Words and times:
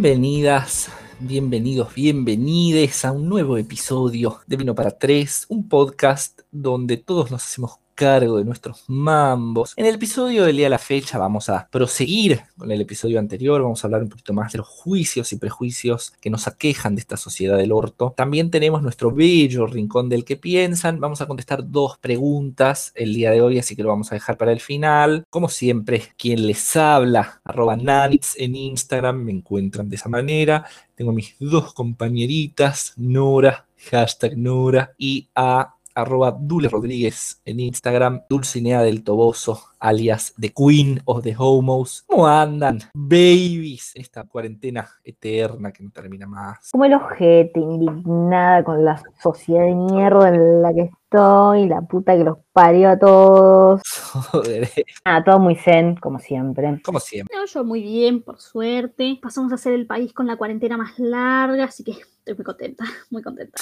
Bienvenidas, 0.00 0.92
bienvenidos, 1.18 1.92
bienvenides 1.92 3.04
a 3.04 3.10
un 3.10 3.28
nuevo 3.28 3.58
episodio 3.58 4.38
de 4.46 4.56
Vino 4.56 4.72
para 4.72 4.96
Tres, 4.96 5.44
un 5.48 5.68
podcast 5.68 6.42
donde 6.52 6.98
todos 6.98 7.32
nos 7.32 7.42
hacemos 7.42 7.80
cargo 7.98 8.38
de 8.38 8.44
nuestros 8.44 8.84
mambos. 8.86 9.74
En 9.76 9.84
el 9.84 9.96
episodio 9.96 10.44
del 10.44 10.56
día 10.56 10.66
de 10.66 10.70
la 10.70 10.78
fecha 10.78 11.18
vamos 11.18 11.48
a 11.48 11.66
proseguir 11.68 12.42
con 12.56 12.70
el 12.70 12.80
episodio 12.80 13.18
anterior, 13.18 13.60
vamos 13.60 13.82
a 13.82 13.88
hablar 13.88 14.04
un 14.04 14.08
poquito 14.08 14.32
más 14.32 14.52
de 14.52 14.58
los 14.58 14.68
juicios 14.68 15.32
y 15.32 15.36
prejuicios 15.36 16.12
que 16.20 16.30
nos 16.30 16.46
aquejan 16.46 16.94
de 16.94 17.00
esta 17.00 17.16
sociedad 17.16 17.56
del 17.56 17.72
orto. 17.72 18.14
También 18.16 18.52
tenemos 18.52 18.82
nuestro 18.82 19.10
bello 19.10 19.66
rincón 19.66 20.08
del 20.08 20.24
que 20.24 20.36
piensan, 20.36 21.00
vamos 21.00 21.20
a 21.20 21.26
contestar 21.26 21.68
dos 21.68 21.98
preguntas 21.98 22.92
el 22.94 23.14
día 23.14 23.32
de 23.32 23.42
hoy, 23.42 23.58
así 23.58 23.74
que 23.74 23.82
lo 23.82 23.88
vamos 23.88 24.12
a 24.12 24.14
dejar 24.14 24.36
para 24.36 24.52
el 24.52 24.60
final. 24.60 25.24
Como 25.28 25.48
siempre, 25.48 26.04
quien 26.16 26.46
les 26.46 26.76
habla, 26.76 27.40
arroba 27.42 27.76
nanits 27.76 28.36
en 28.38 28.54
Instagram, 28.54 29.24
me 29.24 29.32
encuentran 29.32 29.88
de 29.88 29.96
esa 29.96 30.08
manera. 30.08 30.64
Tengo 30.94 31.12
mis 31.12 31.34
dos 31.40 31.74
compañeritas, 31.74 32.92
Nora, 32.96 33.66
hashtag 33.90 34.36
Nora, 34.36 34.92
y 34.98 35.28
a 35.34 35.74
arroba 35.98 36.36
Dule 36.38 36.68
Rodríguez 36.68 37.40
en 37.44 37.60
Instagram, 37.60 38.22
Dulcinea 38.28 38.82
del 38.82 39.02
Toboso, 39.02 39.70
alias 39.80 40.34
The 40.38 40.52
Queen 40.52 41.00
of 41.04 41.22
the 41.22 41.34
Homos. 41.38 42.04
¿Cómo 42.06 42.26
andan, 42.26 42.80
babies? 42.94 43.92
Esta 43.94 44.24
cuarentena 44.24 44.88
eterna 45.04 45.72
que 45.72 45.82
no 45.82 45.90
termina 45.90 46.26
más. 46.26 46.70
Como 46.70 46.84
el 46.84 46.94
ojete, 46.94 47.60
indignada 47.60 48.64
con 48.64 48.84
la 48.84 49.02
sociedad 49.22 49.64
de 49.64 49.74
mierda 49.74 50.28
en 50.28 50.62
la 50.62 50.72
que 50.74 50.90
estoy, 51.08 51.68
la 51.68 51.80
puta 51.82 52.16
que 52.16 52.24
los 52.24 52.38
parió 52.52 52.90
a 52.90 52.98
todos. 52.98 53.82
Joder. 54.30 54.68
Ah, 55.04 55.22
todo 55.24 55.38
muy 55.38 55.56
zen, 55.56 55.96
como 55.96 56.18
siempre. 56.18 56.80
Como 56.82 57.00
siempre. 57.00 57.34
No, 57.36 57.46
yo 57.46 57.64
muy 57.64 57.82
bien, 57.82 58.22
por 58.22 58.40
suerte. 58.40 59.18
Pasamos 59.22 59.52
a 59.52 59.56
ser 59.56 59.74
el 59.74 59.86
país 59.86 60.12
con 60.12 60.26
la 60.26 60.36
cuarentena 60.36 60.76
más 60.76 60.98
larga, 60.98 61.64
así 61.64 61.84
que 61.84 61.92
estoy 61.92 62.34
muy 62.34 62.44
contenta, 62.44 62.84
muy 63.10 63.22
contenta. 63.22 63.58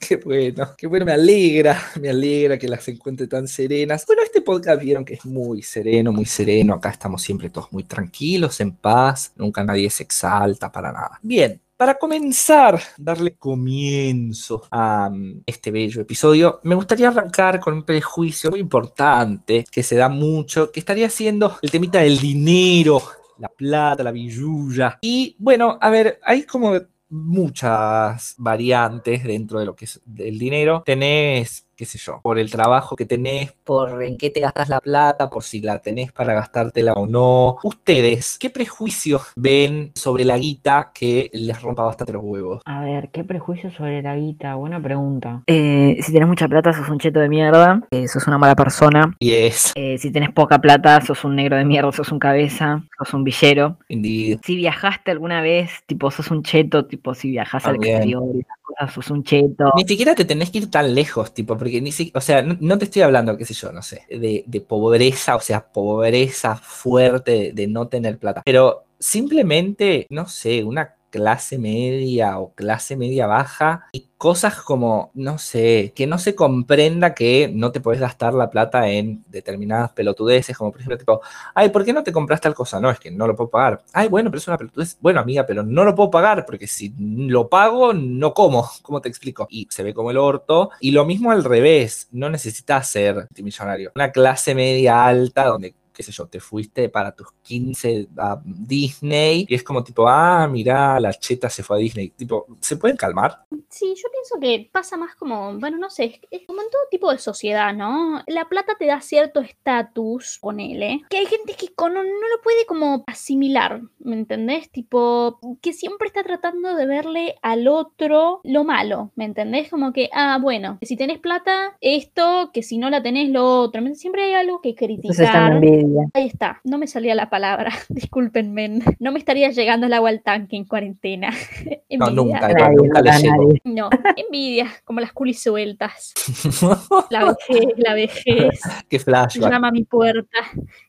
Qué 0.00 0.16
bueno, 0.16 0.66
qué 0.76 0.86
bueno, 0.86 1.06
me 1.06 1.12
alegra, 1.12 1.80
me 2.00 2.10
alegra 2.10 2.58
que 2.58 2.68
las 2.68 2.86
encuentre 2.88 3.26
tan 3.26 3.48
serenas. 3.48 4.04
Bueno, 4.06 4.22
este 4.22 4.42
podcast 4.42 4.82
vieron 4.82 5.04
que 5.04 5.14
es 5.14 5.24
muy 5.24 5.35
sereno, 5.62 6.12
muy 6.12 6.24
sereno. 6.24 6.74
Acá 6.74 6.90
estamos 6.90 7.22
siempre 7.22 7.50
todos 7.50 7.72
muy 7.72 7.84
tranquilos, 7.84 8.60
en 8.60 8.72
paz. 8.72 9.32
Nunca 9.36 9.62
nadie 9.64 9.90
se 9.90 10.02
exalta 10.02 10.70
para 10.70 10.92
nada. 10.92 11.18
Bien, 11.22 11.60
para 11.76 11.98
comenzar, 11.98 12.80
darle 12.96 13.36
comienzo 13.36 14.62
a 14.70 15.10
um, 15.12 15.42
este 15.44 15.70
bello 15.70 16.00
episodio, 16.00 16.60
me 16.62 16.74
gustaría 16.74 17.08
arrancar 17.08 17.60
con 17.60 17.74
un 17.74 17.82
prejuicio 17.82 18.50
muy 18.50 18.60
importante 18.60 19.64
que 19.70 19.82
se 19.82 19.96
da 19.96 20.08
mucho, 20.08 20.72
que 20.72 20.80
estaría 20.80 21.10
siendo 21.10 21.58
el 21.60 21.70
temita 21.70 22.00
del 22.00 22.18
dinero, 22.18 23.02
la 23.38 23.48
plata, 23.48 24.02
la 24.02 24.10
billulla. 24.10 24.98
Y 25.02 25.36
bueno, 25.38 25.76
a 25.78 25.90
ver, 25.90 26.18
hay 26.24 26.44
como 26.44 26.72
muchas 27.08 28.34
variantes 28.38 29.24
dentro 29.24 29.58
de 29.58 29.66
lo 29.66 29.76
que 29.76 29.84
es 29.84 30.00
el 30.16 30.38
dinero. 30.38 30.82
Tenés 30.84 31.65
qué 31.76 31.84
sé 31.84 31.98
yo, 31.98 32.20
por 32.22 32.38
el 32.38 32.50
trabajo 32.50 32.96
que 32.96 33.04
tenés, 33.04 33.52
por 33.64 34.02
en 34.02 34.16
qué 34.16 34.30
te 34.30 34.40
gastas 34.40 34.68
la 34.68 34.80
plata, 34.80 35.28
por 35.28 35.42
si 35.42 35.60
la 35.60 35.78
tenés 35.80 36.10
para 36.12 36.32
gastártela 36.34 36.94
o 36.94 37.06
no. 37.06 37.58
Ustedes, 37.62 38.38
¿qué 38.38 38.50
prejuicios 38.50 39.22
ven 39.36 39.92
sobre 39.94 40.24
la 40.24 40.38
guita 40.38 40.90
que 40.94 41.30
les 41.32 41.60
rompa 41.60 41.84
bastante 41.84 42.12
los 42.14 42.22
huevos? 42.24 42.62
A 42.64 42.80
ver, 42.82 43.10
¿qué 43.10 43.24
prejuicio 43.24 43.70
sobre 43.70 44.02
la 44.02 44.16
guita? 44.16 44.54
Buena 44.54 44.80
pregunta. 44.82 45.42
Eh, 45.46 45.98
si 46.02 46.12
tenés 46.12 46.28
mucha 46.28 46.48
plata, 46.48 46.72
sos 46.72 46.88
un 46.88 46.98
cheto 46.98 47.20
de 47.20 47.28
mierda, 47.28 47.82
eh, 47.90 48.08
sos 48.08 48.26
una 48.26 48.38
mala 48.38 48.54
persona. 48.56 49.14
Y 49.18 49.32
es, 49.32 49.72
Eh, 49.74 49.98
si 49.98 50.10
tenés 50.10 50.32
poca 50.32 50.58
plata, 50.58 51.00
sos 51.02 51.24
un 51.24 51.36
negro 51.36 51.56
de 51.56 51.64
mierda, 51.64 51.92
sos 51.92 52.10
un 52.10 52.18
cabeza, 52.18 52.82
sos 52.98 53.12
un 53.14 53.24
villero. 53.24 53.76
indeed. 53.88 54.40
Si 54.44 54.56
viajaste 54.56 55.10
alguna 55.10 55.40
vez, 55.42 55.70
tipo, 55.86 56.10
sos 56.10 56.30
un 56.30 56.42
cheto, 56.42 56.86
tipo, 56.86 57.14
si 57.14 57.30
viajas 57.30 57.66
al 57.66 57.76
exterior 57.76 58.22
cosas, 58.66 59.10
un 59.10 59.22
cheto. 59.24 59.72
Ni 59.76 59.84
siquiera 59.86 60.14
te 60.14 60.24
tenés 60.24 60.50
que 60.50 60.58
ir 60.58 60.70
tan 60.70 60.94
lejos, 60.94 61.32
tipo, 61.32 61.56
porque 61.56 61.80
ni 61.80 61.92
si- 61.92 62.12
o 62.14 62.20
sea, 62.20 62.42
no, 62.42 62.78
te 62.78 62.84
estoy 62.86 63.02
hablando, 63.02 63.36
qué 63.36 63.44
sé 63.44 63.54
yo, 63.54 63.72
no 63.72 63.82
sé, 63.82 64.02
de, 64.10 64.44
de 64.46 64.60
pobreza, 64.60 65.36
o 65.36 65.40
sea, 65.40 65.66
pobreza 65.72 66.56
fuerte 66.56 67.52
de 67.54 67.66
no 67.68 67.88
tener 67.88 68.18
plata, 68.18 68.42
pero 68.44 68.84
simplemente, 68.98 70.06
no 70.10 70.26
sé, 70.28 70.64
una 70.64 70.95
clase 71.16 71.56
media 71.58 72.38
o 72.38 72.52
clase 72.52 72.94
media 72.94 73.26
baja 73.26 73.86
y 73.90 74.10
cosas 74.18 74.60
como, 74.60 75.10
no 75.14 75.38
sé, 75.38 75.94
que 75.96 76.06
no 76.06 76.18
se 76.18 76.34
comprenda 76.34 77.14
que 77.14 77.50
no 77.52 77.72
te 77.72 77.80
podés 77.80 78.00
gastar 78.00 78.34
la 78.34 78.50
plata 78.50 78.90
en 78.90 79.24
determinadas 79.28 79.92
pelotudeces, 79.92 80.58
como 80.58 80.72
por 80.72 80.80
ejemplo, 80.82 80.98
tipo, 80.98 81.22
ay, 81.54 81.70
¿por 81.70 81.86
qué 81.86 81.94
no 81.94 82.02
te 82.02 82.12
compras 82.12 82.42
tal 82.42 82.54
cosa? 82.54 82.80
No, 82.80 82.90
es 82.90 83.00
que 83.00 83.10
no 83.10 83.26
lo 83.26 83.34
puedo 83.34 83.48
pagar. 83.48 83.82
Ay, 83.94 84.08
bueno, 84.08 84.30
pero 84.30 84.38
es 84.38 84.48
una 84.48 84.58
pelotudez. 84.58 84.98
Bueno, 85.00 85.20
amiga, 85.20 85.46
pero 85.46 85.62
no 85.62 85.84
lo 85.84 85.94
puedo 85.94 86.10
pagar 86.10 86.44
porque 86.44 86.66
si 86.66 86.92
lo 86.98 87.48
pago, 87.48 87.94
no 87.94 88.34
como. 88.34 88.68
¿Cómo 88.82 89.00
te 89.00 89.08
explico? 89.08 89.46
Y 89.48 89.66
se 89.70 89.82
ve 89.82 89.94
como 89.94 90.10
el 90.10 90.18
orto. 90.18 90.70
Y 90.80 90.90
lo 90.90 91.06
mismo 91.06 91.30
al 91.30 91.44
revés, 91.44 92.08
no 92.12 92.28
necesitas 92.28 92.90
ser 92.90 93.14
multimillonario. 93.14 93.92
Una 93.94 94.12
clase 94.12 94.54
media 94.54 95.06
alta 95.06 95.46
donde 95.46 95.74
qué 95.96 96.02
sé 96.02 96.12
yo, 96.12 96.26
te 96.26 96.40
fuiste 96.40 96.90
para 96.90 97.12
tus 97.14 97.32
15 97.42 98.08
a 98.18 98.40
Disney 98.44 99.46
y 99.48 99.54
es 99.54 99.62
como 99.62 99.82
tipo, 99.82 100.06
ah, 100.06 100.46
mirá, 100.46 101.00
la 101.00 101.12
cheta 101.14 101.48
se 101.48 101.62
fue 101.62 101.76
a 101.78 101.80
Disney. 101.80 102.10
Tipo, 102.10 102.46
¿se 102.60 102.76
pueden 102.76 102.96
calmar? 102.98 103.44
Sí, 103.70 103.94
yo 103.96 104.08
pienso 104.12 104.38
que 104.40 104.68
pasa 104.70 104.96
más 104.96 105.14
como, 105.14 105.58
bueno, 105.58 105.78
no 105.78 105.88
sé, 105.88 106.04
es, 106.04 106.20
es 106.30 106.46
como 106.46 106.60
en 106.60 106.70
todo 106.70 106.82
tipo 106.90 107.10
de 107.10 107.18
sociedad, 107.18 107.74
¿no? 107.74 108.22
La 108.26 108.48
plata 108.48 108.74
te 108.78 108.86
da 108.86 109.00
cierto 109.00 109.40
estatus, 109.40 110.38
ponele, 110.40 111.02
que 111.08 111.16
hay 111.18 111.26
gente 111.26 111.54
que 111.58 111.68
con- 111.74 111.94
no, 111.94 112.02
lo 112.02 112.42
puede 112.42 112.66
como 112.66 113.04
asimilar, 113.06 113.80
¿me 113.98 114.16
entendés? 114.16 114.70
Tipo, 114.70 115.38
que 115.62 115.72
siempre 115.72 116.08
está 116.08 116.22
tratando 116.22 116.74
de 116.74 116.86
verle 116.86 117.36
al 117.40 117.68
otro 117.68 118.40
lo 118.44 118.64
malo, 118.64 119.12
¿me 119.14 119.24
entendés? 119.24 119.70
Como 119.70 119.92
que, 119.92 120.10
ah, 120.12 120.38
bueno, 120.40 120.76
que 120.80 120.86
si 120.86 120.96
tenés 120.96 121.18
plata, 121.18 121.76
esto, 121.80 122.50
que 122.52 122.62
si 122.62 122.78
no 122.78 122.90
la 122.90 123.02
tenés, 123.02 123.30
lo 123.30 123.60
otro. 123.60 123.80
Siempre 123.94 124.24
hay 124.24 124.34
algo 124.34 124.60
que 124.60 124.74
Entonces 124.78 125.30
Ahí 126.14 126.26
está, 126.26 126.60
no 126.64 126.78
me 126.78 126.86
salía 126.86 127.14
la 127.14 127.30
palabra, 127.30 127.72
discúlpenme. 127.88 128.80
No 128.98 129.12
me 129.12 129.18
estaría 129.18 129.50
llegando 129.50 129.86
el 129.86 129.92
agua 129.92 130.10
al 130.10 130.22
tanque 130.22 130.56
en 130.56 130.64
cuarentena. 130.64 131.30
No, 131.88 132.10
nunca, 132.10 132.48
Nadie, 132.48 132.76
nunca 132.76 133.00
le 133.00 133.10
nadie. 133.10 133.62
No, 133.62 133.88
envidia, 134.16 134.68
como 134.84 134.98
las 134.98 135.12
culis 135.12 135.40
sueltas. 135.40 136.14
La 137.10 137.24
vejez, 137.24 137.74
la 137.76 137.94
vejez. 137.94 138.60
Qué 138.88 138.98
flashback. 138.98 139.50
Llama 139.50 139.68
a 139.68 139.70
mi 139.70 139.84
puerta. 139.84 140.38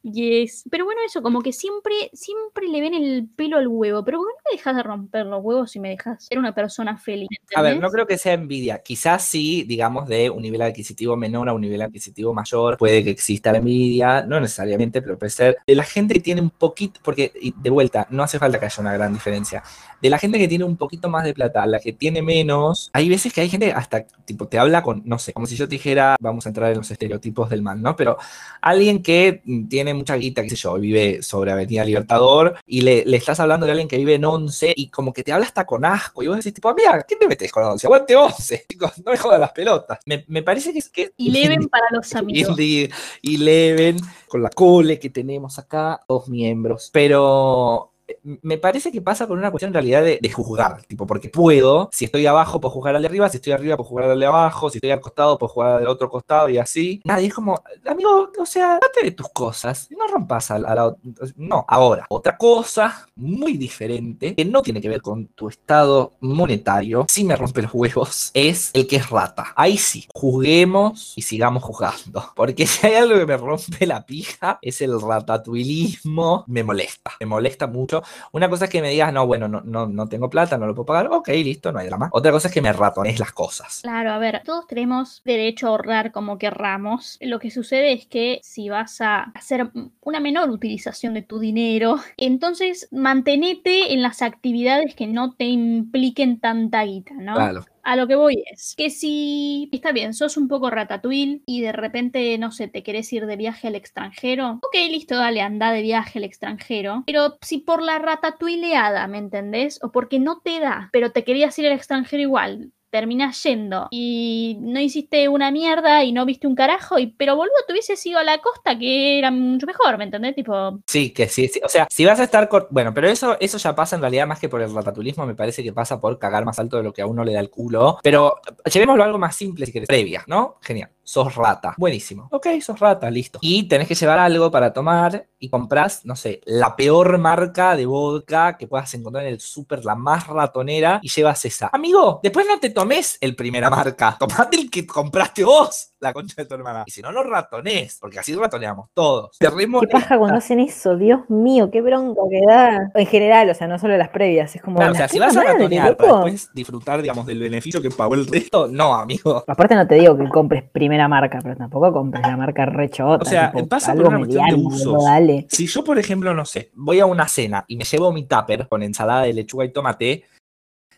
Yes. 0.02 0.64
Pero 0.72 0.86
bueno, 0.86 1.02
eso, 1.06 1.22
como 1.22 1.42
que 1.42 1.54
siempre, 1.54 1.94
siempre 2.14 2.68
le 2.68 2.82
ven 2.82 2.96
el 2.96 3.28
pelo 3.36 3.58
al 3.58 3.68
huevo. 3.68 4.04
Pero 4.04 4.20
¿por 4.20 4.28
qué 4.28 4.34
no 4.34 4.52
me 4.52 4.58
dejas 4.58 4.76
de 4.76 4.84
romper 4.84 5.26
los 5.28 5.44
huevos 5.44 5.76
y 5.76 5.80
me 5.80 5.90
dejas 5.90 6.26
ser 6.26 6.40
una 6.40 6.56
persona 6.56 6.98
feliz? 6.98 7.30
A 7.56 7.62
ver, 7.62 7.80
no 7.80 7.90
creo 7.90 8.08
que 8.08 8.18
sea 8.18 8.34
envidia. 8.34 8.82
Quizás 8.82 9.24
sí, 9.24 9.64
digamos, 9.64 10.08
de 10.08 10.30
un 10.30 10.42
nivel 10.42 10.62
adquisitivo 10.64 11.16
menor 11.16 11.50
a 11.50 11.54
un 11.54 11.62
nivel 11.62 11.82
adquisitivo 11.82 12.34
mayor, 12.34 12.78
puede 12.78 13.04
que 13.04 13.12
exista 13.12 13.52
la 13.52 13.60
envidia, 13.60 14.24
no 14.24 14.40
necesariamente, 14.40 15.02
pero 15.02 15.18
puede 15.20 15.30
ser 15.30 15.58
de 15.66 15.76
la 15.76 15.84
gente 15.84 16.16
que 16.16 16.22
tiene 16.22 16.42
un 16.42 16.50
poquito, 16.50 17.00
porque 17.04 17.32
de 17.56 17.70
vuelta, 17.70 18.08
no 18.10 18.24
hace 18.24 18.40
falta 18.40 18.60
que 18.60 18.66
haya 18.66 18.82
una 18.82 18.94
gran 18.94 19.14
diferencia. 19.14 19.62
De 20.02 20.10
la 20.10 20.18
gente 20.18 20.40
que 20.40 20.48
tiene 20.48 20.64
un 20.64 20.78
poquito 20.78 20.87
más 21.10 21.24
de 21.24 21.34
plata, 21.34 21.64
a 21.64 21.68
la 21.68 21.80
que 21.80 21.94
tiene 21.94 22.22
menos, 22.22 22.90
hay 22.94 23.10
veces 23.10 23.34
que 23.34 23.42
hay 23.42 23.50
gente 23.50 23.72
hasta, 23.72 24.06
tipo, 24.26 24.48
te 24.48 24.60
habla 24.60 24.84
con, 24.84 25.04
no 25.06 25.20
sé, 25.20 25.34
como 25.34 25.46
si 25.46 25.56
yo 25.56 25.68
te 25.68 25.76
dijera, 25.76 26.16
vamos 26.20 26.46
a 26.46 26.50
entrar 26.50 26.72
en 26.72 26.78
los 26.78 26.90
estereotipos 26.92 27.50
del 27.50 27.62
mal, 27.62 27.82
¿no? 27.82 27.96
Pero 27.96 28.18
alguien 28.62 29.02
que 29.02 29.42
tiene 29.70 29.94
mucha 29.94 30.16
guita, 30.16 30.44
qué 30.44 30.50
sé 30.50 30.56
yo, 30.56 30.76
vive 30.76 31.22
sobre 31.24 31.52
Avenida 31.52 31.86
Libertador 31.86 32.56
y 32.66 32.82
le, 32.82 33.06
le 33.06 33.18
estás 33.18 33.40
hablando 33.40 33.66
de 33.66 33.74
alguien 33.74 33.88
que 33.88 33.98
vive 33.98 34.16
en 34.16 34.26
11 34.26 34.74
y 34.76 34.90
como 34.90 35.14
que 35.14 35.24
te 35.24 35.32
habla 35.32 35.46
hasta 35.46 35.66
con 35.66 35.86
asco 35.86 36.24
y 36.24 36.28
vos 36.28 36.38
decís 36.38 36.54
tipo, 36.54 36.70
amiga, 36.70 37.04
¿qué 37.08 37.16
te 37.16 37.28
metes 37.28 37.52
con 37.52 37.64
11? 37.64 37.88
Aguante 37.88 38.16
11, 38.16 38.66
chicos, 38.70 38.92
no 39.06 39.12
me 39.12 39.18
jodas 39.18 39.40
las 39.40 39.52
pelotas. 39.52 40.00
Me, 40.06 40.26
me 40.28 40.44
parece 40.44 40.74
que 40.74 40.80
es 40.80 40.90
que... 40.90 41.12
Y 41.18 41.32
leven 41.32 41.68
para 41.68 41.86
los 41.92 42.14
amigos. 42.16 42.52
Indeed, 42.52 42.92
y 43.22 43.38
Leven, 43.38 43.98
con 44.28 44.42
la 44.42 44.50
cole 44.50 45.00
que 45.00 45.10
tenemos 45.10 45.60
acá, 45.60 46.02
dos 46.08 46.28
miembros. 46.28 46.90
Pero 46.92 47.92
me 48.24 48.58
parece 48.58 48.92
que 48.92 49.02
pasa 49.02 49.28
por 49.28 49.38
una 49.38 49.52
cuestión 49.52 49.70
en 49.70 49.74
realidad 49.74 50.04
de, 50.04 50.20
de 50.22 50.32
juzgar, 50.32 50.84
tipo, 50.84 51.06
porque 51.06 51.30
puedo, 51.30 51.90
si 51.92 52.06
estoy 52.06 52.26
abajo, 52.26 52.60
puedo 52.62 52.74
jugar 52.74 52.96
al 52.96 53.02
de 53.02 53.08
arriba, 53.08 53.30
si 53.30 53.38
estoy 53.38 53.54
arriba, 53.54 53.76
puedo 53.78 53.90
jugar 53.90 54.10
al 54.12 54.20
de 54.20 54.26
abajo, 54.26 54.70
si 54.70 54.78
estoy 54.78 54.92
al 54.92 55.02
costado, 55.02 55.38
puedo 55.38 55.50
jugar 55.54 55.82
al 55.82 55.88
otro 55.88 56.10
costado 56.10 56.50
y 56.50 56.58
así. 56.58 57.02
Nadie 57.04 57.28
es 57.28 57.34
como, 57.34 57.62
amigo, 57.86 58.32
o 58.40 58.46
sea, 58.46 58.80
date 58.82 59.04
de 59.04 59.12
tus 59.12 59.30
cosas, 59.30 59.88
no 59.92 60.08
rompas 60.08 60.52
a 60.52 60.60
la, 60.60 60.70
a 60.70 60.76
la- 60.76 60.96
No, 61.36 61.66
ahora, 61.68 62.06
otra 62.10 62.38
cosa 62.38 63.08
muy 63.16 63.58
diferente, 63.58 64.36
que 64.36 64.46
no 64.46 64.62
tiene 64.62 64.82
que 64.82 64.90
ver 64.90 65.02
con 65.02 65.28
tu 65.28 65.50
estado 65.50 66.14
monetario, 66.22 67.06
sí 67.10 67.24
me 67.24 67.36
rompe 67.36 67.62
los 67.62 67.74
huevos, 67.74 68.32
es 68.34 68.72
el 68.74 68.88
que 68.88 68.98
es 68.98 69.10
rata. 69.10 69.54
Ahí 69.56 69.78
sí, 69.78 70.08
juguemos 70.14 71.14
y 71.16 71.22
sigamos 71.22 71.64
jugando. 71.64 72.24
Porque 72.36 72.66
si 72.68 72.88
hay 72.88 72.96
algo 72.96 73.16
que 73.18 73.26
me 73.26 73.38
rompe 73.38 73.86
la 73.86 74.06
pija, 74.06 74.60
es 74.62 74.82
el 74.82 75.00
ratatuilismo. 75.02 76.44
Me 76.48 76.64
molesta, 76.64 77.12
me 77.20 77.26
molesta 77.26 77.68
mucho 77.68 77.97
Una 78.32 78.50
cosa 78.50 78.66
es 78.66 78.72
que 78.72 78.82
me 78.82 78.90
digas, 78.90 79.14
no, 79.14 79.26
bueno, 79.26 79.48
no, 79.48 79.62
no, 79.62 79.88
no 79.88 80.08
tengo 80.08 80.30
plata, 80.30 80.58
no 80.58 80.66
lo 80.66 80.76
puedo 80.76 80.86
pagar. 80.86 81.08
Ok, 81.12 81.30
listo, 81.30 81.72
no 81.72 81.80
hay 81.80 81.88
drama. 81.88 82.10
Otra 82.12 82.32
cosa 82.32 82.48
es 82.48 82.54
que 82.54 82.62
me 82.62 82.74
ratones 82.74 83.20
las 83.20 83.32
cosas. 83.32 83.80
Claro, 83.82 84.12
a 84.12 84.18
ver, 84.18 84.42
todos 84.46 84.68
tenemos 84.68 85.22
derecho 85.26 85.68
a 85.68 85.70
ahorrar 85.72 86.12
como 86.12 86.38
querramos. 86.38 87.18
Lo 87.22 87.40
que 87.40 87.52
sucede 87.52 87.94
es 87.94 88.06
que 88.06 88.40
si 88.44 88.70
vas 88.70 89.02
a 89.02 89.32
hacer 89.34 89.70
una 90.02 90.20
menor 90.20 90.50
utilización 90.50 91.14
de 91.14 91.22
tu 91.22 91.40
dinero, 91.40 91.98
entonces 92.18 92.88
mantenete 92.92 93.94
en 93.94 94.02
las 94.02 94.22
actividades 94.22 94.96
que 94.96 95.08
no 95.08 95.34
te 95.34 95.46
impliquen 95.46 96.40
tanta 96.40 96.84
guita, 96.84 97.14
¿no? 97.16 97.36
Claro. 97.36 97.66
A 97.88 97.96
lo 97.96 98.06
que 98.06 98.16
voy 98.16 98.44
es 98.52 98.76
que 98.76 98.90
si 98.90 99.70
está 99.72 99.94
bien, 99.94 100.14
sos 100.14 100.36
un 100.36 100.50
poco 100.50 100.70
ratatouille 100.70 101.42
y 101.46 101.62
de 101.62 101.72
repente, 101.72 102.38
no 102.38 102.52
sé, 102.52 102.68
te 102.68 102.84
querés 102.84 103.14
ir 103.14 103.26
de 103.26 103.38
viaje 103.38 103.70
al 103.70 103.76
extranjero, 103.76 104.60
ok, 104.62 104.76
listo, 104.90 105.16
dale, 105.16 105.40
anda 105.40 105.72
de 105.72 105.84
viaje 105.84 106.20
al 106.20 106.26
extranjero. 106.26 107.04
Pero 107.06 107.38
si 107.42 107.60
por 107.60 107.82
la 107.82 107.98
ratatouilleada, 107.98 109.08
¿me 109.08 109.20
entendés? 109.20 109.80
O 109.82 109.94
porque 109.94 110.20
no 110.20 110.42
te 110.42 110.60
da, 110.60 110.90
pero 110.92 111.14
te 111.14 111.24
querías 111.24 111.58
ir 111.60 111.68
al 111.68 111.78
extranjero 111.78 112.22
igual, 112.22 112.74
terminás 112.98 113.42
yendo 113.44 113.88
y 113.92 114.58
no 114.60 114.80
hiciste 114.80 115.28
una 115.30 115.52
mierda 115.52 116.04
y 116.04 116.12
no 116.12 116.26
viste 116.26 116.48
un 116.48 116.56
carajo, 116.56 116.98
y, 116.98 117.08
pero 117.08 117.36
boludo, 117.36 117.54
te 117.68 117.74
hubieses 117.74 118.04
ido 118.06 118.18
a 118.20 118.24
la 118.24 118.40
costa 118.40 118.78
que 118.78 119.20
era 119.20 119.30
mucho 119.30 119.68
mejor, 119.68 119.98
¿me 119.98 120.06
entendés? 120.06 120.34
Tipo, 120.36 120.80
Sí, 120.88 121.12
que 121.12 121.28
sí, 121.30 121.48
sí. 121.48 121.60
O 121.64 121.70
sea, 121.70 121.88
si 121.90 122.06
vas 122.06 122.20
a 122.20 122.24
estar. 122.24 122.50
cor- 122.50 122.68
Bueno, 122.72 122.94
pero 122.94 123.08
eso, 123.08 123.38
eso 123.40 123.58
ya 123.60 123.76
pasa 123.76 123.96
en 123.96 124.02
realidad 124.02 124.26
más 124.26 124.40
que 124.40 124.50
por 124.50 124.62
el 124.62 124.74
ratatulismo, 124.74 125.26
me 125.28 125.36
parece 125.36 125.64
que 125.64 125.74
pasa 125.74 126.00
por 126.00 126.18
cagar 126.18 126.44
más 126.46 126.58
alto 126.60 126.78
de 126.78 126.84
lo 126.84 126.92
que 126.94 127.02
a 127.04 127.06
uno 127.08 127.24
le 127.24 127.34
da 127.34 127.40
el 127.40 127.50
culo. 127.52 128.00
Pero 128.02 128.36
llevémoslo 128.72 129.04
a 129.04 129.06
algo 129.06 129.18
más 129.20 129.36
simple 129.36 129.66
si 129.66 129.72
querés. 129.72 129.88
Previa, 129.88 130.24
¿no? 130.28 130.56
Genial. 130.62 130.90
Sos 131.08 131.36
rata. 131.36 131.74
Buenísimo. 131.78 132.28
Ok, 132.34 132.48
sos 132.60 132.82
rata, 132.82 133.10
listo. 133.10 133.40
Y 133.42 133.64
tenés 133.70 133.88
que 133.88 133.96
llevar 133.96 134.20
algo 134.20 134.52
para 134.52 134.74
tomar 134.74 135.30
y 135.40 135.50
compras, 135.50 136.02
no 136.04 136.18
sé, 136.18 136.42
la 136.44 136.76
peor 136.76 137.18
marca 137.18 137.78
de 137.78 137.86
vodka 137.86 138.58
que 138.58 138.68
puedas 138.68 138.94
encontrar 138.94 139.26
en 139.26 139.32
el 139.32 139.40
súper, 139.40 139.86
la 139.86 139.96
más 139.96 140.28
ratonera, 140.28 141.00
y 141.02 141.08
llevas 141.08 141.46
esa. 141.46 141.70
Amigo, 141.72 142.20
después 142.22 142.46
no 142.46 142.60
te 142.60 142.72
tomes 142.72 143.18
el 143.22 143.38
primera 143.38 143.70
marca. 143.70 144.18
Tomate 144.20 144.58
el 144.58 144.70
que 144.70 144.86
compraste 144.86 145.46
vos, 145.46 145.92
la 146.00 146.14
concha 146.14 146.36
de 146.38 146.46
tu 146.46 146.56
hermana. 146.56 146.84
Y 146.86 146.92
si 146.92 147.02
no, 147.02 147.12
no 147.12 147.24
ratonés, 147.24 147.98
porque 148.00 148.20
así 148.20 148.36
ratoneamos 148.36 148.90
todos. 148.94 149.38
¿Qué 149.40 149.88
paja 149.92 150.18
cuando 150.18 150.38
hacen 150.38 150.60
eso? 150.60 150.96
Dios 150.96 151.30
mío, 151.30 151.70
qué 151.72 151.82
bronca 151.82 152.22
que 152.30 152.42
da. 152.46 152.92
En 152.94 153.06
general, 153.08 153.50
o 153.50 153.54
sea, 153.54 153.68
no 153.68 153.80
solo 153.80 153.98
las 153.98 154.10
previas, 154.10 154.56
es 154.56 154.62
como. 154.62 154.78
Claro, 154.78 154.94
o 154.94 154.96
sea, 154.96 155.08
si 155.08 155.20
vas 155.20 155.36
a 155.36 155.44
ratonear 155.44 155.98
para 155.98 156.14
después 156.14 156.50
disfrutar, 156.54 157.02
digamos, 157.02 157.26
del 157.26 157.40
beneficio 157.40 157.82
que 157.82 157.90
pagó 157.90 158.16
el 158.16 158.28
resto, 158.28 158.68
no, 158.68 158.94
amigo. 158.94 159.44
Aparte 159.48 159.76
no 159.76 159.88
te 159.88 159.96
digo 159.96 160.18
que 160.18 160.28
compres 160.30 160.64
primera 160.64 161.08
marca, 161.08 161.40
pero 161.42 161.56
tampoco 161.56 161.92
compres 161.92 162.24
la 162.24 162.38
marca 162.38 162.66
rechota. 162.66 163.24
O 163.24 163.26
sea, 163.26 163.52
tipo, 163.52 163.68
pasa 163.68 163.94
por 163.94 164.08
una 164.08 164.18
cuestión 164.20 164.46
de 164.48 164.56
usos. 164.56 165.04
dale. 165.04 165.48
Si 165.50 165.68
yo, 165.68 165.84
por 165.84 165.98
ejemplo, 165.98 166.34
no 166.34 166.46
sé, 166.46 166.72
voy 166.76 167.00
a 167.00 167.06
una 167.06 167.28
cena 167.28 167.66
y 167.68 167.78
me 167.78 167.84
llevo 167.84 168.12
mi 168.12 168.24
tupper 168.24 168.68
con 168.68 168.84
ensalada 168.84 169.24
de 169.24 169.34
lechuga 169.34 169.66
y 169.66 169.72
tomate, 169.72 170.24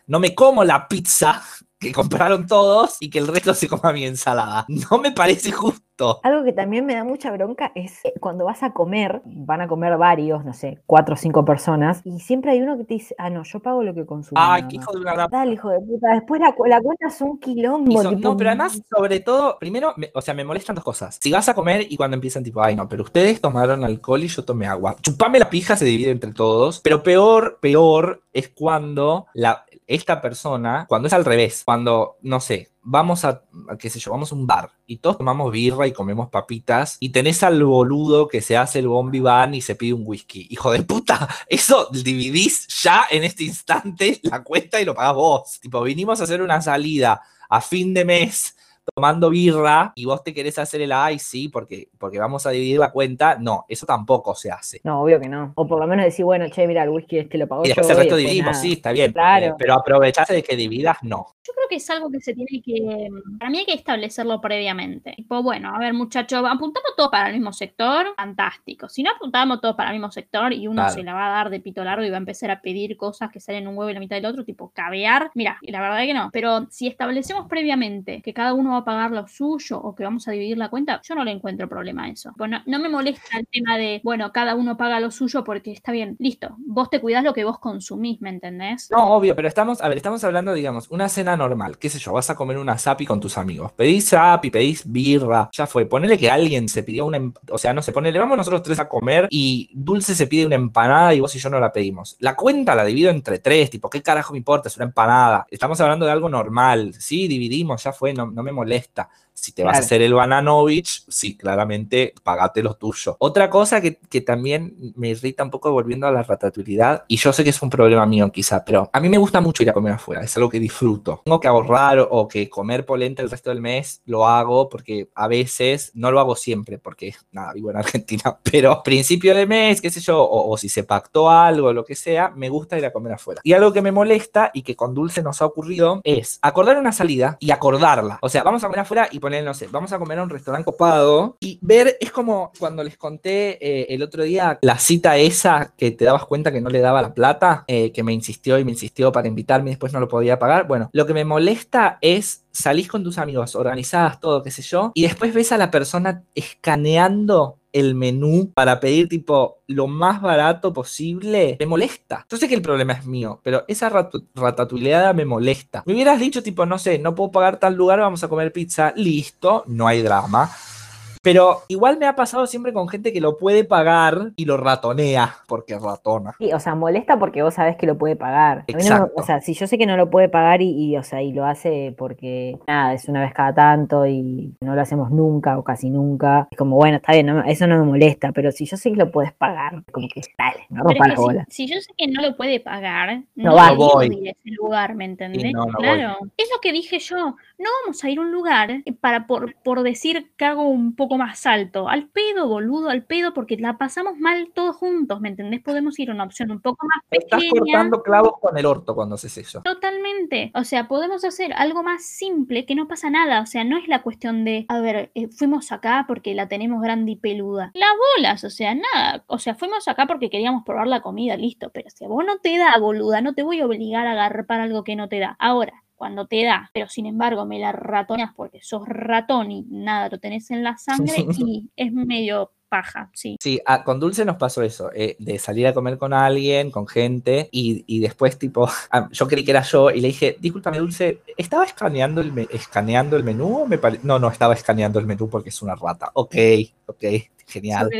no 0.06 0.18
me 0.20 0.34
como 0.34 0.64
la 0.64 0.88
pizza 0.88 1.42
que 1.80 1.92
compraron 1.92 2.46
todos 2.46 2.98
y 3.00 3.08
que 3.10 3.18
el 3.18 3.26
resto 3.26 3.54
se 3.54 3.66
coma 3.68 3.92
mi 3.92 4.04
ensalada. 4.04 4.66
No 4.68 4.98
me 4.98 5.10
parece 5.12 5.50
justo. 5.50 6.20
Algo 6.22 6.44
que 6.44 6.52
también 6.52 6.86
me 6.86 6.94
da 6.94 7.04
mucha 7.04 7.30
bronca 7.30 7.72
es 7.74 8.00
cuando 8.20 8.44
vas 8.46 8.62
a 8.62 8.72
comer, 8.72 9.20
van 9.24 9.60
a 9.60 9.68
comer 9.68 9.98
varios, 9.98 10.44
no 10.46 10.54
sé, 10.54 10.78
cuatro 10.86 11.14
o 11.14 11.16
cinco 11.18 11.44
personas, 11.44 12.00
y 12.04 12.20
siempre 12.20 12.52
hay 12.52 12.62
uno 12.62 12.78
que 12.78 12.84
te 12.84 12.94
dice, 12.94 13.14
ah, 13.18 13.28
no, 13.28 13.42
yo 13.44 13.60
pago 13.60 13.82
lo 13.82 13.92
que 13.94 14.06
consumo. 14.06 14.40
Ay, 14.42 14.62
qué 14.68 14.76
más". 14.76 14.84
hijo 14.86 14.92
de 14.94 15.00
una 15.00 15.28
Dale, 15.28 15.52
hijo 15.54 15.68
de 15.70 15.80
puta. 15.80 16.14
Después 16.14 16.40
la, 16.40 16.54
la 16.68 16.80
cuenta 16.80 17.08
es 17.08 17.20
un 17.20 17.38
quilombo. 17.38 18.02
so- 18.02 18.08
tipo, 18.10 18.20
no, 18.30 18.36
pero 18.36 18.50
además, 18.50 18.80
sobre 18.94 19.20
todo, 19.20 19.58
primero, 19.58 19.92
me- 19.96 20.10
o 20.14 20.20
sea, 20.22 20.32
me 20.34 20.44
molestan 20.44 20.74
dos 20.74 20.84
cosas. 20.84 21.18
Si 21.20 21.30
vas 21.32 21.48
a 21.50 21.54
comer 21.54 21.86
y 21.90 21.96
cuando 21.96 22.14
empiezan, 22.14 22.42
tipo, 22.44 22.62
ay, 22.62 22.76
no, 22.76 22.88
pero 22.88 23.02
ustedes 23.02 23.40
tomaron 23.40 23.84
alcohol 23.84 24.22
y 24.24 24.28
yo 24.28 24.42
tomé 24.44 24.66
agua. 24.66 24.96
Chupame 25.02 25.38
la 25.38 25.50
pija, 25.50 25.76
se 25.76 25.84
divide 25.84 26.10
entre 26.12 26.32
todos. 26.32 26.80
Pero 26.80 27.02
peor, 27.02 27.58
peor 27.60 28.22
es 28.32 28.48
cuando 28.48 29.26
la, 29.34 29.64
esta 29.90 30.20
persona, 30.20 30.86
cuando 30.88 31.08
es 31.08 31.12
al 31.12 31.24
revés, 31.24 31.62
cuando, 31.64 32.16
no 32.22 32.38
sé, 32.38 32.70
vamos 32.80 33.24
a, 33.24 33.42
qué 33.76 33.90
sé 33.90 33.98
yo, 33.98 34.12
vamos 34.12 34.30
a 34.30 34.36
un 34.36 34.46
bar 34.46 34.70
y 34.86 34.98
todos 34.98 35.18
tomamos 35.18 35.50
birra 35.50 35.84
y 35.88 35.92
comemos 35.92 36.28
papitas 36.28 36.96
y 37.00 37.08
tenés 37.08 37.42
al 37.42 37.62
boludo 37.64 38.28
que 38.28 38.40
se 38.40 38.56
hace 38.56 38.78
el 38.78 38.86
bombi 38.86 39.18
van 39.18 39.52
y 39.56 39.60
se 39.60 39.74
pide 39.74 39.94
un 39.94 40.02
whisky. 40.04 40.46
Hijo 40.48 40.70
de 40.70 40.82
puta, 40.82 41.28
eso 41.48 41.88
dividís 41.90 42.68
ya 42.82 43.06
en 43.10 43.24
este 43.24 43.42
instante 43.42 44.20
la 44.22 44.44
cuenta 44.44 44.80
y 44.80 44.84
lo 44.84 44.94
pagás 44.94 45.14
vos. 45.14 45.60
Tipo, 45.60 45.82
vinimos 45.82 46.20
a 46.20 46.24
hacer 46.24 46.40
una 46.40 46.62
salida 46.62 47.20
a 47.48 47.60
fin 47.60 47.92
de 47.92 48.04
mes 48.04 48.54
tomando 49.00 49.30
birra 49.30 49.92
y 49.94 50.04
vos 50.04 50.22
te 50.22 50.34
querés 50.34 50.58
hacer 50.58 50.82
el 50.82 50.92
ay, 50.92 51.18
sí, 51.18 51.48
porque, 51.48 51.88
porque 51.98 52.18
vamos 52.18 52.44
a 52.46 52.50
dividir 52.50 52.78
la 52.78 52.90
cuenta. 52.92 53.36
No, 53.40 53.64
eso 53.66 53.86
tampoco 53.86 54.34
se 54.34 54.50
hace. 54.50 54.82
No, 54.84 55.00
obvio 55.02 55.18
que 55.18 55.26
no. 55.28 55.52
O 55.56 55.66
por 55.66 55.80
lo 55.80 55.86
menos 55.86 56.04
decir, 56.04 56.26
bueno, 56.26 56.46
che, 56.50 56.66
mira, 56.66 56.82
el 56.82 56.90
whisky 56.90 57.16
este 57.18 57.38
lo 57.38 57.46
pago 57.48 57.62
Y 57.64 57.68
yo. 57.68 57.74
después 57.74 57.88
el 57.90 57.96
resto 57.96 58.18
y 58.18 58.22
dividimos, 58.24 58.52
nada. 58.52 58.62
sí, 58.62 58.72
está 58.72 58.92
bien. 58.92 59.12
Claro. 59.12 59.46
eh, 59.46 59.54
pero 59.58 59.72
aprovecharse 59.74 60.34
de 60.34 60.42
que 60.42 60.54
dividas, 60.54 60.98
no. 61.02 61.26
Yo 61.42 61.54
creo 61.54 61.66
que 61.70 61.76
es 61.76 61.88
algo 61.90 62.10
que 62.10 62.20
se 62.20 62.34
tiene 62.34 62.60
que. 62.62 63.08
Para 63.38 63.50
mí 63.50 63.58
hay 63.58 63.64
que 63.64 63.72
establecerlo 63.72 64.38
previamente. 64.40 65.14
Tipo, 65.16 65.42
bueno, 65.42 65.74
a 65.74 65.78
ver, 65.78 65.94
muchachos, 65.94 66.40
apuntamos 66.46 66.92
todos 66.96 67.08
para 67.10 67.28
el 67.28 67.34
mismo 67.34 67.52
sector, 67.54 68.08
fantástico. 68.16 68.88
Si 68.90 69.02
no 69.02 69.10
apuntamos 69.12 69.60
todos 69.62 69.74
para 69.76 69.88
el 69.90 69.94
mismo 69.96 70.10
sector 70.10 70.52
y 70.52 70.66
uno 70.68 70.82
Claro. 70.82 70.94
se 70.94 71.02
la 71.02 71.14
va 71.14 71.26
a 71.26 71.30
dar 71.30 71.50
de 71.50 71.60
pito 71.60 71.82
largo 71.82 72.04
y 72.04 72.10
va 72.10 72.16
a 72.16 72.18
empezar 72.18 72.50
a 72.50 72.60
pedir 72.60 72.96
cosas 72.98 73.30
que 73.30 73.40
salen 73.40 73.66
un 73.66 73.76
huevo 73.78 73.90
y 73.90 73.94
la 73.94 74.00
mitad 74.00 74.16
del 74.16 74.26
otro, 74.26 74.44
tipo 74.44 74.70
cavear, 74.74 75.30
mira, 75.34 75.58
y 75.62 75.72
la 75.72 75.80
verdad 75.80 76.02
es 76.02 76.06
que 76.08 76.14
no. 76.14 76.28
Pero 76.32 76.66
si 76.70 76.86
establecemos 76.86 77.46
previamente 77.48 78.20
que 78.22 78.34
cada 78.34 78.52
uno 78.54 78.72
va 78.72 78.78
a 78.78 78.84
pagar 78.90 79.12
lo 79.12 79.28
suyo 79.28 79.80
o 79.80 79.94
que 79.94 80.02
vamos 80.02 80.26
a 80.26 80.32
dividir 80.32 80.58
la 80.58 80.68
cuenta, 80.68 81.00
yo 81.04 81.14
no 81.14 81.22
le 81.22 81.30
encuentro 81.30 81.68
problema 81.68 82.04
a 82.04 82.08
eso. 82.08 82.32
Bueno, 82.36 82.60
no 82.66 82.80
me 82.80 82.88
molesta 82.88 83.38
el 83.38 83.46
tema 83.46 83.78
de, 83.78 84.00
bueno, 84.02 84.32
cada 84.32 84.56
uno 84.56 84.76
paga 84.76 84.98
lo 84.98 85.12
suyo 85.12 85.44
porque 85.44 85.70
está 85.70 85.92
bien, 85.92 86.16
listo, 86.18 86.56
vos 86.58 86.90
te 86.90 87.00
cuidás 87.00 87.22
lo 87.22 87.32
que 87.32 87.44
vos 87.44 87.60
consumís, 87.60 88.20
¿me 88.20 88.30
entendés? 88.30 88.88
No, 88.90 89.14
obvio, 89.14 89.36
pero 89.36 89.46
estamos, 89.46 89.80
a 89.80 89.86
ver, 89.86 89.96
estamos 89.96 90.24
hablando, 90.24 90.54
digamos, 90.54 90.90
una 90.90 91.08
cena 91.08 91.36
normal, 91.36 91.78
qué 91.78 91.88
sé 91.88 92.00
yo, 92.00 92.12
vas 92.12 92.30
a 92.30 92.34
comer 92.34 92.58
una 92.58 92.78
zapi 92.78 93.06
con 93.06 93.20
tus 93.20 93.38
amigos, 93.38 93.70
pedís 93.72 94.08
zapi, 94.08 94.50
pedís 94.50 94.82
birra, 94.90 95.48
ya 95.52 95.68
fue, 95.68 95.86
ponele 95.86 96.18
que 96.18 96.28
alguien 96.28 96.68
se 96.68 96.82
pidió 96.82 97.06
una, 97.06 97.20
o 97.48 97.58
sea, 97.58 97.72
no 97.72 97.82
sé, 97.82 97.92
ponele, 97.92 98.18
vamos 98.18 98.38
nosotros 98.38 98.64
tres 98.64 98.80
a 98.80 98.88
comer 98.88 99.28
y 99.30 99.70
Dulce 99.72 100.16
se 100.16 100.26
pide 100.26 100.46
una 100.46 100.56
empanada 100.56 101.14
y 101.14 101.20
vos 101.20 101.36
y 101.36 101.38
yo 101.38 101.48
no 101.48 101.60
la 101.60 101.70
pedimos. 101.70 102.16
La 102.18 102.34
cuenta 102.34 102.74
la 102.74 102.84
divido 102.84 103.10
entre 103.10 103.38
tres, 103.38 103.70
tipo, 103.70 103.88
¿qué 103.88 104.02
carajo 104.02 104.32
me 104.32 104.38
importa? 104.38 104.68
Es 104.68 104.76
una 104.76 104.86
empanada. 104.86 105.46
Estamos 105.48 105.80
hablando 105.80 106.06
de 106.06 106.12
algo 106.12 106.28
normal, 106.28 106.92
sí, 106.98 107.28
dividimos, 107.28 107.84
ya 107.84 107.92
fue, 107.92 108.12
no, 108.12 108.26
no 108.26 108.42
me 108.42 108.50
molesta 108.50 108.79
esta 108.80 109.08
si 109.34 109.52
te 109.52 109.62
vas 109.62 109.70
a 109.70 109.72
Claro. 109.74 109.84
hacer 109.86 110.02
el 110.02 110.14
Bananovich, 110.14 111.04
sí, 111.08 111.36
claramente 111.36 112.14
pagate 112.22 112.62
lo 112.62 112.74
tuyo. 112.74 113.16
Otra 113.20 113.48
cosa 113.48 113.80
que, 113.80 113.98
que 114.10 114.20
también 114.20 114.74
me 114.96 115.08
irrita 115.10 115.42
un 115.42 115.50
poco 115.50 115.70
volviendo 115.72 116.06
a 116.06 116.12
la 116.12 116.22
ratatouilidad, 116.22 117.04
y 117.08 117.16
yo 117.16 117.32
sé 117.32 117.42
que 117.44 117.50
es 117.50 117.62
un 117.62 117.70
problema 117.70 118.04
mío 118.06 118.30
quizá, 118.30 118.64
pero 118.64 118.90
a 118.92 119.00
mí 119.00 119.08
me 119.08 119.18
gusta 119.18 119.40
mucho 119.40 119.62
ir 119.62 119.70
a 119.70 119.72
comer 119.72 119.94
afuera, 119.94 120.22
es 120.22 120.36
algo 120.36 120.48
que 120.50 120.60
disfruto. 120.60 121.22
Tengo 121.24 121.40
que 121.40 121.48
ahorrar 121.48 122.06
o 122.10 122.28
que 122.28 122.50
comer 122.50 122.84
polenta 122.84 123.22
el 123.22 123.30
resto 123.30 123.50
del 123.50 123.60
mes, 123.60 124.02
lo 124.04 124.26
hago 124.26 124.68
porque 124.68 125.08
a 125.14 125.26
veces, 125.28 125.90
no 125.94 126.10
lo 126.10 126.20
hago 126.20 126.36
siempre, 126.36 126.78
porque 126.78 127.14
nada, 127.32 127.52
vivo 127.54 127.70
en 127.70 127.76
Argentina, 127.78 128.38
pero 128.50 128.82
principio 128.82 129.34
de 129.34 129.46
mes, 129.46 129.80
qué 129.80 129.90
sé 129.90 130.00
yo, 130.00 130.22
o, 130.22 130.50
o 130.52 130.56
si 130.58 130.68
se 130.68 130.84
pactó 130.84 131.30
algo, 131.30 131.72
lo 131.72 131.84
que 131.84 131.94
sea, 131.94 132.30
me 132.36 132.48
gusta 132.50 132.76
ir 132.78 132.84
a 132.84 132.92
comer 132.92 133.12
afuera. 133.14 133.40
Y 133.44 133.52
algo 133.54 133.72
que 133.72 133.80
me 133.82 133.92
molesta 133.92 134.50
y 134.52 134.62
que 134.62 134.76
con 134.76 134.94
Dulce 134.94 135.22
nos 135.22 135.40
ha 135.40 135.46
ocurrido 135.46 136.00
es 136.04 136.38
acordar 136.42 136.76
una 136.78 136.92
salida 136.92 137.36
y 137.40 137.50
acordarla. 137.52 138.18
O 138.22 138.28
sea, 138.28 138.42
vamos 138.42 138.62
a 138.62 138.66
comer 138.66 138.80
afuera 138.80 139.08
y 139.10 139.18
poner, 139.18 139.29
no 139.30 139.54
sé, 139.54 139.68
vamos 139.70 139.92
a 139.92 139.98
comer 139.98 140.18
a 140.18 140.22
un 140.22 140.30
restaurante 140.30 140.64
copado 140.64 141.36
y 141.40 141.58
ver, 141.62 141.96
es 142.00 142.10
como 142.10 142.52
cuando 142.58 142.82
les 142.82 142.96
conté 142.96 143.58
eh, 143.64 143.86
el 143.90 144.02
otro 144.02 144.24
día 144.24 144.58
la 144.62 144.78
cita 144.78 145.16
esa 145.16 145.72
que 145.76 145.90
te 145.92 146.04
dabas 146.04 146.26
cuenta 146.26 146.52
que 146.52 146.60
no 146.60 146.70
le 146.70 146.80
daba 146.80 147.02
la 147.02 147.14
plata, 147.14 147.64
eh, 147.66 147.92
que 147.92 148.02
me 148.02 148.12
insistió 148.12 148.58
y 148.58 148.64
me 148.64 148.72
insistió 148.72 149.12
para 149.12 149.28
invitarme 149.28 149.70
y 149.70 149.72
después 149.72 149.92
no 149.92 150.00
lo 150.00 150.08
podía 150.08 150.38
pagar. 150.38 150.66
Bueno, 150.66 150.90
lo 150.92 151.06
que 151.06 151.14
me 151.14 151.24
molesta 151.24 151.98
es 152.00 152.44
salís 152.52 152.88
con 152.88 153.04
tus 153.04 153.18
amigos, 153.18 153.54
organizadas 153.54 154.20
todo, 154.20 154.42
qué 154.42 154.50
sé 154.50 154.62
yo, 154.62 154.92
y 154.94 155.02
después 155.02 155.32
ves 155.32 155.52
a 155.52 155.58
la 155.58 155.70
persona 155.70 156.24
escaneando 156.34 157.59
el 157.72 157.94
menú 157.94 158.50
para 158.54 158.80
pedir 158.80 159.08
tipo 159.08 159.58
lo 159.66 159.86
más 159.86 160.20
barato 160.20 160.72
posible, 160.72 161.56
me 161.60 161.66
molesta. 161.66 162.26
Yo 162.28 162.36
sé 162.36 162.48
que 162.48 162.54
el 162.54 162.62
problema 162.62 162.92
es 162.94 163.06
mío, 163.06 163.40
pero 163.42 163.64
esa 163.68 163.88
rat- 163.88 164.14
ratatuileada 164.34 165.12
me 165.12 165.24
molesta. 165.24 165.82
Me 165.86 165.94
hubieras 165.94 166.18
dicho 166.20 166.42
tipo, 166.42 166.66
no 166.66 166.78
sé, 166.78 166.98
no 166.98 167.14
puedo 167.14 167.30
pagar 167.30 167.58
tal 167.58 167.74
lugar, 167.74 168.00
vamos 168.00 168.22
a 168.24 168.28
comer 168.28 168.52
pizza, 168.52 168.92
listo, 168.96 169.64
no 169.66 169.86
hay 169.86 170.02
drama. 170.02 170.50
Pero 171.22 171.58
igual 171.68 171.98
me 171.98 172.06
ha 172.06 172.16
pasado 172.16 172.46
siempre 172.46 172.72
con 172.72 172.88
gente 172.88 173.12
que 173.12 173.20
lo 173.20 173.36
puede 173.36 173.64
pagar 173.64 174.32
y 174.36 174.46
lo 174.46 174.56
ratonea, 174.56 175.34
porque 175.46 175.78
ratona. 175.78 176.34
Sí, 176.38 176.50
o 176.52 176.58
sea, 176.60 176.74
molesta 176.74 177.18
porque 177.18 177.42
vos 177.42 177.54
sabés 177.54 177.76
que 177.76 177.86
lo 177.86 177.98
puede 177.98 178.16
pagar. 178.16 178.64
A 178.68 178.72
no 178.72 178.78
Exacto. 178.78 179.12
o 179.16 179.22
sea, 179.22 179.40
si 179.42 179.52
yo 179.54 179.66
sé 179.66 179.76
que 179.76 179.84
no 179.86 179.96
lo 179.98 180.08
puede 180.08 180.28
pagar 180.30 180.62
y, 180.62 180.70
y, 180.70 180.96
o 180.96 181.02
sea, 181.02 181.22
y 181.22 181.32
lo 181.32 181.44
hace 181.44 181.94
porque 181.98 182.58
nada, 182.66 182.94
es 182.94 183.06
una 183.08 183.20
vez 183.20 183.34
cada 183.34 183.54
tanto 183.54 184.06
y 184.06 184.54
no 184.62 184.74
lo 184.74 184.80
hacemos 184.80 185.10
nunca 185.10 185.58
o 185.58 185.64
casi 185.64 185.90
nunca, 185.90 186.48
es 186.50 186.56
como, 186.56 186.76
bueno, 186.76 186.96
está 186.96 187.12
bien, 187.12 187.26
no 187.26 187.34
me- 187.34 187.52
eso 187.52 187.66
no 187.66 187.78
me 187.78 187.84
molesta, 187.84 188.32
pero 188.32 188.50
si 188.50 188.64
yo 188.64 188.76
sé 188.78 188.90
que 188.90 188.96
lo 188.96 189.10
puedes 189.10 189.32
pagar, 189.34 189.82
como 189.92 190.08
que 190.08 190.22
dale, 190.38 190.66
no 190.70 190.84
Pero 190.84 190.88
rompa 190.88 191.04
es 191.06 191.10
la 191.14 191.20
bola. 191.20 191.46
si, 191.50 191.66
si 191.66 191.74
yo 191.74 191.80
sé 191.80 191.92
que 191.98 192.06
no 192.08 192.22
lo 192.22 192.34
puede 192.36 192.60
pagar, 192.60 193.24
No 193.34 193.50
no, 193.50 193.56
va. 193.56 193.72
voy. 193.72 194.08
digo 194.08 194.22
ir 194.22 194.28
a 194.28 194.30
ese 194.32 194.50
lugar, 194.52 194.94
¿me 194.94 195.04
entendés? 195.04 195.52
no, 195.52 195.66
no 195.66 195.72
claro. 195.78 196.16
Es 196.38 196.48
lo 196.54 196.60
que 196.62 196.72
dije 196.72 196.98
yo. 196.98 197.36
No 197.58 197.68
vamos 197.84 198.02
a 198.04 198.08
ir 198.08 198.18
a 198.18 198.22
un 198.22 198.32
lugar 198.32 198.82
para 199.02 199.26
por, 199.26 199.54
por 199.62 199.82
decir 199.82 200.32
que 200.38 200.46
hago 200.46 200.62
un 200.66 200.96
poco 200.96 201.09
poco 201.10 201.18
más 201.18 201.44
alto. 201.44 201.88
Al 201.88 202.06
pedo, 202.06 202.46
boludo, 202.46 202.88
al 202.88 203.02
pedo, 203.02 203.34
porque 203.34 203.56
la 203.56 203.76
pasamos 203.76 204.16
mal 204.18 204.52
todos 204.54 204.76
juntos, 204.76 205.20
¿me 205.20 205.28
entendés? 205.28 205.60
Podemos 205.60 205.98
ir 205.98 206.10
a 206.10 206.14
una 206.14 206.22
opción 206.22 206.52
un 206.52 206.60
poco 206.60 206.86
más 206.86 207.02
pequeña. 207.08 207.42
Estás 207.42 207.58
cortando 207.58 208.02
clavos 208.04 208.34
con 208.40 208.56
el 208.56 208.64
orto 208.64 208.94
cuando 208.94 209.16
haces 209.16 209.36
eso. 209.38 209.60
Totalmente. 209.62 210.52
O 210.54 210.62
sea, 210.62 210.86
podemos 210.86 211.24
hacer 211.24 211.52
algo 211.54 211.82
más 211.82 212.04
simple 212.04 212.64
que 212.64 212.76
no 212.76 212.86
pasa 212.86 213.10
nada. 213.10 213.40
O 213.40 213.46
sea, 213.46 213.64
no 213.64 213.76
es 213.76 213.88
la 213.88 214.02
cuestión 214.02 214.44
de, 214.44 214.66
a 214.68 214.78
ver, 214.78 215.10
eh, 215.16 215.26
fuimos 215.28 215.72
acá 215.72 216.04
porque 216.06 216.34
la 216.34 216.46
tenemos 216.46 216.80
grande 216.80 217.12
y 217.12 217.16
peluda. 217.16 217.72
Las 217.74 217.90
bolas, 218.16 218.44
o 218.44 218.50
sea, 218.50 218.76
nada. 218.76 219.24
O 219.26 219.40
sea, 219.40 219.56
fuimos 219.56 219.88
acá 219.88 220.06
porque 220.06 220.30
queríamos 220.30 220.62
probar 220.64 220.86
la 220.86 221.00
comida, 221.00 221.36
listo. 221.36 221.70
Pero 221.70 221.90
si 221.90 222.04
a 222.04 222.08
vos 222.08 222.24
no 222.24 222.38
te 222.38 222.56
da, 222.56 222.78
boluda, 222.78 223.20
no 223.20 223.34
te 223.34 223.42
voy 223.42 223.60
a 223.60 223.66
obligar 223.66 224.06
a 224.06 224.12
agarrar 224.12 224.60
algo 224.60 224.84
que 224.84 224.94
no 224.94 225.08
te 225.08 225.18
da. 225.18 225.34
Ahora, 225.40 225.82
cuando 226.00 226.26
te 226.26 226.42
da, 226.44 226.70
pero 226.72 226.88
sin 226.88 227.04
embargo 227.04 227.44
me 227.44 227.58
la 227.58 227.72
ratoneas 227.72 228.32
porque 228.34 228.62
sos 228.62 228.88
ratón 228.88 229.50
y 229.50 229.66
nada, 229.68 230.08
lo 230.08 230.18
tenés 230.18 230.50
en 230.50 230.64
la 230.64 230.78
sangre 230.78 231.12
y 231.38 231.68
es 231.76 231.92
medio 231.92 232.52
paja, 232.70 233.10
sí. 233.12 233.36
Sí, 233.38 233.60
con 233.84 234.00
Dulce 234.00 234.24
nos 234.24 234.36
pasó 234.36 234.62
eso, 234.62 234.90
eh, 234.94 235.16
de 235.18 235.38
salir 235.38 235.66
a 235.66 235.74
comer 235.74 235.98
con 235.98 236.14
alguien, 236.14 236.70
con 236.70 236.88
gente, 236.88 237.50
y, 237.52 238.00
después 238.00 238.38
tipo, 238.38 238.66
yo 239.12 239.28
creí 239.28 239.44
que 239.44 239.50
era 239.50 239.60
yo 239.60 239.90
y 239.90 240.00
le 240.00 240.08
dije, 240.08 240.38
discúlpame 240.40 240.78
Dulce, 240.78 241.20
¿estaba 241.36 241.66
escaneando 241.66 242.22
el, 242.22 242.48
escaneando 242.50 243.18
el 243.18 243.22
menú? 243.22 243.66
Me 243.66 243.78
no, 244.02 244.18
no 244.18 244.30
estaba 244.30 244.54
escaneando 244.54 245.00
el 245.00 245.06
menú 245.06 245.28
porque 245.28 245.50
es 245.50 245.60
una 245.60 245.74
rata. 245.74 246.10
Ok, 246.14 246.34
ok, 246.86 247.04
genial. 247.46 247.90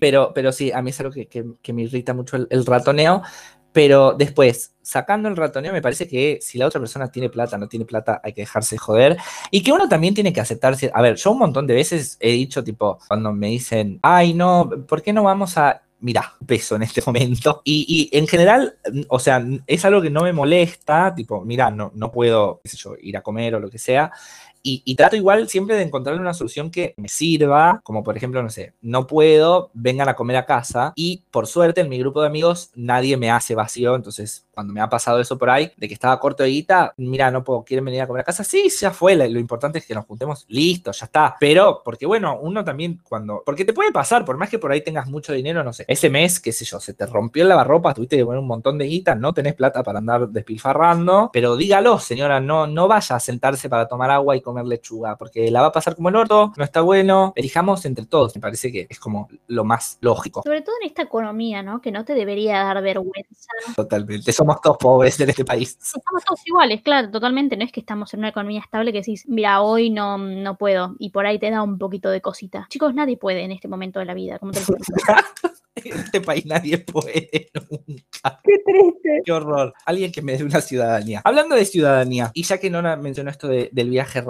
Pero, 0.00 0.32
pero 0.32 0.52
sí, 0.52 0.70
a 0.70 0.80
mí 0.82 0.90
es 0.90 1.00
algo 1.00 1.12
que, 1.12 1.72
me 1.72 1.82
irrita 1.82 2.14
mucho 2.14 2.36
el 2.48 2.64
ratoneo, 2.64 3.22
pero 3.72 4.12
después, 4.12 4.74
sacando 4.82 5.28
el 5.28 5.36
ratoneo, 5.36 5.72
me 5.72 5.82
parece 5.82 6.06
que 6.06 6.38
si 6.40 6.58
la 6.58 6.66
otra 6.66 6.80
persona 6.80 7.10
tiene 7.10 7.30
plata, 7.30 7.56
no 7.58 7.68
tiene 7.68 7.84
plata, 7.84 8.20
hay 8.22 8.32
que 8.32 8.42
dejarse 8.42 8.76
joder. 8.76 9.16
Y 9.50 9.62
que 9.62 9.72
uno 9.72 9.88
también 9.88 10.14
tiene 10.14 10.32
que 10.32 10.40
aceptarse. 10.40 10.90
A 10.94 11.02
ver, 11.02 11.16
yo 11.16 11.30
un 11.32 11.38
montón 11.38 11.66
de 11.66 11.74
veces 11.74 12.16
he 12.20 12.32
dicho, 12.32 12.62
tipo, 12.62 12.98
cuando 13.08 13.32
me 13.32 13.48
dicen, 13.48 13.98
ay, 14.02 14.34
no, 14.34 14.68
¿por 14.86 15.02
qué 15.02 15.12
no 15.12 15.22
vamos 15.22 15.56
a 15.56 15.82
mira, 16.02 16.34
peso 16.46 16.76
en 16.76 16.82
este 16.82 17.00
momento. 17.06 17.62
Y, 17.64 18.10
en 18.12 18.26
general, 18.26 18.76
o 19.08 19.18
sea, 19.18 19.42
es 19.66 19.84
algo 19.84 20.02
que 20.02 20.10
no 20.10 20.22
me 20.22 20.32
molesta, 20.32 21.14
tipo, 21.14 21.42
mira, 21.44 21.70
no, 21.70 21.92
no 21.94 22.12
puedo, 22.12 22.60
qué 22.62 22.76
yo, 22.76 22.94
ir 23.00 23.16
a 23.16 23.22
comer 23.22 23.54
o 23.54 23.60
lo 23.60 23.70
que 23.70 23.78
sea. 23.78 24.12
Y, 24.64 24.94
trato 24.94 25.16
igual 25.16 25.48
siempre 25.48 25.74
de 25.74 25.82
encontrar 25.82 26.18
una 26.20 26.34
solución 26.34 26.70
que 26.70 26.94
me 26.96 27.08
sirva, 27.08 27.80
como 27.82 28.04
por 28.04 28.16
ejemplo, 28.16 28.42
no 28.42 28.50
sé, 28.50 28.74
no 28.80 29.06
puedo, 29.06 29.70
vengan 29.74 30.08
a 30.08 30.14
comer 30.14 30.36
a 30.36 30.46
casa 30.46 30.92
y 30.94 31.24
por 31.30 31.48
suerte 31.48 31.80
en 31.80 31.88
mi 31.88 31.98
grupo 31.98 32.20
de 32.20 32.28
amigos 32.28 32.70
nadie 32.76 33.16
me 33.16 33.30
hace 33.30 33.56
vacío, 33.56 33.96
entonces 33.96 34.46
cuando 34.52 34.72
me 34.72 34.80
ha 34.80 34.88
pasado 34.88 35.18
eso 35.18 35.38
por 35.38 35.50
ahí, 35.50 35.72
de 35.76 35.88
que 35.88 35.94
estaba 35.94 36.20
corto 36.20 36.42
de 36.42 36.50
guita, 36.50 36.94
mira, 36.98 37.30
no 37.30 37.42
puedo, 37.42 37.64
quieren 37.64 37.84
venir 37.84 38.02
a 38.02 38.06
comer 38.06 38.20
a 38.20 38.24
casa, 38.24 38.44
sí, 38.44 38.68
ya 38.68 38.90
fue, 38.90 39.16
lo 39.16 39.40
importante 39.40 39.78
es 39.78 39.86
que 39.86 39.94
nos 39.94 40.04
juntemos, 40.04 40.44
listo, 40.48 40.92
ya 40.92 41.06
está, 41.06 41.36
pero 41.40 41.82
porque 41.84 42.06
bueno, 42.06 42.38
uno 42.40 42.62
también 42.62 43.00
cuando, 43.02 43.42
porque 43.44 43.64
te 43.64 43.72
puede 43.72 43.90
pasar, 43.90 44.24
por 44.24 44.36
más 44.36 44.48
que 44.48 44.58
por 44.58 44.70
ahí 44.70 44.82
tengas 44.82 45.08
mucho 45.08 45.32
dinero, 45.32 45.64
no 45.64 45.72
sé, 45.72 45.84
ese 45.88 46.10
mes, 46.10 46.38
qué 46.38 46.52
sé 46.52 46.64
yo, 46.64 46.78
se 46.78 46.94
te 46.94 47.06
rompió 47.06 47.42
el 47.42 47.48
lavarropa, 47.48 47.94
tuviste 47.94 48.16
que 48.16 48.24
poner 48.24 48.40
un 48.40 48.46
montón 48.46 48.78
de 48.78 48.84
guita, 48.84 49.14
no 49.14 49.32
tenés 49.32 49.54
plata 49.54 49.82
para 49.82 49.98
andar 49.98 50.28
despilfarrando, 50.28 51.30
pero 51.32 51.56
dígalo, 51.56 51.98
señora, 51.98 52.38
no, 52.38 52.66
no 52.66 52.86
vaya 52.86 53.16
a 53.16 53.20
sentarse 53.20 53.68
para 53.68 53.88
tomar 53.88 54.10
agua 54.10 54.36
y 54.36 54.40
comer 54.40 54.51
lechuga, 54.62 55.16
porque 55.16 55.50
la 55.50 55.60
va 55.60 55.68
a 55.68 55.72
pasar 55.72 55.96
como 55.96 56.08
el 56.08 56.16
orto, 56.16 56.52
no 56.56 56.64
está 56.64 56.80
bueno. 56.80 57.32
Elijamos 57.36 57.84
entre 57.84 58.06
todos, 58.06 58.34
me 58.34 58.40
parece 58.40 58.70
que 58.70 58.86
es 58.88 58.98
como 58.98 59.28
lo 59.46 59.64
más 59.64 59.98
lógico. 60.00 60.42
Sobre 60.42 60.62
todo 60.62 60.74
en 60.80 60.88
esta 60.88 61.02
economía, 61.02 61.62
¿no? 61.62 61.80
Que 61.80 61.90
no 61.90 62.04
te 62.04 62.14
debería 62.14 62.62
dar 62.64 62.82
vergüenza. 62.82 63.50
Totalmente, 63.76 64.32
somos 64.32 64.60
todos 64.60 64.76
pobres 64.78 65.18
en 65.20 65.30
este 65.30 65.44
país. 65.44 65.78
Estamos 65.80 66.24
todos 66.24 66.40
iguales, 66.46 66.82
claro, 66.82 67.10
totalmente. 67.10 67.56
No 67.56 67.64
es 67.64 67.72
que 67.72 67.80
estamos 67.80 68.12
en 68.14 68.20
una 68.20 68.28
economía 68.28 68.60
estable 68.60 68.92
que 68.92 68.98
decís, 68.98 69.24
mira, 69.28 69.62
hoy 69.62 69.90
no, 69.90 70.18
no 70.18 70.56
puedo, 70.56 70.94
y 70.98 71.10
por 71.10 71.26
ahí 71.26 71.38
te 71.38 71.50
da 71.50 71.62
un 71.62 71.78
poquito 71.78 72.10
de 72.10 72.20
cosita. 72.20 72.66
Chicos, 72.68 72.94
nadie 72.94 73.16
puede 73.16 73.42
en 73.42 73.52
este 73.52 73.68
momento 73.68 73.98
de 73.98 74.06
la 74.06 74.14
vida, 74.14 74.38
como 74.38 74.52
te 74.52 74.60
lo 74.60 74.66
En 75.74 75.98
este 76.00 76.20
país 76.20 76.44
nadie 76.44 76.78
puede 76.78 77.50
nunca. 77.54 78.40
Qué 78.44 78.58
triste. 78.58 79.22
Qué 79.24 79.32
horror. 79.32 79.72
Alguien 79.86 80.12
que 80.12 80.20
me 80.20 80.36
dé 80.36 80.44
una 80.44 80.60
ciudadanía. 80.60 81.22
Hablando 81.24 81.56
de 81.56 81.64
ciudadanía, 81.64 82.30
y 82.34 82.42
ya 82.42 82.58
que 82.58 82.68
Nona 82.70 82.96
mencionó 82.96 83.30
esto 83.30 83.48
del 83.48 83.90
viaje 83.90 84.20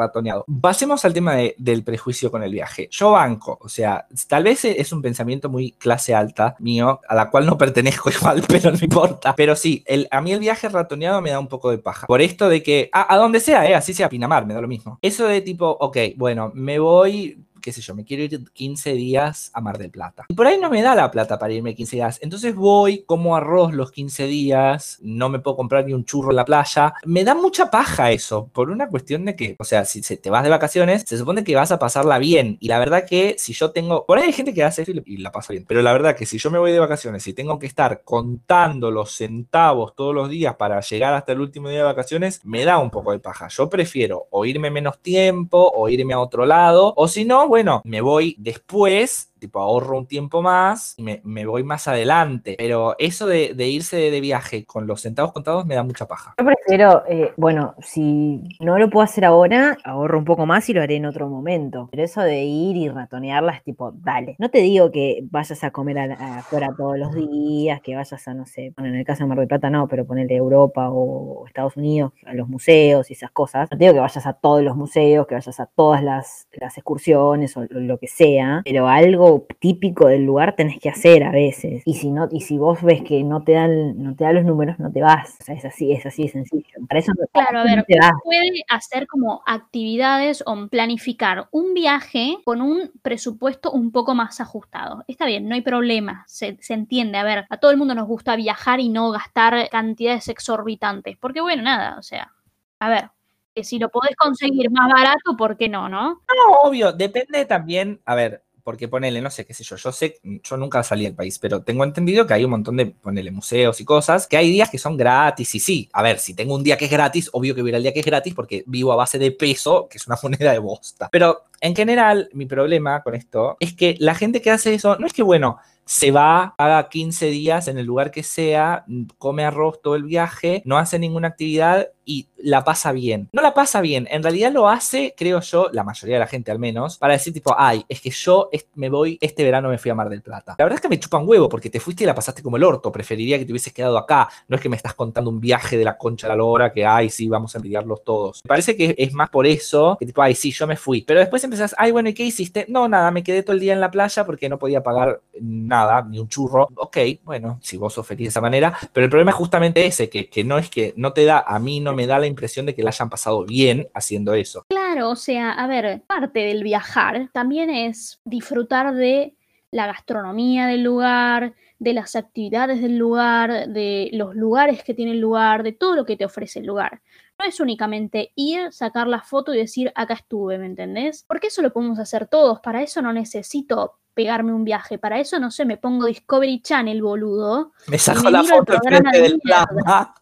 pasemos 0.61 1.05
al 1.05 1.13
tema 1.13 1.37
del 1.57 1.83
prejuicio 1.85 2.31
con 2.31 2.43
el 2.43 2.53
viaje. 2.53 2.89
Yo 2.91 3.13
banco, 3.13 3.59
o 3.61 3.69
sea, 3.69 4.07
tal 4.29 4.45
vez 4.45 4.65
es 4.65 4.93
un 4.93 5.03
pensamiento 5.03 5.49
muy 5.49 5.73
clase 5.73 6.15
alta 6.15 6.57
mío, 6.59 7.01
a 7.09 7.15
la 7.15 7.31
cual 7.31 7.47
no 7.47 7.59
pertenezco 7.59 8.11
igual, 8.17 8.43
pero 8.47 8.71
no 8.71 8.79
importa. 8.81 9.35
Pero 9.37 9.57
sí, 9.57 9.85
a 10.11 10.21
mí 10.21 10.33
el 10.33 10.41
viaje 10.41 10.69
ratoneado 10.69 11.21
me 11.21 11.31
da 11.31 11.39
un 11.39 11.49
poco 11.49 11.71
de 11.71 11.79
paja. 11.79 12.07
Por 12.07 12.21
esto 12.21 12.49
de 12.49 12.63
que, 12.63 12.89
a, 12.93 13.13
a 13.13 13.17
donde 13.17 13.41
sea, 13.41 13.69
eh, 13.69 13.75
así 13.75 13.95
sea 13.95 14.09
Pinamar, 14.09 14.47
me 14.47 14.55
da 14.55 14.61
lo 14.61 14.69
mismo. 14.69 14.99
Eso 15.03 15.27
de 15.27 15.41
tipo, 15.41 15.69
ok, 15.69 15.97
bueno, 16.17 16.51
me 16.55 16.79
voy 16.79 17.39
qué 17.63 17.73
sé 17.73 17.81
yo, 17.81 17.95
me 17.95 18.05
quiero 18.05 18.25
ir 18.25 18.45
15 18.53 18.93
días 18.93 19.51
a 19.55 19.61
Mar 19.61 19.79
del 19.79 19.91
Plata. 19.91 20.27
Y 20.29 20.35
por 20.35 20.47
ahí 20.47 20.59
no 20.59 20.69
me 20.69 20.83
da 20.83 20.95
la 20.95 21.11
plata 21.11 21.39
para 21.39 21.53
irme 21.53 21.75
15 21.75 21.97
días. 21.97 22.19
Entonces 22.23 22.55
voy, 22.55 23.05
como 23.05 23.37
arroz 23.37 23.73
los 23.73 23.91
15 23.91 24.27
días, 24.27 24.99
no 25.01 25.29
me 25.29 25.39
puedo 25.39 25.57
comprar 25.57 25.87
ni 25.87 25.95
un 25.95 26.05
churro 26.05 26.31
en 26.31 26.37
la 26.37 26.45
playa. 26.45 26.95
Me 27.05 27.25
da 27.25 27.35
mucha 27.35 27.71
paja 27.71 28.11
eso, 28.11 28.49
por 28.53 28.71
una 28.71 28.89
cuestión 28.89 29.25
de 29.25 29.37
que, 29.37 29.57
o 29.59 29.65
sea, 29.65 29.85
si 29.85 30.03
te 30.03 30.31
vas 30.31 30.43
de 30.43 30.51
vacaciones, 30.51 31.05
se 31.07 31.17
supone 31.17 31.45
que 31.45 31.55
vas 31.55 31.73
a 31.73 31.79
pasarla 31.79 32.19
bien. 32.19 32.59
Y 32.61 32.69
la 32.69 32.79
verdad 32.79 33.07
que 33.07 33.37
si 33.39 33.53
yo 33.53 33.71
tengo, 33.71 34.05
por 34.05 34.19
ahí 34.19 34.25
hay 34.27 34.33
gente 34.33 34.53
que 34.53 34.65
hace 34.65 34.83
eso 34.83 34.93
y 35.05 35.19
la 35.19 35.33
pasa 35.33 35.53
bien. 35.53 35.65
Pero 35.67 35.83
la 35.83 35.93
verdad 35.93 36.17
que 36.17 36.27
si 36.27 36.39
yo 36.39 36.51
me 36.51 36.59
voy 36.59 36.73
de 36.73 36.79
vacaciones 36.79 37.27
y 37.27 37.33
tengo 37.33 37.59
que 37.59 37.67
estar 37.67 38.03
contando 38.03 38.91
los 38.91 39.13
centavos 39.13 39.95
todos 39.95 40.15
los 40.15 40.29
días 40.29 40.57
para 40.57 40.81
llegar 40.81 41.15
hasta 41.15 41.33
el 41.33 41.41
último 41.41 41.69
día 41.69 41.79
de 41.79 41.85
vacaciones, 41.85 42.41
me 42.45 42.65
da 42.65 42.79
un 42.79 42.91
poco 42.91 43.13
de 43.13 43.21
paja. 43.21 43.49
Yo 43.49 43.69
prefiero 43.69 44.27
o 44.31 44.45
irme 44.45 44.71
menos 44.71 44.99
tiempo 45.01 45.73
o 45.75 45.89
irme 45.89 46.15
a 46.15 46.21
otro 46.21 46.47
lado, 46.47 46.93
o 46.97 47.09
si 47.09 47.25
no, 47.25 47.47
bueno, 47.53 47.83
me 47.85 48.01
voy 48.01 48.35
después 48.39 49.31
tipo 49.43 49.59
ahorro 49.59 49.99
un 49.99 50.07
tiempo 50.07 50.41
más 50.41 50.95
y 50.97 51.03
me, 51.03 51.47
voy 51.47 51.65
más 51.65 51.89
adelante. 51.89 52.55
Pero 52.57 52.95
eso 52.99 53.27
de, 53.27 53.53
irse 53.67 53.97
de, 53.97 54.21
viaje 54.21 54.65
con 54.65 54.87
los 54.87 55.01
centavos 55.01 55.33
contados 55.33 55.67
me 55.67 55.75
da 55.75 55.83
mucha 55.83 56.07
paja. 56.07 56.35
Yo 56.39 56.45
prefiero, 56.45 57.03
eh, 57.09 57.33
bueno, 57.37 57.75
si 57.81 58.41
no 58.61 58.79
lo 58.79 58.89
puedo 58.89 59.03
hacer 59.03 59.25
ahora, 59.25 59.77
ahorro 59.85 60.17
un 60.17 60.25
poco 60.25 60.47
más 60.47 60.69
y 60.69 60.73
lo 60.73 60.81
haré 60.81 60.95
en 60.95 61.07
otro 61.07 61.29
momento. 61.29 61.89
Pero 61.91 62.05
eso 62.05 62.21
de 62.23 62.45
ir 62.45 62.77
y 62.77 62.89
ratonearla 62.89 63.53
es 63.53 63.65
tipo, 63.65 63.91
dale. 63.97 64.37
No 64.39 64.49
te 64.49 64.59
digo 64.59 64.93
que 64.93 65.25
vayas 65.29 65.65
a 65.65 65.73
comer 65.73 65.99
afuera 65.99 66.69
todos 66.77 66.97
los 66.97 67.13
días, 67.13 67.81
que 67.81 67.97
vayas 67.97 68.29
a, 68.29 68.35
no 68.35 68.47
sé, 68.47 68.73
bueno, 68.77 68.91
en 68.91 69.01
el 69.01 69.05
caso 69.05 69.25
de 69.25 69.29
Mar 69.29 69.39
del 69.39 69.49
Plata 69.49 69.71
no, 69.71 69.89
pero 69.89 70.07
ponerle 70.07 70.37
Europa 70.37 70.89
o 70.89 71.45
Estados 71.49 71.77
Unidos, 71.77 72.13
a 72.25 72.33
los 72.35 72.49
museos 72.49 73.11
y 73.11 73.15
esas 73.15 73.33
cosas. 73.33 73.69
No 73.73 73.77
te 73.77 73.85
digo 73.85 73.95
que 73.95 74.01
vayas 74.01 74.25
a 74.25 74.35
todos 74.35 74.63
los 74.63 74.77
museos, 74.77 75.27
que 75.27 75.35
vayas 75.35 75.59
a 75.59 75.67
todas 75.67 76.01
las 76.05 76.47
excursiones 76.77 77.57
o 77.57 77.67
lo 77.71 77.99
que 77.99 78.07
sea, 78.07 78.63
pero 78.65 78.87
algo 78.87 79.32
típico 79.41 80.07
del 80.07 80.25
lugar 80.25 80.55
tenés 80.57 80.79
que 80.81 80.89
hacer 80.89 81.25
a 81.25 81.31
veces. 81.31 81.83
Y 81.85 81.95
si 81.95 82.11
no, 82.11 82.29
y 82.31 82.41
si 82.41 82.59
vos 82.59 82.83
ves 82.83 83.03
que 83.03 83.23
no 83.25 83.43
te 83.43 83.53
dan, 83.53 84.03
no 84.03 84.15
te 84.15 84.25
dan 84.25 84.37
los 84.37 84.45
números, 84.45 84.79
no 84.79 84.91
te 84.93 85.01
vas. 85.01 85.37
O 85.41 85.45
sea, 85.45 85.55
es 85.55 85.65
así, 85.65 85.93
es 85.93 86.07
así 86.07 86.25
de 86.25 86.29
sencillo. 86.29 86.87
Para 86.89 87.01
eso 87.01 87.13
no, 87.19 87.27
claro, 87.33 87.61
a 87.61 87.65
ver, 87.65 87.85
puede 88.25 88.65
hacer 88.69 89.07
como 89.07 89.43
actividades 89.47 90.43
o 90.47 90.69
planificar 90.69 91.49
un 91.51 91.75
viaje 91.75 92.39
con 92.45 92.61
un 92.61 92.93
presupuesto 93.03 93.71
un 93.71 93.93
poco 93.93 94.15
más 94.15 94.41
ajustado. 94.41 95.05
Está 95.09 95.27
bien, 95.27 95.49
no 95.49 95.55
hay 95.55 95.63
problema, 95.63 96.25
se, 96.27 96.57
se 96.61 96.75
entiende. 96.75 97.19
A 97.19 97.25
ver, 97.25 97.47
a 97.49 97.57
todo 97.57 97.71
el 97.71 97.77
mundo 97.77 97.95
nos 97.95 98.07
gusta 98.07 98.37
viajar 98.37 98.81
y 98.81 98.89
no 98.89 99.11
gastar 99.11 99.69
cantidades 99.71 100.29
exorbitantes. 100.29 101.17
Porque 101.19 101.41
bueno, 101.41 101.63
nada, 101.63 101.97
o 101.99 102.03
sea, 102.03 102.33
a 102.79 102.89
ver, 102.89 103.11
que 103.55 103.65
si 103.65 103.79
lo 103.79 103.89
podés 103.91 104.17
conseguir 104.17 104.71
más 104.71 104.91
barato, 104.93 105.37
¿por 105.37 105.57
qué 105.57 105.69
no, 105.69 105.89
no? 105.89 106.23
No, 106.37 106.53
obvio, 106.65 106.93
depende 106.93 107.45
también, 107.45 108.01
a 108.05 108.15
ver, 108.15 108.43
porque 108.63 108.89
ponele, 108.89 109.21
no 109.21 109.31
sé 109.31 109.45
qué 109.45 109.55
sé 109.55 109.65
yo, 109.65 109.77
yo 109.77 109.93
sé, 109.93 110.21
yo 110.23 110.57
nunca 110.57 110.83
salí 110.83 111.05
del 111.05 111.15
país, 111.15 111.39
pero 111.39 111.63
tengo 111.63 111.85
entendido 111.85 112.27
que 112.27 112.35
hay 112.35 112.45
un 112.45 112.51
montón 112.51 112.77
de, 112.77 112.87
ponele, 112.87 113.31
museos 113.31 113.81
y 113.81 113.85
cosas, 113.85 114.27
que 114.27 114.37
hay 114.37 114.51
días 114.51 114.71
que 114.71 114.79
son 114.79 114.97
gratis 114.97 115.55
y 115.55 115.61
sí, 115.61 115.89
a 115.93 116.03
ver, 116.03 116.19
si 116.19 116.35
tengo 116.35 116.55
un 116.55 116.63
día 116.63 116.77
que 116.77 116.87
es 116.87 116.91
gratis, 116.91 117.31
obvio 117.33 117.55
que 117.55 117.63
voy 117.63 117.75
al 117.75 117.83
día 117.83 117.93
que 117.93 118.01
es 118.01 118.07
gratis 118.07 118.35
porque 118.35 118.65
vivo 118.67 118.93
a 118.93 118.97
base 118.97 119.19
de 119.19 119.33
peso, 119.33 119.89
que 119.91 119.99
es 119.99 120.07
una 120.07 120.19
moneda 120.23 120.53
de 120.53 120.59
bosta. 120.59 121.09
Pero 121.11 121.45
en 121.61 121.77
general, 121.77 122.29
mi 122.33 122.47
problema 122.47 123.03
con 123.03 123.15
esto 123.15 123.57
es 123.61 123.75
que 123.75 123.97
la 124.01 124.15
gente 124.15 124.43
que 124.43 124.51
hace 124.51 124.75
eso, 124.75 124.97
no 124.99 125.07
es 125.07 125.13
que, 125.13 125.23
bueno, 125.23 125.59
se 125.85 126.11
va, 126.11 126.55
haga 126.59 126.89
15 126.89 127.27
días 127.27 127.69
en 127.69 127.79
el 127.79 127.87
lugar 127.87 128.11
que 128.11 128.23
sea, 128.23 128.85
come 129.19 129.45
arroz 129.45 129.81
todo 129.83 129.95
el 129.95 130.05
viaje, 130.05 130.63
no 130.65 130.79
hace 130.79 130.99
ninguna 130.99 131.29
actividad 131.29 131.89
y 132.05 132.29
la 132.37 132.65
pasa 132.65 132.93
bien. 132.93 133.29
No 133.33 133.43
la 133.43 133.55
pasa 133.55 133.81
bien, 133.81 134.09
en 134.11 134.23
realidad 134.23 134.53
lo 134.53 134.69
hace, 134.69 135.15
creo 135.17 135.41
yo, 135.41 135.69
la 135.73 135.85
mayoría 135.85 136.17
de 136.17 136.21
la 136.21 136.27
gente 136.27 136.51
al 136.51 136.59
menos, 136.59 136.99
para 136.99 137.13
decir 137.13 137.33
tipo, 137.33 137.55
ay, 137.57 137.85
es 137.89 138.01
que 138.01 138.11
yo 138.11 138.51
me 138.75 138.89
voy, 138.89 139.19
este 139.21 139.45
verano 139.45 139.69
me 139.69 139.79
fui 139.79 139.91
a 139.91 139.95
Mar 139.95 140.09
del 140.09 140.23
Plata. 140.23 140.57
La 140.59 140.65
verdad 140.65 140.77
es 140.77 140.81
que 140.81 140.89
me 140.89 140.99
chupan 140.99 141.27
huevo 141.27 141.49
porque 141.49 141.71
te 141.71 141.81
fuiste 141.81 142.05
y 142.05 142.07
la 142.07 142.15
pasaste 142.15 142.43
como 142.43 142.57
el 142.57 142.65
orto, 142.65 142.91
preferiría 142.91 143.39
que 143.39 143.45
te 143.45 143.53
hubieses 143.53 143.73
quedado 143.73 143.99
acá, 143.99 144.29
no 144.49 144.57
es 144.57 144.63
que 144.63 144.69
me 144.69 144.77
estás 144.77 144.95
contando 144.95 145.31
un 145.31 145.41
viaje 145.41 145.77
de 145.77 145.85
la 145.85 145.97
concha 145.97 146.27
a 146.27 146.31
la 146.31 146.37
lora 146.37 146.73
que, 146.73 146.85
ay, 146.85 147.11
sí, 147.11 147.29
vamos 147.29 147.55
a 147.55 147.59
envidiarlos 147.59 148.03
todos. 148.05 148.41
Me 148.45 148.49
parece 148.49 148.77
que 148.77 148.95
es 148.99 149.13
más 149.13 149.31
por 149.31 149.47
eso, 149.47 149.97
que 149.99 150.07
tipo, 150.07 150.23
ay, 150.23 150.35
sí, 150.35 150.51
yo 150.53 150.67
me 150.67 150.77
fui. 150.77 151.03
Pero 151.03 151.21
después 151.21 151.45
empezás, 151.45 151.75
ay, 151.79 151.93
bueno, 151.93 152.09
¿y 152.09 152.15
qué 152.15 152.25
hiciste? 152.25 152.67
No, 152.69 152.89
nada, 152.89 153.11
me 153.11 153.23
quedé 153.23 153.43
todo 153.43 153.55
el 153.55 153.61
día 153.61 153.73
en 153.73 153.81
la 153.81 153.91
playa 153.91 154.25
porque 154.25 154.49
no 154.49 154.59
podía 154.59 154.83
pagar 154.83 155.21
nada, 155.41 155.72
ni 156.09 156.19
un 156.19 156.29
churro. 156.29 156.69
Ok, 156.77 156.99
bueno, 157.25 157.59
si 157.63 157.77
vos 157.77 157.93
sos 157.93 158.07
feliz 158.07 158.27
de 158.27 158.29
esa 158.29 158.41
manera, 158.41 158.77
pero 158.93 159.05
el 159.05 159.11
problema 159.11 159.31
es 159.31 159.37
justamente 159.37 159.85
ese, 159.87 160.09
que, 160.09 160.29
que 160.29 160.45
no 160.45 160.59
es 160.59 160.71
que 160.71 160.95
no 160.97 161.13
te 161.13 161.25
da, 161.25 161.45
a 161.47 161.59
mí 161.59 161.81
no 161.81 161.95
me 161.95 162.07
da 162.07 162.19
la 162.19 162.27
impresión 162.27 162.67
de 162.67 162.75
que 162.75 162.83
la 162.83 162.91
hayan 162.91 163.11
pasado 163.11 163.45
bien 163.45 163.89
haciendo 163.95 164.35
eso. 164.35 164.65
Claro, 164.69 165.11
o 165.11 165.17
sea, 165.17 165.53
a 165.53 165.67
ver, 165.67 166.03
parte 166.07 166.41
del 166.41 166.63
viajar 166.63 167.31
también 167.33 167.71
es 167.71 168.21
disfrutar 168.25 168.95
de 168.95 169.35
la 169.71 169.87
gastronomía 169.87 170.67
del 170.67 170.83
lugar, 170.83 171.55
de 171.79 171.95
las 171.95 172.15
actividades 172.15 172.81
del 172.81 172.97
lugar, 172.97 173.69
de 173.69 174.11
los 174.13 174.37
lugares 174.37 174.85
que 174.85 174.95
tiene 174.95 175.13
el 175.13 175.21
lugar, 175.21 175.63
de 175.63 175.73
todo 175.73 175.97
lo 175.97 176.05
que 176.05 176.17
te 176.17 176.25
ofrece 176.25 176.61
el 176.61 176.67
lugar. 176.67 177.01
No 177.43 177.49
es 177.49 177.59
únicamente 177.59 178.31
ir, 178.37 178.73
sacar 178.73 179.09
la 179.09 179.21
foto 179.21 179.53
y 179.53 179.59
decir, 179.59 179.91
acá 179.97 180.15
estuve, 180.15 180.59
¿me 180.59 180.67
entendés? 180.67 181.25
Porque 181.27 181.49
eso 181.49 181.61
lo 181.61 181.73
podemos 181.73 181.99
hacer 181.99 182.29
todos, 182.29 182.61
para 182.61 182.83
eso 182.83 183.03
no 183.03 183.13
necesito 183.13 183.99
pegarme 184.15 184.53
un 184.53 184.63
viaje, 184.63 184.97
para 184.97 185.19
eso 185.19 185.41
no 185.41 185.51
sé, 185.51 185.65
me 185.65 185.77
pongo 185.77 186.07
Discovery 186.07 186.63
Channel, 186.63 187.03
boludo. 187.03 187.73
Me 187.89 187.99
saco 187.99 188.31
la 188.31 188.45
foto 188.45 188.75
enfrente 188.75 189.23
del 189.23 189.41
plasma. 189.41 190.15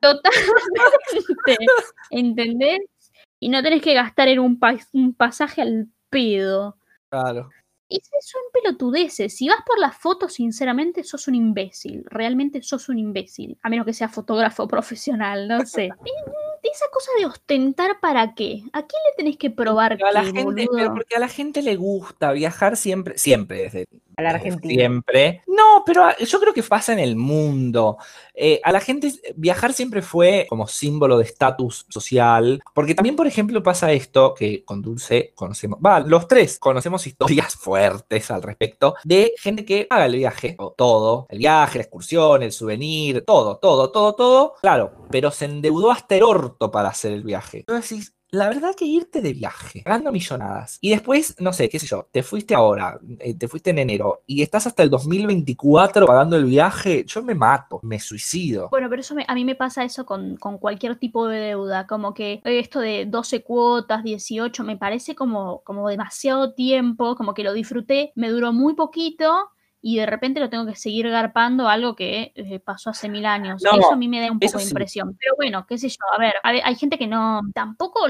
Totalmente. 0.00 1.66
¿Entendés? 2.10 2.80
Y 3.38 3.50
no 3.50 3.62
tenés 3.62 3.82
que 3.82 3.92
gastar 3.92 4.28
en 4.28 4.38
un, 4.38 4.58
un 4.94 5.12
pasaje 5.12 5.60
al 5.60 5.88
pedo. 6.08 6.78
Claro. 7.10 7.50
Y 7.88 8.00
son 8.20 8.42
pelotudeces. 8.52 9.34
Si 9.34 9.48
vas 9.48 9.62
por 9.64 9.78
la 9.78 9.90
foto, 9.92 10.28
sinceramente, 10.28 11.04
sos 11.04 11.26
un 11.28 11.34
imbécil. 11.34 12.04
Realmente 12.06 12.62
sos 12.62 12.88
un 12.88 12.98
imbécil. 12.98 13.58
A 13.62 13.70
menos 13.70 13.86
que 13.86 13.94
sea 13.94 14.08
fotógrafo 14.08 14.68
profesional, 14.68 15.48
no 15.48 15.64
sé. 15.64 15.88
esa 16.62 16.86
cosa 16.92 17.10
de 17.18 17.26
ostentar 17.26 18.00
para 18.00 18.34
qué? 18.34 18.62
¿A 18.72 18.82
quién 18.82 19.02
le 19.10 19.16
tenés 19.16 19.36
que 19.36 19.50
probar 19.50 19.98
a 20.02 20.12
la 20.12 20.24
gente, 20.24 20.66
porque 20.94 21.16
a 21.16 21.20
la 21.20 21.28
gente 21.28 21.62
le 21.62 21.76
gusta 21.76 22.32
viajar 22.32 22.76
siempre, 22.76 23.18
siempre 23.18 23.62
desde 23.62 23.86
a 24.18 24.22
la 24.22 24.30
Argentina. 24.30 24.74
Siempre. 24.74 25.42
No, 25.46 25.84
pero 25.86 26.04
yo 26.18 26.40
creo 26.40 26.52
que 26.52 26.62
pasa 26.62 26.92
en 26.92 26.98
el 26.98 27.14
mundo. 27.14 27.98
Eh, 28.34 28.60
a 28.64 28.72
la 28.72 28.80
gente 28.80 29.12
viajar 29.36 29.72
siempre 29.72 30.02
fue 30.02 30.46
como 30.48 30.66
símbolo 30.66 31.18
de 31.18 31.24
estatus 31.24 31.86
social, 31.88 32.60
porque 32.74 32.94
también, 32.94 33.14
por 33.14 33.26
ejemplo, 33.26 33.62
pasa 33.62 33.92
esto 33.92 34.34
que 34.34 34.64
con 34.64 34.82
Dulce 34.82 35.32
conocemos, 35.34 35.78
va, 35.84 36.00
los 36.00 36.26
tres 36.26 36.58
conocemos 36.58 37.06
historias 37.06 37.54
fuertes 37.56 38.30
al 38.30 38.42
respecto 38.42 38.96
de 39.04 39.34
gente 39.38 39.64
que 39.64 39.86
haga 39.88 40.06
el 40.06 40.16
viaje, 40.16 40.56
o 40.58 40.72
todo, 40.72 41.26
el 41.30 41.38
viaje, 41.38 41.78
la 41.78 41.84
excursión, 41.84 42.42
el 42.42 42.52
souvenir, 42.52 43.24
todo, 43.24 43.58
todo, 43.58 43.90
todo, 43.90 44.14
todo, 44.14 44.54
claro, 44.60 45.06
pero 45.10 45.30
se 45.30 45.44
endeudó 45.44 45.90
hasta 45.90 46.16
el 46.16 46.24
para 46.56 46.88
hacer 46.88 47.12
el 47.12 47.22
viaje. 47.22 47.58
Entonces 47.60 48.14
la 48.30 48.48
verdad 48.48 48.74
que 48.76 48.84
irte 48.84 49.22
de 49.22 49.32
viaje, 49.32 49.82
ganando 49.84 50.12
millonadas, 50.12 50.78
y 50.80 50.90
después, 50.90 51.34
no 51.40 51.52
sé, 51.52 51.68
qué 51.68 51.78
sé 51.78 51.86
yo, 51.86 52.08
te 52.12 52.22
fuiste 52.22 52.54
ahora, 52.54 52.98
eh, 53.20 53.34
te 53.34 53.48
fuiste 53.48 53.70
en 53.70 53.78
enero, 53.78 54.22
y 54.26 54.42
estás 54.42 54.66
hasta 54.66 54.82
el 54.82 54.90
2024 54.90 56.06
pagando 56.06 56.36
el 56.36 56.44
viaje, 56.44 57.04
yo 57.06 57.22
me 57.22 57.34
mato, 57.34 57.80
me 57.82 57.98
suicido. 57.98 58.68
Bueno, 58.70 58.88
pero 58.90 59.00
eso 59.00 59.14
a 59.26 59.34
mí 59.34 59.44
me 59.44 59.54
pasa 59.54 59.82
eso 59.84 60.04
con, 60.04 60.36
con, 60.36 60.58
cualquier 60.58 60.98
tipo 60.98 61.26
de 61.26 61.38
deuda, 61.38 61.86
como 61.86 62.12
que 62.12 62.40
esto 62.44 62.80
de 62.80 63.06
12 63.06 63.42
cuotas, 63.42 64.04
18, 64.04 64.62
me 64.62 64.76
parece 64.76 65.14
como, 65.14 65.62
como 65.64 65.88
demasiado 65.88 66.52
tiempo, 66.52 67.16
como 67.16 67.32
que 67.32 67.44
lo 67.44 67.54
disfruté, 67.54 68.12
me 68.14 68.28
duró 68.28 68.52
muy 68.52 68.74
poquito, 68.74 69.50
y 69.80 69.96
de 69.96 70.06
repente 70.06 70.40
lo 70.40 70.50
tengo 70.50 70.66
que 70.66 70.74
seguir 70.74 71.08
garpando 71.08 71.68
algo 71.68 71.94
que 71.94 72.32
eh, 72.34 72.58
pasó 72.58 72.90
hace 72.90 73.08
mil 73.08 73.26
años. 73.26 73.62
eso 73.64 73.92
a 73.92 73.96
mí 73.96 74.08
me 74.08 74.20
da 74.20 74.30
un 74.30 74.38
poco 74.38 74.58
de 74.58 74.64
impresión. 74.64 75.16
Pero 75.18 75.34
bueno, 75.36 75.66
qué 75.66 75.78
sé 75.78 75.88
yo, 75.88 75.98
a 76.12 76.18
ver, 76.18 76.34
hay 76.42 76.74
gente 76.74 76.98
que 76.98 77.06
no, 77.06 77.42
tampoco 77.54 78.00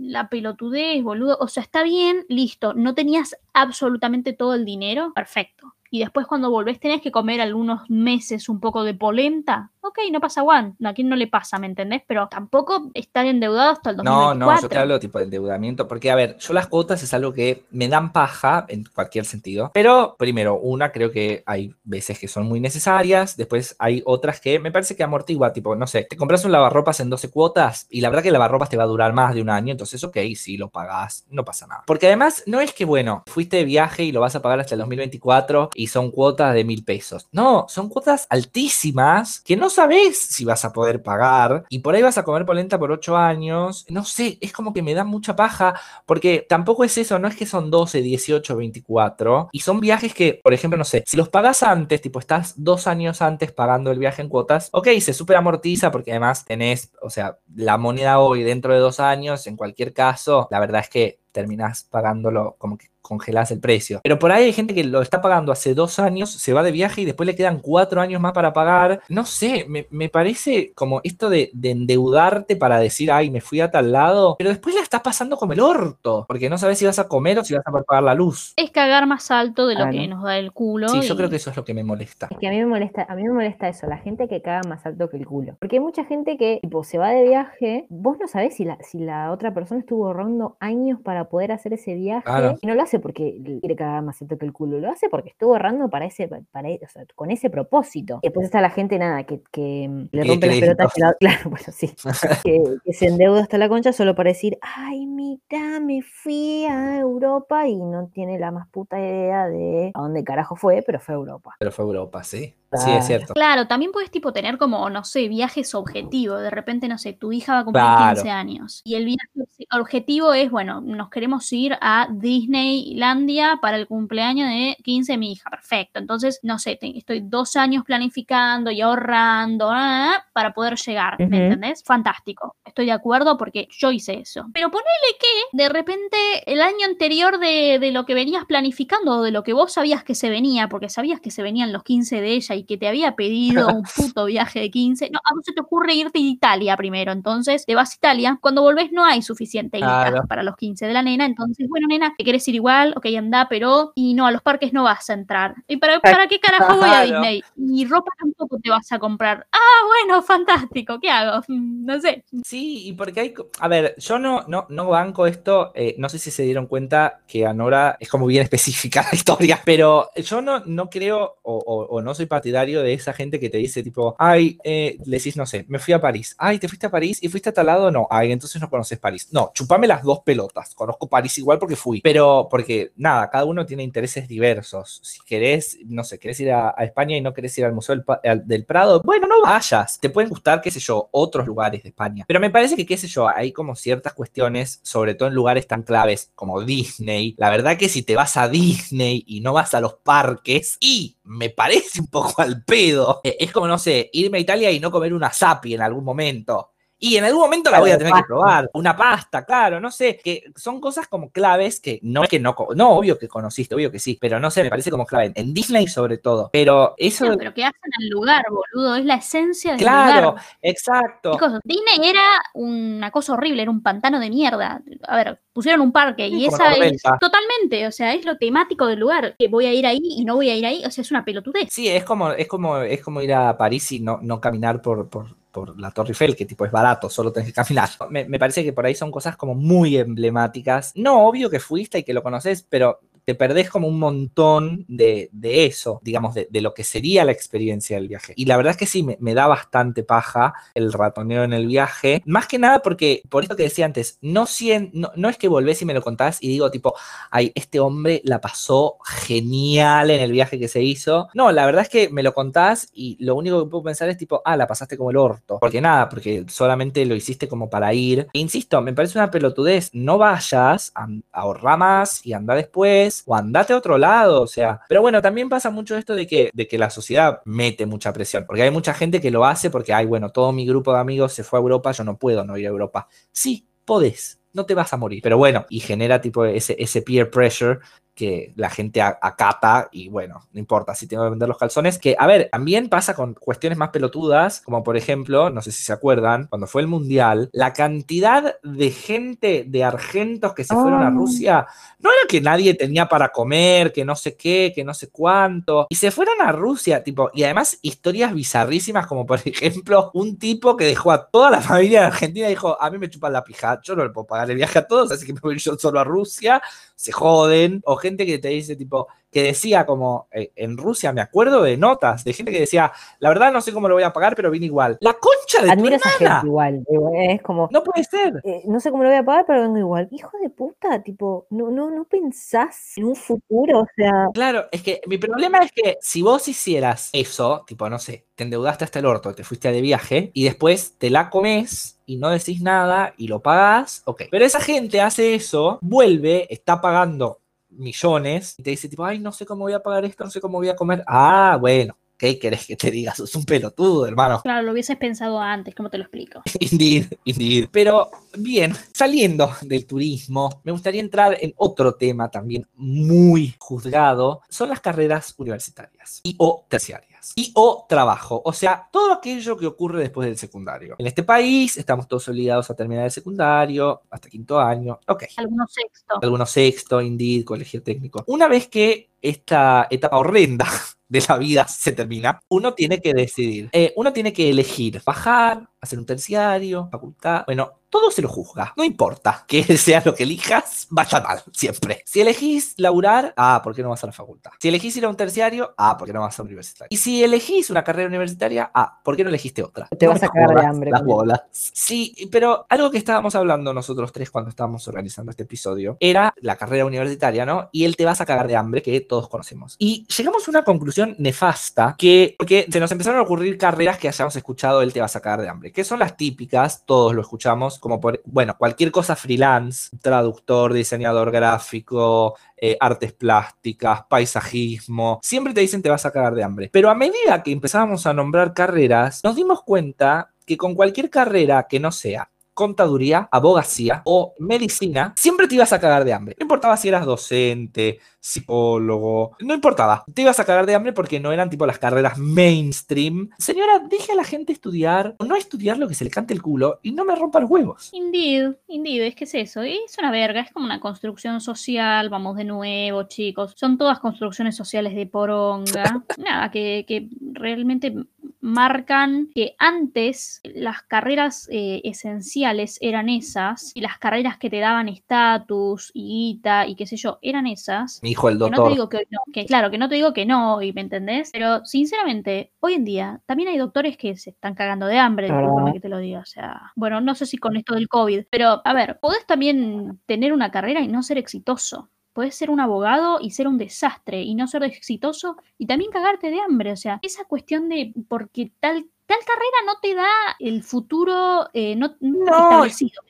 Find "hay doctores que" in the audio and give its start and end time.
473.50-474.16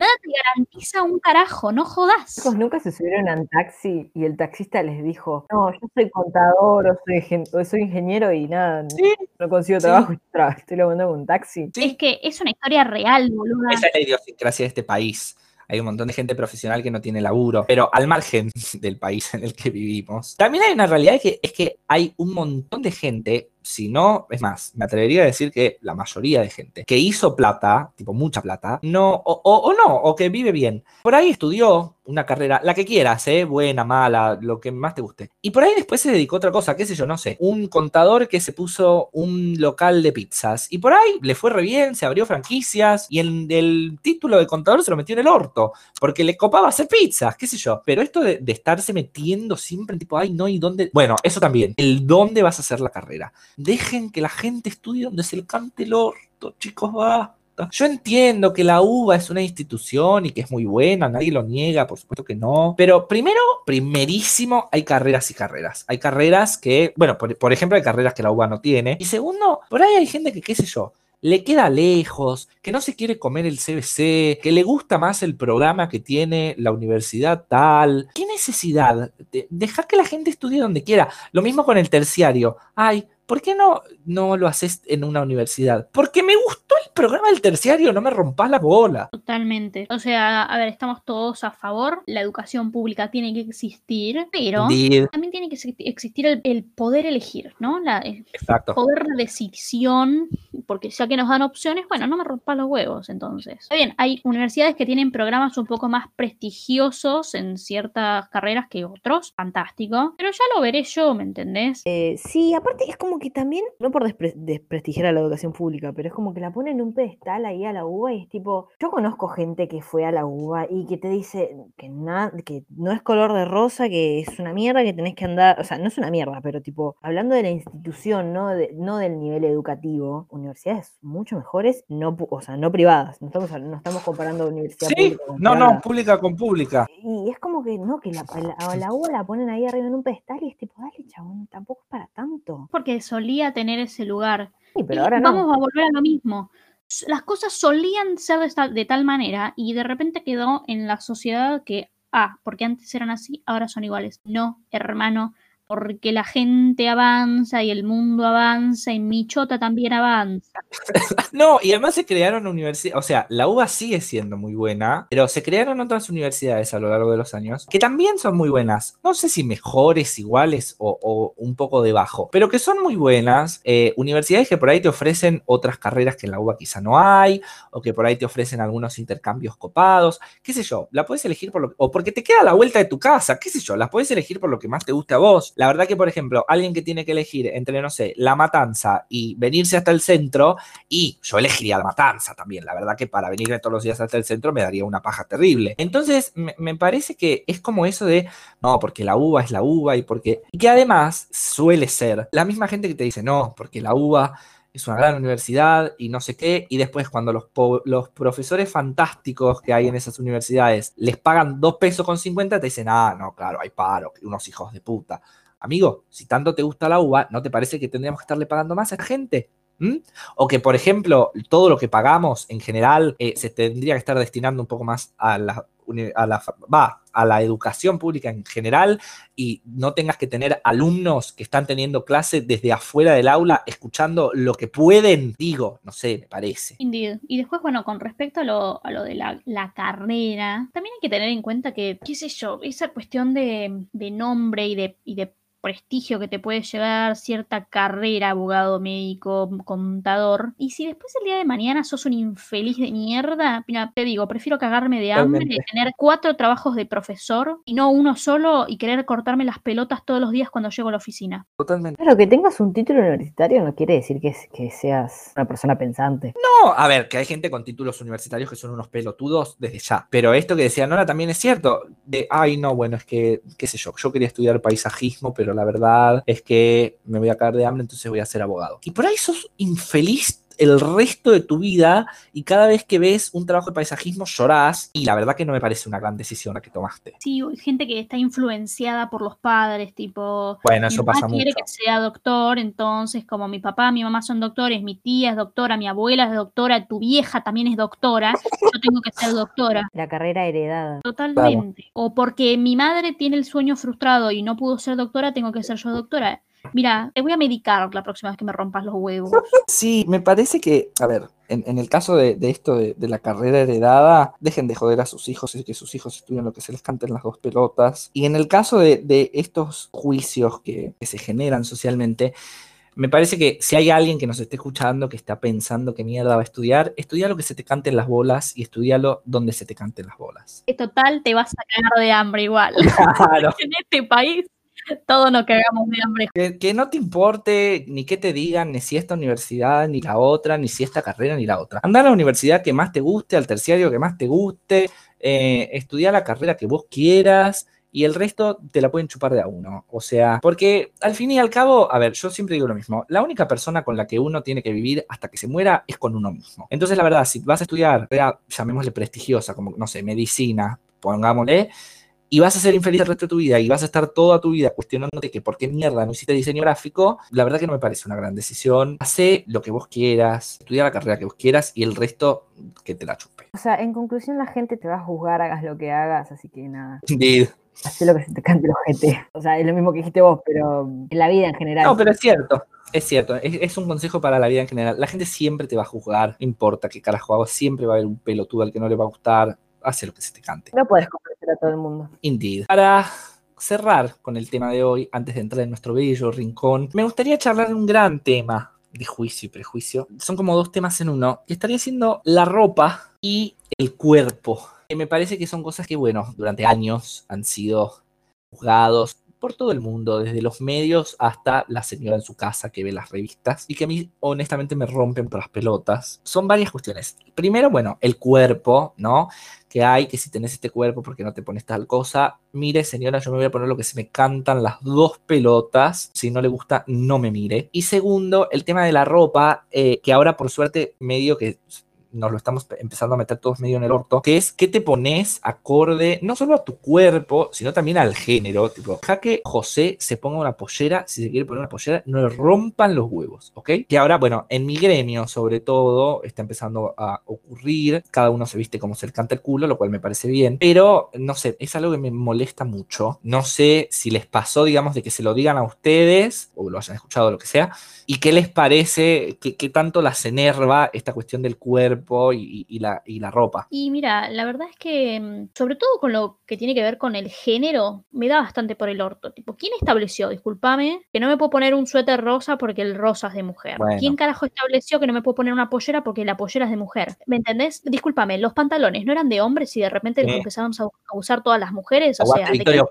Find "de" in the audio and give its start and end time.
14.64-14.68, 16.08-16.14, 22.80-22.90, 26.40-26.48, 40.02-40.12, 44.38-44.46, 48.20-48.38, 48.38-48.52, 79.32-79.48, 99.04-99.22, 123.32-123.44, 127.34-127.42, 128.48-128.72, 148.72-148.84, 149.74-149.82, 167.10-167.18, 182.78-182.86, 198.06-198.28, 214.72-214.80, 239.02-239.14, 243.34-243.84, 243.92-244.10, 244.74-244.96, 245.14-245.32, 251.36-251.44, 252.76-252.90, 255.00-255.12, 256.76-256.86, 272.04-272.26, 277.54-277.66, 281.30-281.40, 283.70-283.74, 312.16-312.34, 312.36-312.50, 312.76-312.94, 312.96-313.08, 314.66-314.74, 318.78-318.96, 318.96-319.30, 332.04-332.10, 335.88-335.96, 349.32-349.40, 363.26-363.30, 394.70-394.84, 395.34-395.40, 397.68-397.74, 398.92-399.06, 428.84-428.92, 454.94-455.02, 473.34-473.42, 476.70-476.76, 479.28-479.40, 479.80-479.90, 482.50-482.58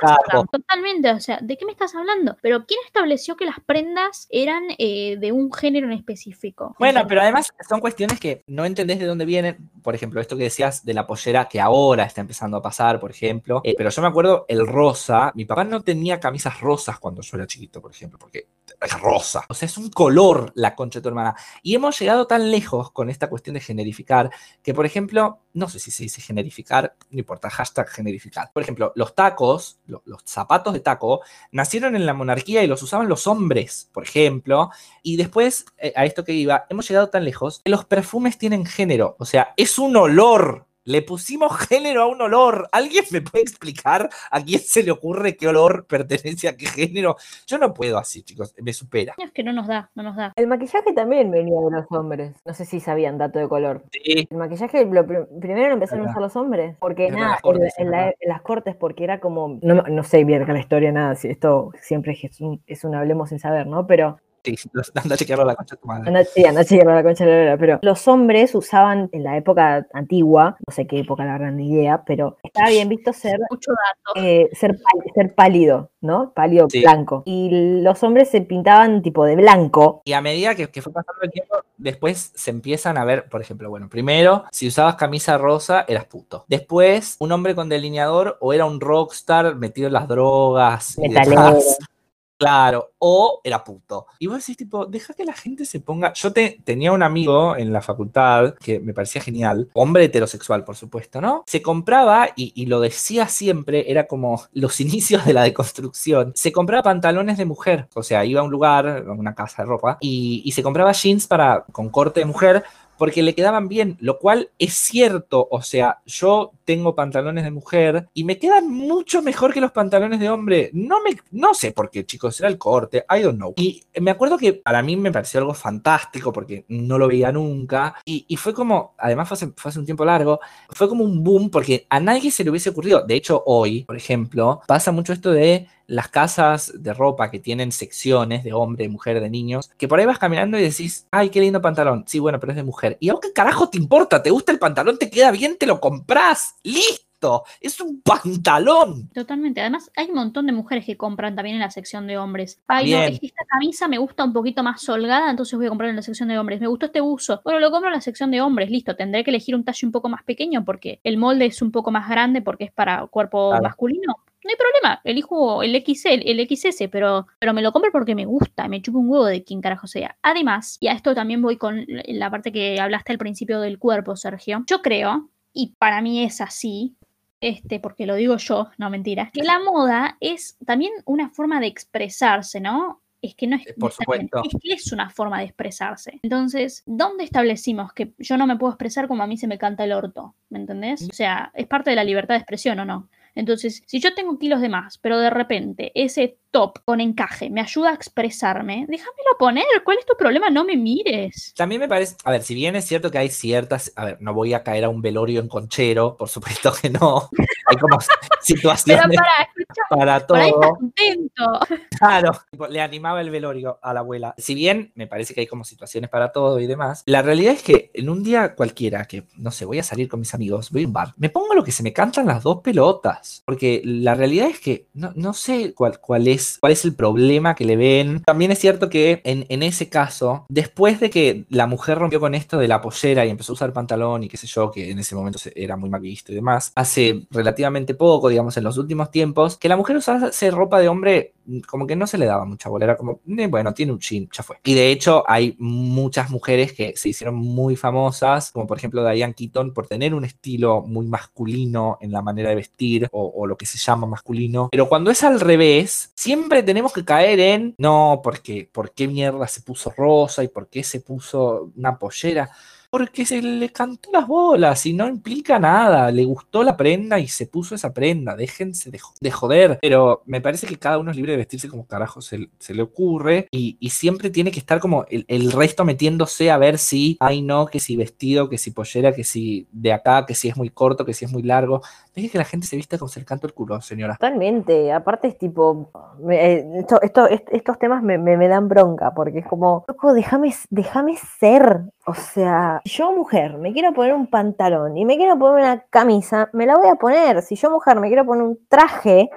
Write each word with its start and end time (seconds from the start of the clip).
Totalmente, 0.51 1.11
o 1.11 1.19
sea, 1.19 1.39
¿de 1.41 1.57
qué 1.57 1.65
me 1.65 1.71
estás 1.71 1.95
hablando? 1.95 2.37
Pero 2.41 2.65
¿quién 2.65 2.79
estableció 2.85 3.35
que 3.35 3.45
las 3.45 3.59
prendas 3.59 4.27
eran 4.29 4.63
eh, 4.77 5.17
de 5.17 5.31
un 5.31 5.51
género 5.51 5.87
en 5.87 5.93
específico? 5.93 6.75
Bueno, 6.79 7.05
pero 7.07 7.21
además 7.21 7.51
son 7.67 7.79
cuestiones 7.79 8.19
que 8.19 8.43
no 8.47 8.65
entendés 8.65 8.96
de 8.99 9.05
dónde 9.05 9.25
vienen. 9.25 9.69
Por 9.81 9.95
ejemplo, 9.95 10.19
esto 10.19 10.37
que 10.37 10.43
decías 10.43 10.83
de 10.83 10.93
la 10.93 11.07
pollera 11.07 11.47
que 11.47 11.59
ahora 11.59 12.03
está 12.03 12.21
empezando 12.21 12.57
a 12.57 12.61
pasar, 12.61 12.99
por 12.99 13.11
ejemplo. 13.11 13.61
Eh, 13.63 13.75
pero 13.77 13.89
yo 13.89 14.01
me 14.01 14.07
acuerdo 14.07 14.45
el 14.47 14.65
rosa. 14.67 15.31
Mi 15.35 15.45
papá 15.45 15.63
no 15.63 15.81
tenía 15.81 16.19
camisas 16.19 16.59
rosas 16.59 16.99
cuando 16.99 17.21
yo 17.21 17.37
era 17.37 17.47
chiquito, 17.47 17.81
por 17.81 17.91
ejemplo, 17.91 18.19
porque 18.19 18.47
es 18.81 18.99
rosa. 18.99 19.45
O 19.49 19.53
sea, 19.53 19.65
es 19.65 19.77
un 19.77 19.89
color 19.89 20.51
la 20.55 20.75
concha 20.75 20.99
de 20.99 21.03
tu 21.03 21.09
hermana. 21.09 21.35
Y 21.63 21.75
hemos 21.75 21.99
llegado 21.99 22.27
tan 22.27 22.51
lejos 22.51 22.91
con 22.91 23.09
esta 23.09 23.29
cuestión 23.29 23.53
de 23.55 23.61
generificar 23.61 24.29
que, 24.61 24.73
por 24.73 24.85
ejemplo, 24.85 25.39
no 25.53 25.69
sé 25.69 25.79
si 25.79 25.91
se 25.91 26.03
dice 26.03 26.21
generificar, 26.21 26.95
no 27.09 27.19
importa, 27.19 27.49
hashtag 27.49 27.89
generificar. 27.89 28.51
Por 28.53 28.63
ejemplo, 28.63 28.91
los 28.95 29.15
tacos, 29.15 29.79
los, 29.87 30.01
los 30.05 30.21
zapatos 30.25 30.73
de 30.73 30.81
taco, 30.81 31.21
nacieron 31.51 31.95
en 31.95 32.05
la 32.05 32.13
monarquía 32.13 32.63
y 32.63 32.67
los 32.67 32.83
usaban 32.83 33.09
los 33.09 33.25
hombres, 33.25 33.89
por 33.91 34.03
ejemplo. 34.03 34.69
Y 35.01 35.17
después, 35.17 35.65
eh, 35.77 35.93
a 35.95 36.05
esto 36.05 36.23
que 36.23 36.33
iba, 36.33 36.65
hemos 36.69 36.87
llegado 36.87 37.09
tan 37.09 37.25
lejos 37.25 37.61
que 37.63 37.71
los 37.71 37.85
perfumes 37.85 38.37
tienen 38.37 38.65
género. 38.65 38.86
O 39.19 39.25
sea, 39.25 39.53
es 39.57 39.77
un 39.79 39.95
olor 39.95 40.65
Le 40.89 41.01
pusimos 41.01 41.51
género 41.67 42.03
a 42.03 42.05
un 42.07 42.21
olor. 42.21 42.69
¿Alguien 42.71 43.03
me 43.11 43.19
puede 43.19 43.41
explicar 43.43 44.09
a 44.31 44.41
quién 44.41 44.61
se 44.61 44.83
le 44.83 44.91
ocurre 44.91 45.35
qué 45.35 45.49
olor 45.49 45.85
pertenece 45.89 46.47
a 46.47 46.55
qué 46.55 46.65
género? 46.65 47.17
Yo 47.45 47.57
no 47.57 47.73
puedo 47.73 47.97
así, 47.97 48.23
chicos. 48.23 48.55
Me 48.61 48.71
supera. 48.71 49.13
Es 49.17 49.31
que 49.33 49.43
no 49.43 49.51
nos 49.51 49.67
da, 49.67 49.91
no 49.95 50.03
nos 50.03 50.15
da. 50.15 50.31
El 50.37 50.47
maquillaje 50.47 50.93
también 50.93 51.29
venía 51.29 51.59
de 51.59 51.71
los 51.71 51.85
hombres. 51.91 52.37
No 52.45 52.53
sé 52.53 52.63
si 52.63 52.79
sabían 52.79 53.17
dato 53.17 53.37
de 53.37 53.49
color. 53.49 53.83
Sí, 53.91 54.29
El 54.31 54.37
maquillaje 54.37 54.85
lo 54.85 55.05
pr- 55.05 55.27
primero 55.41 55.67
lo 55.67 55.73
empezaron 55.73 56.07
a 56.07 56.09
usar 56.11 56.21
los 56.21 56.35
hombres. 56.37 56.77
Porque 56.79 57.11
nada, 57.11 57.31
las 57.31 57.41
cortes, 57.41 57.73
en, 57.77 57.81
en 57.81 57.87
es 57.87 57.91
la- 57.91 57.97
verdad. 58.05 58.15
en 58.21 58.29
las 58.29 58.41
cortes, 58.41 58.75
porque 58.77 59.03
era 59.03 59.19
como. 59.19 59.59
No, 59.61 59.73
no 59.81 60.03
sé 60.05 60.23
bien 60.23 60.47
la 60.47 60.57
historia, 60.59 60.93
nada. 60.93 61.15
Si 61.15 61.27
esto 61.27 61.71
siempre 61.81 62.17
es 62.23 62.39
un, 62.39 62.63
es 62.65 62.85
un 62.85 62.95
hablemos 62.95 63.27
sin 63.27 63.39
saber, 63.39 63.67
¿no? 63.67 63.87
Pero 63.87 64.19
sí, 64.55 64.69
anda 64.95 65.15
a 65.15 65.17
chequearlo 65.17 65.43
a 65.43 65.47
la 65.47 65.55
concha 65.55 65.75
de 65.75 65.81
tu 65.81 65.87
madre. 65.87 66.07
Anda, 66.07 66.23
sí, 66.23 66.45
anda 66.45 66.61
a 66.61 66.65
chequearlo 66.65 66.91
a 66.93 66.95
la 66.95 67.03
concha 67.03 67.25
de 67.25 67.31
la 67.31 67.37
lora, 67.43 67.57
pero 67.57 67.79
los 67.81 68.07
hombres 68.07 68.55
usaban 68.55 69.09
en 69.11 69.23
la 69.23 69.35
época 69.35 69.87
antigua, 69.93 70.55
no 70.65 70.73
sé 70.73 70.87
qué 70.87 70.99
época 70.99 71.25
la 71.25 71.33
verdad 71.33 71.51
ni 71.51 71.71
idea, 71.71 72.03
pero 72.05 72.37
estaba 72.43 72.69
bien 72.69 72.87
visto 72.87 73.11
ser, 73.13 73.39
Mucho 73.49 73.71
dato. 73.71 74.25
eh, 74.25 74.49
ser, 74.53 74.71
pál- 74.71 75.11
ser 75.13 75.35
pálido, 75.35 75.89
¿no? 76.01 76.31
Pálido 76.33 76.67
Sí. 76.69 76.81
blanco. 76.81 77.23
Y 77.25 77.81
los 77.81 78.01
hombres 78.03 78.29
se 78.29 78.41
pintaban 78.41 79.01
tipo 79.01 79.25
de 79.25 79.35
blanco. 79.35 80.01
Y 80.05 80.13
a 80.13 80.21
medida 80.21 80.55
que, 80.55 80.69
que 80.69 80.81
fue 80.81 80.93
pasando 80.93 81.21
el 81.23 81.31
tiempo, 81.31 81.55
después 81.77 82.31
se 82.35 82.51
empiezan 82.51 82.97
a 82.97 83.05
ver, 83.05 83.27
por 83.29 83.41
ejemplo, 83.41 83.69
bueno, 83.69 83.89
primero, 83.89 84.45
si 84.51 84.67
usabas 84.67 84.95
camisa 84.95 85.37
rosa, 85.37 85.85
eras 85.87 86.05
puto. 86.05 86.45
Después, 86.47 87.17
un 87.19 87.31
hombre 87.31 87.55
con 87.55 87.69
delineador 87.69 88.37
o 88.41 88.53
era 88.53 88.65
un 88.65 88.79
rockstar 88.79 89.55
metido 89.55 89.87
en 89.87 89.93
las 89.93 90.07
drogas. 90.07 90.97
y 90.97 91.09
Metalero. 91.09 91.41
demás. 91.43 91.77
Claro, 92.37 92.91
o 92.99 93.41
era 93.43 93.63
puto. 93.63 94.05
Y 94.19 94.27
vos 94.27 94.37
decís, 94.37 94.57
tipo, 94.57 94.85
deja 94.85 95.13
que 95.15 95.25
la 95.25 95.33
gente 95.33 95.65
se 95.65 95.79
ponga. 95.79 96.13
Yo 96.13 96.31
te, 96.31 96.59
tenía 96.63 96.91
un 96.91 97.01
amigo 97.01 97.55
en 97.55 97.73
la 97.73 97.81
facultad 97.81 98.53
que 98.55 98.79
me 98.79 98.93
parecía 98.93 99.21
genial, 99.21 99.69
hombre 99.73 100.03
heterosexual, 100.05 100.63
por 100.63 100.75
supuesto, 100.75 101.19
¿no? 101.19 101.43
Se 101.47 101.63
compraba, 101.63 102.29
y, 102.35 102.53
y 102.55 102.67
lo 102.67 102.79
decía 102.79 103.27
siempre, 103.27 103.89
era 103.89 104.05
como 104.05 104.43
los 104.53 104.79
inicios 104.81 105.25
de 105.25 105.33
la 105.33 105.43
deconstrucción. 105.43 106.31
Se 106.35 106.51
compraba 106.51 106.83
pantalones 106.83 107.37
de 107.37 107.45
mujer, 107.45 107.87
o 107.95 108.03
sea, 108.03 108.23
iba 108.23 108.41
a 108.41 108.43
un 108.43 108.51
lugar, 108.51 108.87
a 108.87 109.11
una 109.11 109.33
casa 109.33 109.63
de 109.63 109.69
ropa, 109.69 109.97
y, 109.99 110.43
y 110.45 110.51
se 110.51 110.61
compraba 110.61 110.91
jeans 110.91 111.25
para, 111.25 111.65
con 111.71 111.89
corte 111.89 112.19
de 112.19 112.25
mujer. 112.27 112.63
Porque 112.97 113.23
le 113.23 113.35
quedaban 113.35 113.67
bien, 113.67 113.97
lo 113.99 114.19
cual 114.19 114.49
es 114.59 114.73
cierto. 114.73 115.47
O 115.51 115.61
sea, 115.61 115.99
yo 116.05 116.51
tengo 116.65 116.95
pantalones 116.95 117.43
de 117.43 117.51
mujer 117.51 118.07
y 118.13 118.23
me 118.23 118.37
quedan 118.37 118.69
mucho 118.69 119.21
mejor 119.21 119.53
que 119.53 119.61
los 119.61 119.71
pantalones 119.71 120.19
de 120.19 120.29
hombre. 120.29 120.69
No 120.73 121.01
me, 121.01 121.17
no 121.31 121.53
sé 121.53 121.71
por 121.71 121.89
qué, 121.89 122.05
chicos, 122.05 122.39
era 122.39 122.49
el 122.49 122.57
corte, 122.57 123.05
I 123.09 123.21
don't 123.21 123.37
know. 123.37 123.53
Y 123.57 123.83
me 124.01 124.11
acuerdo 124.11 124.37
que 124.37 124.53
para 124.53 124.81
mí 124.81 124.95
me 124.95 125.11
pareció 125.11 125.39
algo 125.39 125.53
fantástico 125.53 126.33
porque 126.33 126.65
no 126.67 126.97
lo 126.97 127.07
veía 127.07 127.31
nunca. 127.31 127.95
Y, 128.05 128.25
y 128.27 128.35
fue 128.35 128.53
como, 128.53 128.95
además 128.97 129.29
fue 129.29 129.37
fue 129.55 129.69
hace 129.69 129.79
un 129.79 129.85
tiempo 129.85 130.05
largo, 130.05 130.39
fue 130.69 130.89
como 130.89 131.03
un 131.03 131.23
boom 131.23 131.49
porque 131.49 131.85
a 131.89 131.99
nadie 131.99 132.31
se 132.31 132.43
le 132.43 132.49
hubiese 132.49 132.69
ocurrido. 132.69 133.03
De 133.05 133.15
hecho, 133.15 133.43
hoy, 133.45 133.83
por 133.83 133.95
ejemplo, 133.95 134.61
pasa 134.67 134.91
mucho 134.91 135.13
esto 135.13 135.31
de 135.31 135.67
las 135.87 136.09
casas 136.09 136.73
de 136.75 136.93
ropa 136.93 137.31
que 137.31 137.39
tienen 137.39 137.71
secciones 137.71 138.43
de 138.43 138.53
hombre, 138.53 138.83
de 138.83 138.89
mujer, 138.89 139.19
de 139.21 139.29
niños, 139.29 139.69
que 139.77 139.87
por 139.87 139.99
ahí 139.99 140.05
vas 140.05 140.19
caminando 140.19 140.59
y 140.59 140.61
decís, 140.63 141.07
ay, 141.11 141.29
qué 141.29 141.39
lindo 141.39 141.61
pantalón. 141.61 142.03
Sí, 142.07 142.19
bueno, 142.19 142.39
pero 142.39 142.51
es 142.51 142.57
de 142.57 142.63
mujer. 142.63 142.97
¿Y 142.99 143.09
a 143.09 143.15
qué 143.21 143.31
carajo 143.33 143.69
te 143.69 143.77
importa? 143.77 144.21
¿Te 144.21 144.29
gusta 144.29 144.51
el 144.51 144.59
pantalón? 144.59 144.97
¿Te 144.99 145.09
queda 145.09 145.31
bien? 145.31 145.57
¿Te 145.57 145.65
lo 145.65 145.79
compras? 145.79 146.55
¡Listo! 146.63 147.43
Es 147.61 147.79
un 147.81 148.01
pantalón. 148.01 149.09
Totalmente. 149.13 149.61
Además, 149.61 149.89
hay 149.95 150.07
un 150.09 150.15
montón 150.15 150.45
de 150.45 150.51
mujeres 150.51 150.85
que 150.85 150.97
compran 150.97 151.35
también 151.35 151.55
en 151.55 151.61
la 151.61 151.71
sección 151.71 152.05
de 152.05 152.17
hombres. 152.17 152.59
Ay, 152.67 152.91
no, 152.91 152.99
esta 153.01 153.43
camisa 153.49 153.87
me 153.87 153.97
gusta 153.97 154.23
un 154.23 154.33
poquito 154.33 154.61
más 154.63 154.87
holgada, 154.87 155.31
entonces 155.31 155.57
voy 155.57 155.65
a 155.65 155.69
comprar 155.69 155.89
en 155.89 155.95
la 155.95 156.01
sección 156.03 156.29
de 156.29 156.37
hombres. 156.37 156.59
Me 156.61 156.67
gustó 156.67 156.85
este 156.87 157.01
buzo. 157.01 157.41
Bueno, 157.43 157.59
lo 157.59 157.71
compro 157.71 157.89
en 157.89 157.95
la 157.95 158.01
sección 158.01 158.29
de 158.29 158.41
hombres, 158.41 158.69
listo. 158.69 158.95
Tendré 158.95 159.23
que 159.23 159.31
elegir 159.31 159.55
un 159.55 159.63
talle 159.63 159.85
un 159.87 159.91
poco 159.91 160.09
más 160.09 160.23
pequeño 160.23 160.63
porque 160.63 160.99
el 161.03 161.17
molde 161.17 161.45
es 161.47 161.61
un 161.61 161.71
poco 161.71 161.89
más 161.91 162.07
grande 162.07 162.41
porque 162.41 162.65
es 162.65 162.71
para 162.71 163.05
cuerpo 163.07 163.49
Claro. 163.49 163.63
masculino. 163.63 164.15
No 164.47 164.51
hay 164.51 164.55
problema, 164.55 165.01
elijo 165.03 165.61
el 165.61 165.75
XL, 165.75 166.21
el 166.23 166.47
XS, 166.47 166.87
pero, 166.89 167.27
pero 167.37 167.53
me 167.53 167.61
lo 167.61 167.73
compro 167.73 167.91
porque 167.91 168.15
me 168.15 168.23
gusta, 168.25 168.69
me 168.69 168.81
chupa 168.81 168.97
un 168.97 169.09
huevo 169.09 169.25
de 169.25 169.43
quien 169.43 169.59
carajo 169.59 169.87
sea. 169.87 170.17
Además, 170.21 170.77
y 170.79 170.87
a 170.87 170.93
esto 170.93 171.13
también 171.13 171.41
voy 171.41 171.57
con 171.57 171.85
la 171.87 172.31
parte 172.31 172.53
que 172.53 172.79
hablaste 172.79 173.11
al 173.11 173.17
principio 173.17 173.59
del 173.59 173.77
cuerpo, 173.77 174.15
Sergio. 174.15 174.63
Yo 174.65 174.81
creo, 174.81 175.29
y 175.51 175.73
para 175.77 176.01
mí 176.01 176.23
es 176.23 176.39
así, 176.39 176.95
este, 177.41 177.81
porque 177.81 178.05
lo 178.05 178.15
digo 178.15 178.37
yo, 178.37 178.69
no 178.77 178.89
mentira, 178.89 179.31
que 179.33 179.43
la 179.43 179.59
moda 179.59 180.15
es 180.21 180.57
también 180.65 180.93
una 181.03 181.29
forma 181.29 181.59
de 181.59 181.67
expresarse, 181.67 182.61
¿no? 182.61 183.01
Es 183.21 183.35
que 183.35 183.47
no 183.47 183.57
es, 183.57 183.67
Eh, 183.67 183.73
por 183.77 183.91
supuesto. 183.91 184.43
es 184.45 184.55
que 184.61 184.73
es 184.73 184.93
una 184.93 185.09
forma 185.09 185.39
de 185.39 185.45
expresarse. 185.45 186.19
Entonces, 186.23 186.83
¿dónde 186.85 187.25
establecimos 187.25 187.91
que 187.91 188.13
yo 188.17 188.37
no 188.37 188.47
me 188.47 188.55
puedo 188.55 188.71
expresar 188.71 189.09
como 189.09 189.23
a 189.23 189.27
mí 189.27 189.35
se 189.37 189.47
me 189.47 189.57
canta 189.57 189.83
el 189.83 189.91
orto? 189.91 190.35
¿Me 190.49 190.59
entendés? 190.59 191.01
O 191.09 191.13
sea, 191.13 191.51
es 191.53 191.67
parte 191.67 191.89
de 191.89 191.97
la 191.97 192.05
libertad 192.05 192.35
de 192.35 192.39
expresión 192.39 192.79
o 192.79 192.85
no. 192.85 193.09
Entonces, 193.37 193.83
si 193.85 193.99
yo 193.99 194.13
tengo 194.15 194.39
kilos 194.39 194.61
de 194.61 194.69
más, 194.69 194.97
pero 194.97 195.19
de 195.19 195.29
repente 195.29 195.91
ese 195.93 196.39
top 196.51 196.79
con 196.85 197.01
encaje 197.01 197.49
me 197.49 197.61
ayuda 197.61 197.91
a 197.91 197.93
expresarme, 197.93 198.85
déjamelo 198.87 199.37
poner. 199.37 199.65
¿Cuál 199.83 199.99
es 199.99 200.05
tu 200.05 200.15
problema? 200.17 200.49
No 200.49 200.65
me 200.65 200.75
mires. 200.75 201.53
También 201.55 201.81
me 201.81 201.87
parece, 201.87 202.15
a 202.23 202.31
ver, 202.31 202.41
si 202.41 202.55
bien 202.55 202.75
es 202.75 202.85
cierto 202.85 203.11
que 203.11 203.17
hay 203.17 203.29
ciertas, 203.29 203.91
a 203.95 204.05
ver, 204.05 204.17
no 204.21 204.33
voy 204.33 204.53
a 204.53 204.63
caer 204.63 204.85
a 204.85 204.89
un 204.89 205.01
velorio 205.01 205.39
en 205.39 205.47
conchero, 205.47 206.17
por 206.17 206.29
supuesto 206.29 206.73
que 206.81 206.89
no. 206.89 207.29
Hay 207.67 207.75
como 207.77 207.97
Pero 207.97 208.39
situaciones 208.41 209.17
para, 209.17 209.29
escucha, 209.43 209.81
para 209.89 210.17
estás 210.17 210.27
todo. 210.27 210.75
contento. 210.77 211.59
Claro, 211.99 212.31
le 212.69 212.81
animaba 212.81 213.19
el 213.19 213.29
velorio 213.29 213.77
a 213.81 213.93
la 213.93 213.99
abuela. 213.99 214.33
Si 214.37 214.55
bien 214.55 214.93
me 214.95 215.05
parece 215.05 215.33
que 215.33 215.41
hay 215.41 215.47
como 215.47 215.65
situaciones 215.65 216.09
para 216.09 216.31
todo 216.31 216.59
y 216.61 216.65
demás, 216.65 217.03
la 217.05 217.21
realidad 217.21 217.53
es 217.53 217.63
que 217.63 217.91
en 217.93 218.09
un 218.09 218.23
día 218.23 218.55
cualquiera 218.55 219.05
que, 219.05 219.27
no 219.35 219.51
sé, 219.51 219.65
voy 219.65 219.79
a 219.79 219.83
salir 219.83 220.07
con 220.07 220.21
mis 220.21 220.33
amigos, 220.33 220.71
voy 220.71 220.85
a 220.85 220.87
un 220.87 220.93
bar, 220.93 221.13
me 221.17 221.29
pongo 221.29 221.53
lo 221.55 221.63
que 221.63 221.73
se 221.73 221.83
me 221.83 221.91
cantan 221.91 222.25
las 222.27 222.41
dos 222.43 222.61
pelotas. 222.61 223.26
Porque 223.45 223.81
la 223.83 224.15
realidad 224.15 224.49
es 224.49 224.59
que 224.59 224.87
no, 224.93 225.11
no 225.15 225.33
sé 225.33 225.73
cuál, 225.73 225.99
cuál, 225.99 226.27
es, 226.27 226.57
cuál 226.59 226.73
es 226.73 226.85
el 226.85 226.95
problema 226.95 227.55
que 227.55 227.65
le 227.65 227.75
ven. 227.75 228.21
También 228.23 228.51
es 228.51 228.59
cierto 228.59 228.89
que 228.89 229.21
en, 229.23 229.45
en 229.49 229.63
ese 229.63 229.89
caso, 229.89 230.45
después 230.49 230.99
de 230.99 231.09
que 231.09 231.45
la 231.49 231.67
mujer 231.67 231.97
rompió 231.97 232.19
con 232.19 232.35
esto 232.35 232.57
de 232.57 232.67
la 232.67 232.81
pollera 232.81 233.25
y 233.25 233.29
empezó 233.29 233.53
a 233.53 233.55
usar 233.55 233.73
pantalón 233.73 234.23
y 234.23 234.29
qué 234.29 234.37
sé 234.37 234.47
yo, 234.47 234.71
que 234.71 234.91
en 234.91 234.99
ese 234.99 235.15
momento 235.15 235.39
era 235.55 235.77
muy 235.77 235.89
maquillista 235.89 236.31
y 236.31 236.35
demás, 236.35 236.71
hace 236.75 237.27
relativamente 237.31 237.93
poco, 237.93 238.29
digamos, 238.29 238.57
en 238.57 238.63
los 238.63 238.77
últimos 238.77 239.11
tiempos, 239.11 239.57
que 239.57 239.69
la 239.69 239.77
mujer 239.77 239.97
usase 239.97 240.51
ropa 240.51 240.79
de 240.79 240.89
hombre 240.89 241.33
como 241.67 241.87
que 241.87 241.95
no 241.95 242.07
se 242.07 242.17
le 242.17 242.25
daba 242.25 242.45
mucha 242.45 242.69
bola, 242.69 242.85
era 242.85 242.97
como, 242.97 243.21
"Eh, 243.27 243.47
bueno, 243.47 243.73
tiene 243.73 243.91
un 243.91 243.99
chin, 243.99 244.29
ya 244.31 244.43
fue. 244.43 244.57
Y 244.63 244.73
de 244.73 244.91
hecho 244.91 245.23
hay 245.27 245.55
muchas 245.59 246.29
mujeres 246.29 246.73
que 246.73 246.95
se 246.95 247.09
hicieron 247.09 247.35
muy 247.35 247.75
famosas, 247.75 248.51
como 248.51 248.67
por 248.67 248.77
ejemplo 248.77 249.07
Diane 249.07 249.33
Keaton, 249.33 249.73
por 249.73 249.87
tener 249.87 250.13
un 250.13 250.25
estilo 250.25 250.81
muy 250.81 251.05
masculino 251.07 251.97
en 252.01 252.11
la 252.11 252.21
manera 252.21 252.49
de 252.49 252.55
vestir 252.55 253.07
o, 253.11 253.33
o 253.35 253.47
lo 253.47 253.57
que 253.57 253.65
se 253.65 253.77
llama 253.77 254.07
masculino. 254.07 254.69
Pero 254.71 254.87
cuando 254.89 255.11
es 255.11 255.23
al 255.23 255.39
revés, 255.39 256.11
siempre 256.15 256.63
tenemos 256.63 256.93
que 256.93 257.05
caer 257.05 257.39
en, 257.39 257.75
no, 257.77 258.21
porque, 258.23 258.69
¿por 258.71 258.91
qué 258.93 259.07
mierda 259.07 259.47
se 259.47 259.61
puso 259.61 259.91
rosa 259.95 260.43
y 260.43 260.47
por 260.47 260.67
qué 260.67 260.83
se 260.83 261.01
puso 261.01 261.71
una 261.75 261.97
pollera? 261.97 262.49
Porque 262.97 263.25
se 263.25 263.41
le 263.41 263.69
cantó 263.69 264.09
las 264.11 264.27
bolas 264.27 264.85
y 264.85 264.93
no 264.93 265.07
implica 265.07 265.59
nada. 265.59 266.11
Le 266.11 266.25
gustó 266.25 266.63
la 266.63 266.75
prenda 266.75 267.19
y 267.19 267.27
se 267.27 267.45
puso 267.45 267.75
esa 267.75 267.93
prenda. 267.93 268.35
Déjense 268.35 268.89
de, 268.91 268.99
jo- 268.99 269.13
de 269.21 269.31
joder. 269.31 269.79
Pero 269.81 270.23
me 270.25 270.41
parece 270.41 270.67
que 270.67 270.77
cada 270.77 270.97
uno 270.97 271.11
es 271.11 271.17
libre 271.17 271.33
de 271.33 271.37
vestirse 271.37 271.69
como 271.69 271.85
carajo 271.85 272.21
se, 272.21 272.49
le 272.69 272.81
ocurre. 272.81 273.47
Y, 273.51 273.77
siempre 273.89 274.29
tiene 274.29 274.51
que 274.51 274.59
estar 274.59 274.79
como 274.79 275.05
el, 275.09 275.51
resto 275.51 275.83
metiéndose 275.85 276.51
a 276.51 276.57
ver 276.57 276.77
si, 276.77 277.17
ay 277.19 277.41
no, 277.41 277.65
que 277.67 277.79
si 277.79 277.95
vestido, 277.95 278.49
que 278.49 278.57
si 278.57 278.71
pollera, 278.71 279.11
que 279.11 279.23
si 279.23 279.67
de 279.71 279.93
acá, 279.93 280.25
que 280.25 280.35
si 280.35 280.49
es 280.49 280.57
muy 280.57 280.69
corto, 280.69 281.05
que 281.05 281.13
si 281.13 281.25
es 281.25 281.31
muy 281.31 281.43
largo. 281.43 281.81
Deje 282.15 282.29
que 282.29 282.37
la 282.37 282.45
gente 282.45 282.65
se 282.67 282.75
vista 282.75 282.97
se 283.07 283.19
le 283.19 283.25
canta 283.25 283.47
el 283.47 283.53
culo, 283.53 283.79
señora. 283.81 284.15
Totalmente, 284.15 284.91
aparte 284.91 285.27
es 285.27 285.37
tipo, 285.37 285.91
eh, 286.31 286.65
esto- 286.75 287.01
esto- 287.01 287.27
est- 287.27 287.47
estos 287.51 287.77
temas 287.77 288.01
me, 288.01 288.47
dan 288.47 288.67
bronca, 288.67 289.13
porque 289.13 289.39
es 289.39 289.45
como, 289.45 289.85
loco, 289.87 290.13
déjame 290.13 290.51
ser, 291.39 291.81
o 292.07 292.13
sea, 292.13 292.81
si 292.85 292.91
yo 292.91 293.11
mujer 293.11 293.57
me 293.57 293.73
quiero 293.73 293.93
poner 293.93 294.13
un 294.13 294.27
pantalón 294.27 294.97
y 294.97 295.03
me 295.03 295.17
quiero 295.17 295.37
poner 295.37 295.63
una 295.63 295.81
camisa, 295.89 296.49
me 296.53 296.65
la 296.65 296.77
voy 296.77 296.87
a 296.87 296.95
poner, 296.95 297.41
si 297.41 297.55
yo 297.55 297.69
mujer 297.69 297.99
me 297.99 298.07
quiero 298.07 298.25
poner 298.25 298.43
un 298.43 298.59
traje 298.69 299.29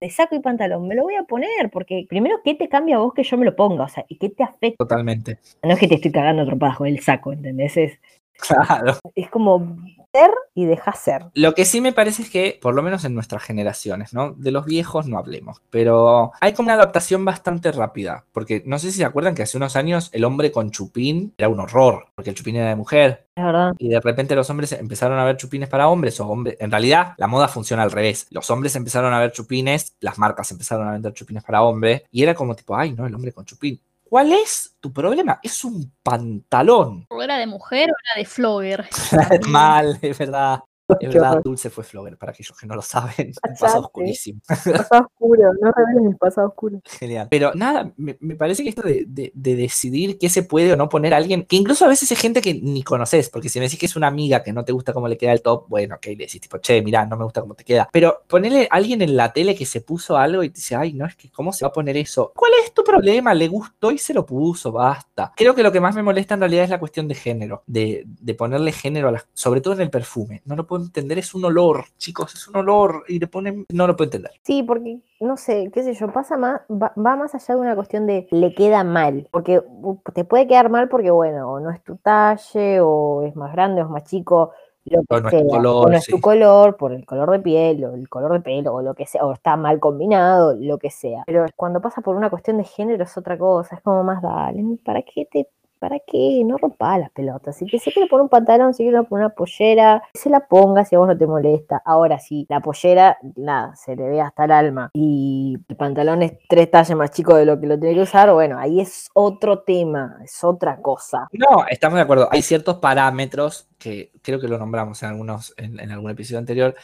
de 0.00 0.10
saco 0.10 0.34
y 0.34 0.40
pantalón, 0.40 0.88
me 0.88 0.94
lo 0.94 1.02
voy 1.02 1.16
a 1.16 1.24
poner, 1.24 1.70
porque 1.70 2.06
primero, 2.08 2.40
¿qué 2.42 2.54
te 2.54 2.68
cambia 2.68 2.96
a 2.96 3.00
vos 3.00 3.12
que 3.12 3.22
yo 3.22 3.36
me 3.36 3.44
lo 3.44 3.54
ponga? 3.54 3.84
O 3.84 3.88
sea, 3.88 4.06
¿y 4.08 4.16
qué 4.16 4.30
te 4.30 4.42
afecta? 4.42 4.78
Totalmente. 4.78 5.38
No 5.62 5.74
es 5.74 5.78
que 5.78 5.86
te 5.86 5.96
estoy 5.96 6.12
cagando 6.12 6.46
trompadas 6.46 6.78
con 6.78 6.86
el 6.86 7.00
saco, 7.00 7.32
¿entendés? 7.32 7.76
Es, 7.76 8.00
Claro. 8.38 8.94
es 9.14 9.30
como 9.30 9.76
ser 10.14 10.30
y 10.54 10.66
dejar 10.66 10.96
ser. 10.96 11.24
Lo 11.34 11.54
que 11.54 11.64
sí 11.64 11.80
me 11.80 11.92
parece 11.92 12.22
es 12.22 12.30
que, 12.30 12.58
por 12.62 12.74
lo 12.74 12.82
menos 12.82 13.04
en 13.04 13.14
nuestras 13.14 13.42
generaciones, 13.42 14.14
¿no? 14.14 14.32
De 14.32 14.52
los 14.52 14.64
viejos 14.64 15.06
no 15.08 15.18
hablemos, 15.18 15.60
pero 15.70 16.30
hay 16.40 16.52
como 16.52 16.68
una 16.68 16.74
adaptación 16.74 17.24
bastante 17.24 17.72
rápida, 17.72 18.24
porque 18.32 18.62
no 18.64 18.78
sé 18.78 18.92
si 18.92 18.98
se 18.98 19.04
acuerdan 19.04 19.34
que 19.34 19.42
hace 19.42 19.56
unos 19.56 19.74
años 19.76 20.10
el 20.12 20.24
hombre 20.24 20.52
con 20.52 20.70
chupín 20.70 21.34
era 21.36 21.48
un 21.48 21.58
horror, 21.58 22.06
porque 22.14 22.30
el 22.30 22.36
chupín 22.36 22.56
era 22.56 22.68
de 22.68 22.76
mujer, 22.76 23.26
Es 23.34 23.44
verdad. 23.44 23.72
y 23.78 23.88
de 23.88 24.00
repente 24.00 24.36
los 24.36 24.48
hombres 24.50 24.70
empezaron 24.72 25.18
a 25.18 25.24
ver 25.24 25.36
chupines 25.36 25.68
para 25.68 25.88
hombres, 25.88 26.20
o 26.20 26.28
hombres, 26.28 26.56
en 26.60 26.70
realidad 26.70 27.14
la 27.16 27.26
moda 27.26 27.48
funciona 27.48 27.82
al 27.82 27.90
revés, 27.90 28.28
los 28.30 28.48
hombres 28.50 28.76
empezaron 28.76 29.12
a 29.12 29.18
ver 29.18 29.32
chupines, 29.32 29.96
las 30.00 30.18
marcas 30.18 30.50
empezaron 30.52 30.86
a 30.86 30.92
vender 30.92 31.12
chupines 31.12 31.42
para 31.42 31.62
hombres, 31.62 32.02
y 32.12 32.22
era 32.22 32.34
como 32.34 32.54
tipo, 32.54 32.76
ay, 32.76 32.92
no, 32.92 33.06
el 33.06 33.14
hombre 33.14 33.32
con 33.32 33.44
chupín. 33.44 33.80
¿Cuál 34.14 34.32
es 34.32 34.76
tu 34.78 34.92
problema? 34.92 35.40
Es 35.42 35.64
un 35.64 35.92
pantalón. 36.00 37.04
¿O 37.10 37.20
era 37.20 37.36
de 37.36 37.48
mujer 37.48 37.90
o 37.90 37.94
era 38.04 38.20
de 38.20 38.24
flogger? 38.24 38.86
Mal, 39.48 39.98
es 40.00 40.16
verdad. 40.16 40.60
Es 41.00 41.12
verdad, 41.14 41.42
Dulce 41.42 41.70
fue 41.70 41.84
flogger, 41.84 42.16
para 42.16 42.32
aquellos 42.32 42.56
que 42.58 42.66
no 42.66 42.74
lo 42.74 42.82
saben. 42.82 43.32
Un 43.48 43.54
pasado 43.58 43.80
oscurísimo. 43.84 44.40
Pasado 44.46 45.06
oscuro, 45.12 45.52
no 45.60 45.72
revelen 45.76 46.08
mi 46.08 46.14
pasado 46.14 46.48
oscuro. 46.48 46.80
Genial. 46.84 47.28
Pero 47.30 47.52
nada, 47.54 47.92
me, 47.96 48.16
me 48.20 48.36
parece 48.36 48.62
que 48.62 48.68
esto 48.70 48.82
de, 48.82 49.04
de- 49.06 49.32
de 49.34 49.56
decidir 49.56 50.18
qué 50.18 50.28
se 50.28 50.42
puede 50.42 50.72
o 50.72 50.76
no 50.76 50.88
poner 50.88 51.14
a 51.14 51.16
alguien, 51.18 51.44
que 51.44 51.56
incluso 51.56 51.84
a 51.84 51.88
veces 51.88 52.10
es 52.10 52.18
gente 52.18 52.40
que 52.40 52.54
ni 52.54 52.82
conoces, 52.82 53.28
porque 53.30 53.48
si 53.48 53.58
me 53.58 53.64
decís 53.66 53.78
que 53.78 53.86
es 53.86 53.96
una 53.96 54.06
amiga 54.08 54.42
que 54.42 54.52
no 54.52 54.64
te 54.64 54.72
gusta 54.72 54.92
cómo 54.92 55.08
le 55.08 55.16
queda 55.16 55.32
el 55.32 55.42
top, 55.42 55.66
bueno, 55.68 55.96
ok, 55.96 56.06
le 56.06 56.16
decís 56.16 56.40
tipo, 56.40 56.58
che, 56.58 56.82
mirá, 56.82 57.06
no 57.06 57.16
me 57.16 57.24
gusta 57.24 57.40
cómo 57.40 57.54
te 57.54 57.64
queda. 57.64 57.88
Pero 57.92 58.22
ponerle 58.28 58.68
a 58.70 58.76
alguien 58.76 59.02
en 59.02 59.16
la 59.16 59.32
tele 59.32 59.54
que 59.54 59.66
se 59.66 59.80
puso 59.80 60.16
algo 60.16 60.42
y 60.42 60.50
te 60.50 60.56
dice, 60.56 60.76
ay, 60.76 60.92
no, 60.92 61.06
es 61.06 61.16
que, 61.16 61.30
¿cómo 61.30 61.52
se 61.52 61.64
va 61.64 61.68
a 61.68 61.72
poner 61.72 61.96
eso? 61.96 62.32
¿Cuál 62.34 62.52
es 62.64 62.72
tu 62.72 62.82
problema? 62.84 63.34
Le 63.34 63.48
gustó 63.48 63.90
y 63.90 63.98
se 63.98 64.14
lo 64.14 64.24
puso, 64.26 64.72
basta. 64.72 65.32
Creo 65.36 65.54
que 65.54 65.62
lo 65.62 65.72
que 65.72 65.80
más 65.80 65.94
me 65.94 66.02
molesta 66.02 66.34
en 66.34 66.40
realidad 66.40 66.64
es 66.64 66.70
la 66.70 66.78
cuestión 66.80 67.08
de 67.08 67.14
género, 67.14 67.62
de, 67.66 68.04
de 68.06 68.34
ponerle 68.34 68.72
género 68.72 69.08
a 69.08 69.12
las, 69.12 69.26
sobre 69.32 69.60
todo 69.60 69.74
en 69.74 69.80
el 69.80 69.90
perfume. 69.90 70.42
No 70.44 70.56
lo 70.56 70.66
puedo 70.66 70.83
entender, 70.86 71.18
es 71.18 71.34
un 71.34 71.44
olor, 71.44 71.84
chicos, 71.98 72.34
es 72.34 72.48
un 72.48 72.56
olor 72.56 73.04
y 73.08 73.18
le 73.18 73.26
ponen, 73.26 73.66
no 73.72 73.86
lo 73.86 73.96
puedo 73.96 74.06
entender. 74.06 74.32
Sí, 74.42 74.62
porque, 74.62 75.00
no 75.20 75.36
sé, 75.36 75.70
qué 75.72 75.82
sé 75.82 75.94
yo, 75.94 76.12
pasa 76.12 76.36
más, 76.36 76.60
va, 76.70 76.92
va 76.96 77.16
más 77.16 77.34
allá 77.34 77.54
de 77.54 77.60
una 77.60 77.74
cuestión 77.74 78.06
de 78.06 78.26
le 78.30 78.54
queda 78.54 78.84
mal. 78.84 79.28
Porque 79.30 79.60
uh, 79.64 79.98
te 80.14 80.24
puede 80.24 80.46
quedar 80.46 80.70
mal 80.70 80.88
porque, 80.88 81.10
bueno, 81.10 81.52
o 81.52 81.60
no 81.60 81.70
es 81.70 81.82
tu 81.82 81.96
talle, 81.96 82.80
o 82.80 83.22
es 83.22 83.34
más 83.36 83.52
grande, 83.52 83.82
o 83.82 83.84
es 83.84 83.90
más 83.90 84.04
chico, 84.04 84.52
lo 84.84 85.00
que 85.02 85.14
O 85.14 85.20
no 85.20 85.28
es 85.28 85.42
tu 85.42 85.48
color, 85.48 85.86
o 85.86 85.90
no 85.90 85.96
es 85.96 86.04
sí. 86.04 86.12
tu 86.12 86.20
color, 86.20 86.76
por 86.76 86.92
el 86.92 87.06
color 87.06 87.30
de 87.30 87.38
piel, 87.40 87.84
o 87.84 87.94
el 87.94 88.08
color 88.08 88.32
de 88.34 88.40
pelo, 88.40 88.74
o 88.74 88.82
lo 88.82 88.94
que 88.94 89.06
sea, 89.06 89.24
o 89.24 89.32
está 89.32 89.56
mal 89.56 89.80
combinado, 89.80 90.54
lo 90.54 90.78
que 90.78 90.90
sea. 90.90 91.22
Pero 91.26 91.46
cuando 91.56 91.80
pasa 91.80 92.02
por 92.02 92.16
una 92.16 92.30
cuestión 92.30 92.58
de 92.58 92.64
género 92.64 93.04
es 93.04 93.16
otra 93.16 93.38
cosa, 93.38 93.76
es 93.76 93.82
como 93.82 94.04
más, 94.04 94.22
dale, 94.22 94.62
¿para 94.84 95.02
qué 95.02 95.26
te 95.30 95.48
¿Para 95.84 95.98
qué? 95.98 96.42
No 96.46 96.56
rompa 96.56 96.96
las 96.96 97.10
pelotas. 97.10 97.58
Si 97.58 97.66
que 97.66 97.78
se 97.78 97.92
quiere 97.92 98.08
poner 98.08 98.22
un 98.22 98.30
pantalón, 98.30 98.72
si 98.72 98.84
quiere 98.84 99.02
poner 99.02 99.26
una 99.26 99.34
pollera, 99.34 100.02
se 100.14 100.30
la 100.30 100.46
ponga 100.46 100.82
si 100.86 100.94
a 100.94 100.98
vos 100.98 101.08
no 101.08 101.18
te 101.18 101.26
molesta. 101.26 101.82
Ahora 101.84 102.18
sí, 102.18 102.46
la 102.48 102.60
pollera, 102.60 103.18
nada, 103.36 103.76
se 103.76 103.94
le 103.94 104.08
ve 104.08 104.22
hasta 104.22 104.46
el 104.46 104.52
alma. 104.52 104.90
Y 104.94 105.58
el 105.68 105.76
pantalón 105.76 106.22
es 106.22 106.38
tres 106.48 106.70
tallas 106.70 106.96
más 106.96 107.10
chico 107.10 107.36
de 107.36 107.44
lo 107.44 107.60
que 107.60 107.66
lo 107.66 107.78
tiene 107.78 107.96
que 107.96 108.00
usar, 108.00 108.32
bueno, 108.32 108.58
ahí 108.58 108.80
es 108.80 109.10
otro 109.12 109.58
tema, 109.58 110.16
es 110.24 110.42
otra 110.42 110.80
cosa. 110.80 111.28
No, 111.32 111.66
estamos 111.68 111.96
de 111.96 112.02
acuerdo. 112.02 112.28
Hay 112.30 112.40
ciertos 112.40 112.78
parámetros 112.78 113.68
que 113.78 114.10
creo 114.22 114.40
que 114.40 114.48
lo 114.48 114.56
nombramos 114.56 115.02
en 115.02 115.10
algunos, 115.10 115.52
en 115.58 115.90
algún 115.90 116.12
episodio 116.12 116.38
anterior. 116.38 116.74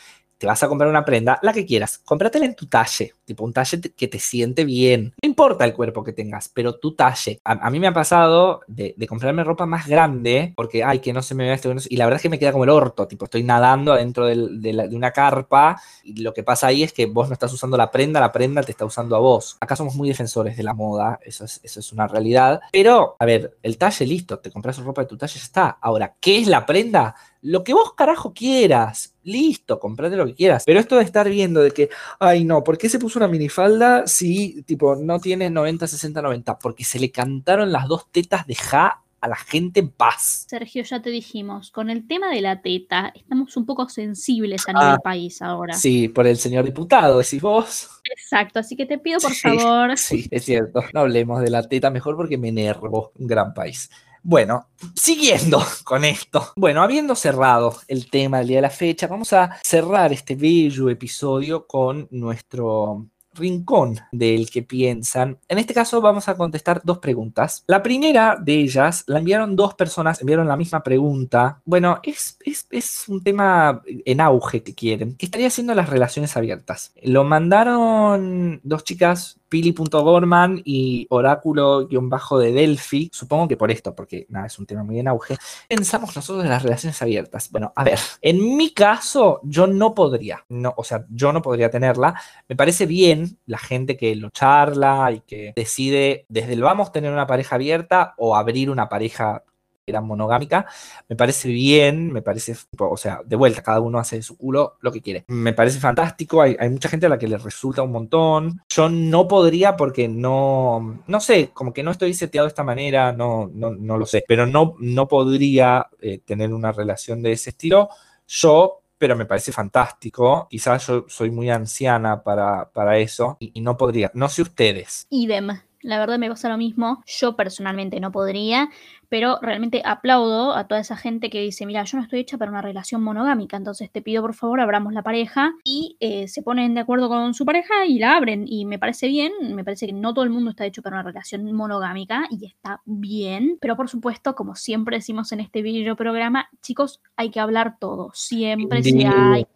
Te 0.41 0.47
vas 0.47 0.63
a 0.63 0.69
comprar 0.69 0.89
una 0.89 1.05
prenda, 1.05 1.39
la 1.43 1.53
que 1.53 1.67
quieras, 1.67 1.99
cómpratela 1.99 2.47
en 2.47 2.55
tu 2.55 2.65
talle, 2.65 3.13
tipo 3.27 3.45
un 3.45 3.53
talle 3.53 3.79
que 3.79 4.09
te 4.09 4.19
siente 4.19 4.65
bien. 4.65 5.13
No 5.23 5.29
importa 5.29 5.67
el 5.67 5.75
cuerpo 5.75 6.03
que 6.03 6.15
tengas, 6.15 6.49
pero 6.49 6.77
tu 6.77 6.95
talle. 6.95 7.43
A, 7.45 7.69
mí 7.69 7.79
me 7.79 7.89
ha 7.89 7.93
pasado 7.93 8.63
de, 8.67 8.95
comprarme 9.07 9.45
ropa 9.45 9.67
más 9.67 9.87
grande, 9.87 10.55
porque, 10.57 10.83
ay, 10.83 11.01
que 11.01 11.13
no 11.13 11.21
se 11.21 11.35
me 11.35 11.45
vea 11.45 11.53
esto, 11.53 11.75
no 11.75 11.83
y 11.87 11.97
la 11.99 12.07
verdad 12.07 12.17
es 12.17 12.23
que 12.23 12.31
me 12.31 12.39
queda 12.39 12.53
como 12.53 12.65
el 12.65 12.71
orto, 12.71 13.07
tipo, 13.07 13.27
estoy 13.27 13.43
nadando 13.43 13.93
adentro 13.93 14.25
de 14.25 14.89
una 14.93 15.11
carpa, 15.11 15.79
y 16.05 16.23
lo 16.23 16.33
que 16.33 16.43
pasa 16.43 16.69
ahí 16.69 16.85
es 16.85 16.95
que 16.95 17.05
vos 17.05 17.29
no 17.29 17.35
estás 17.35 17.53
usando 17.53 17.77
la 17.77 17.91
prenda, 17.91 18.19
la 18.19 18.33
prenda 18.33 18.63
te 18.63 18.73
está 18.73 18.87
usando 18.87 19.17
a 19.17 19.19
vos. 19.19 19.59
Acá 19.61 19.77
somos 19.77 19.95
muy 19.95 20.09
defensores 20.09 20.57
de 20.57 20.63
la 20.63 20.73
moda, 20.73 21.19
eso 21.23 21.45
es, 21.45 21.61
eso 21.63 21.81
es 21.81 21.93
una 21.93 22.09
realidad. 22.09 22.63
Pero, 22.73 23.15
a 23.19 23.27
ver, 23.27 23.59
el 23.63 23.77
talle 23.77 24.07
listo, 24.07 24.39
te 24.39 24.51
compras 24.51 24.79
ropa 24.79 25.03
de 25.03 25.09
tu 25.09 25.19
talle, 25.19 25.39
ya 25.39 25.45
está. 25.45 25.79
Ahora, 25.83 26.15
¿qué 26.19 26.39
es 26.39 26.47
la 26.49 26.65
prenda? 26.65 27.15
Lo 27.43 27.65
que 27.65 27.73
vos 27.73 27.95
carajo 27.95 28.35
quieras. 28.35 29.15
Listo, 29.23 29.79
comprate 29.81 30.17
lo 30.17 30.27
que 30.27 30.35
quieras. 30.35 30.65
Pero 30.67 30.79
esto 30.81 30.97
de 30.97 31.05
estar 31.05 31.29
viendo 31.29 31.61
de 31.63 31.71
que, 31.71 31.89
ay 32.19 32.45
no, 32.45 32.63
¿por 32.63 32.77
qué 32.77 32.89
se 32.89 32.99
puso 32.99 33.19
una 33.19 33.29
minifalda 33.29 34.07
si 34.07 34.63
tipo 34.63 34.97
no 34.97 35.21
tiene 35.21 35.49
90, 35.51 35.87
60, 35.87 36.21
90? 36.23 36.59
Porque 36.59 36.85
se 36.85 36.99
le 36.99 37.11
cantaron 37.11 37.73
las 37.73 37.87
dos 37.89 38.11
tetas 38.11 38.47
de 38.47 38.55
Ja 38.55 39.03
a 39.23 39.29
la 39.29 39.37
gente 39.37 39.81
en 39.81 39.91
paz. 39.91 40.47
Sergio, 40.49 40.83
ya 40.83 41.03
te 41.03 41.11
dijimos, 41.11 41.71
con 41.71 41.91
el 41.91 42.07
tema 42.07 42.31
de 42.31 42.41
la 42.41 42.63
teta, 42.63 43.13
estamos 43.15 43.55
un 43.59 43.67
poco 43.67 43.87
sensibles 43.91 44.67
a 44.67 44.73
nivel 44.73 44.89
Ah, 44.95 44.99
país 45.03 45.43
ahora. 45.43 45.75
Sí, 45.75 46.09
por 46.09 46.27
el 46.27 46.39
señor 46.39 46.65
diputado, 46.65 47.19
decís 47.19 47.43
vos. 47.43 47.91
Exacto, 48.11 48.59
así 48.61 48.77
que 48.77 48.87
te 48.87 48.97
pido 48.99 49.19
por 49.21 49.31
Sí, 49.35 49.41
favor. 49.41 49.99
Sí, 49.99 50.27
es 50.31 50.45
cierto. 50.45 50.83
No 50.95 51.01
hablemos 51.01 51.43
de 51.43 51.51
la 51.51 51.63
teta 51.69 51.91
mejor 51.91 52.17
porque 52.17 52.39
me 52.39 52.49
enervo. 52.49 53.13
Un 53.19 53.27
gran 53.27 53.53
país. 53.53 53.91
Bueno, 54.23 54.69
siguiendo 54.95 55.63
con 55.85 56.05
esto. 56.05 56.53
Bueno, 56.57 56.83
habiendo 56.83 57.15
cerrado 57.15 57.77
el 57.89 58.11
tema 58.11 58.39
del 58.39 58.49
día 58.49 58.59
de 58.59 58.63
la 58.63 58.71
fecha, 58.71 59.07
vamos 59.07 59.33
a 59.33 59.59
cerrar 59.63 60.13
este 60.13 60.35
bello 60.35 60.91
episodio 60.91 61.67
con 61.67 62.07
nuestro 62.11 63.07
rincón 63.35 63.99
del 64.13 64.51
que 64.51 64.63
piensan. 64.63 65.39
En 65.49 65.59
este 65.59 65.75
caso 65.75 66.01
vamos 66.01 66.29
a 66.29 66.37
contestar 66.37 66.83
dos 66.85 66.99
preguntas. 66.99 67.65
La 67.67 67.83
primera 67.83 68.37
de 68.41 68.55
ellas 68.55 69.05
la 69.07 69.19
enviaron 69.19 69.57
dos 69.57 69.75
personas, 69.75 70.21
enviaron 70.21 70.49
la 70.49 70.57
misma 70.57 70.83
pregunta. 70.83 71.61
Bueno, 71.65 72.01
es, 72.03 72.37
es, 72.45 72.67
es 72.71 73.09
un 73.09 73.23
tema 73.23 73.83
en 73.87 74.21
auge 74.21 74.63
que 74.63 74.75
quieren, 74.75 75.17
que 75.17 75.27
estaría 75.27 75.47
haciendo 75.47 75.75
las 75.75 75.89
relaciones 75.89 76.37
abiertas. 76.37 76.93
Lo 77.03 77.25
mandaron 77.25 78.61
dos 78.63 78.85
chicas, 78.85 79.40
Pili.gorman 79.51 80.63
y 80.65 81.07
Oráculo-bajo 81.11 82.39
de 82.39 82.53
Delphi. 82.53 83.11
Supongo 83.13 83.49
que 83.49 83.57
por 83.59 83.71
esto, 83.71 83.95
porque 83.95 84.27
nada, 84.31 84.47
es 84.47 84.59
un 84.59 84.65
tema 84.65 84.85
muy 84.85 84.99
en 84.99 85.09
auge. 85.09 85.37
Pensamos 85.69 86.17
nosotros 86.17 86.45
en 86.45 86.51
las 86.51 86.63
relaciones 86.63 87.03
abiertas. 87.03 87.51
Bueno, 87.51 87.73
a 87.77 87.85
ver, 87.85 87.99
en 88.23 88.57
mi 88.57 88.73
caso, 88.73 89.41
yo 89.43 89.67
no 89.67 89.95
podría, 89.95 90.45
no, 90.49 90.73
o 90.77 90.85
sea, 90.85 91.05
yo 91.11 91.33
no 91.33 91.43
podría 91.43 91.71
tenerla. 91.71 92.15
Me 92.49 92.57
parece 92.57 92.87
bien 92.87 93.39
la 93.47 93.59
gente 93.59 93.97
que 93.97 94.15
lo 94.15 94.31
charla 94.31 95.11
y 95.13 95.21
que 95.21 95.53
decide 95.57 96.25
desde 96.29 96.55
el 96.55 96.63
vamos 96.63 96.93
tener 96.93 97.13
una 97.13 97.27
pareja 97.27 97.57
abierta 97.57 98.15
o 98.17 98.37
abrir 98.37 98.71
una 98.71 98.89
pareja 98.89 99.43
que 99.91 99.97
era 99.97 100.01
monogámica, 100.01 100.67
me 101.09 101.17
parece 101.17 101.49
bien, 101.49 102.13
me 102.13 102.23
parece, 102.23 102.57
o 102.79 102.97
sea, 102.97 103.21
de 103.25 103.37
vuelta, 103.37 103.63
cada 103.63 103.81
uno 103.81 103.99
hace 103.99 104.17
de 104.17 104.23
su 104.23 104.37
culo 104.37 104.77
lo 104.81 104.93
que 104.93 105.01
quiere. 105.01 105.25
Me 105.29 105.53
parece 105.53 105.81
fantástico, 105.81 106.41
hay, 106.41 106.57
hay 106.59 106.71
mucha 106.71 106.89
gente 106.89 107.07
a 107.07 107.09
la 107.09 107.19
que 107.19 107.29
le 107.29 107.39
resulta 107.39 107.83
un 107.83 107.93
montón. 107.93 108.63
Yo 108.69 108.89
no 108.89 109.27
podría 109.27 109.77
porque 109.77 110.09
no, 110.09 111.03
no 111.07 111.21
sé, 111.21 111.51
como 111.53 111.73
que 111.73 111.83
no 111.83 111.91
estoy 111.91 112.15
seteado 112.15 112.47
de 112.47 112.51
esta 112.51 112.65
manera, 112.65 113.13
no, 113.13 113.51
no, 113.53 113.71
no 113.71 113.99
lo 113.99 114.07
sé, 114.07 114.25
pero 114.27 114.47
no, 114.47 114.75
no 114.79 115.09
podría 115.09 115.89
eh, 116.01 116.19
tener 116.25 116.53
una 116.53 116.73
relación 116.73 117.23
de 117.23 117.33
ese 117.33 117.51
estilo. 117.51 117.89
Yo 118.27 118.77
pero 119.01 119.17
me 119.17 119.25
parece 119.25 119.51
fantástico. 119.51 120.47
Quizás 120.51 120.87
yo 120.87 121.07
soy 121.09 121.31
muy 121.31 121.49
anciana 121.49 122.23
para, 122.23 122.71
para 122.71 122.99
eso 122.99 123.39
y, 123.41 123.51
y 123.55 123.63
no 123.63 123.75
podría. 123.75 124.11
No 124.13 124.29
sé 124.29 124.43
ustedes. 124.43 125.07
Idem. 125.09 125.59
La 125.83 125.99
verdad 125.99 126.19
me 126.19 126.29
pasa 126.29 126.49
lo 126.49 126.59
mismo. 126.59 127.03
Yo 127.07 127.37
personalmente 127.37 128.01
no 128.01 128.13
podría, 128.13 128.69
pero 129.09 129.39
realmente 129.41 129.83
aplaudo 129.85 130.55
a 130.55 130.67
toda 130.69 130.81
esa 130.81 130.97
gente 130.97 131.31
que 131.31 131.41
dice, 131.41 131.67
mira, 131.67 131.85
yo 131.85 131.97
no 131.97 132.05
estoy 132.05 132.21
hecha 132.21 132.39
para 132.39 132.51
una 132.51 132.63
relación 132.63 133.03
monogámica, 133.03 133.57
entonces 133.57 133.91
te 133.91 134.03
pido 134.03 134.23
por 134.23 134.35
favor 134.35 134.61
abramos 134.61 134.93
la 134.93 135.03
pareja 135.03 135.53
y 135.65 135.97
eh, 136.01 136.29
se 136.29 136.43
ponen 136.43 136.75
de 136.75 136.81
acuerdo 136.81 137.09
con 137.09 137.35
su 137.35 137.45
pareja 137.45 137.87
y 137.87 137.99
la 137.99 138.17
abren. 138.17 138.45
Y 138.47 138.67
me 138.67 138.79
parece 138.79 139.09
bien, 139.09 139.33
me 139.55 139.65
parece 139.65 139.87
que 139.87 139.93
no 139.93 140.13
todo 140.13 140.25
el 140.25 140.31
mundo 140.31 140.51
está 140.51 140.67
hecho 140.67 140.83
para 140.83 140.97
una 140.97 141.03
relación 141.03 141.51
monogámica 141.53 142.27
y 142.31 142.47
está 142.47 142.83
bien, 142.85 143.59
pero 143.61 143.77
por 143.77 143.89
supuesto, 143.89 144.35
como 144.35 144.55
siempre 144.55 144.99
decimos 144.99 145.33
en 145.33 145.41
este 145.41 145.63
video 145.63 145.97
programa, 145.97 146.49
chicos, 146.63 147.01
hay 147.17 147.31
que 147.31 147.41
hablar 147.41 147.79
todo, 147.79 148.11
siempre 148.15 148.83
se 148.83 149.07
hay 149.07 149.47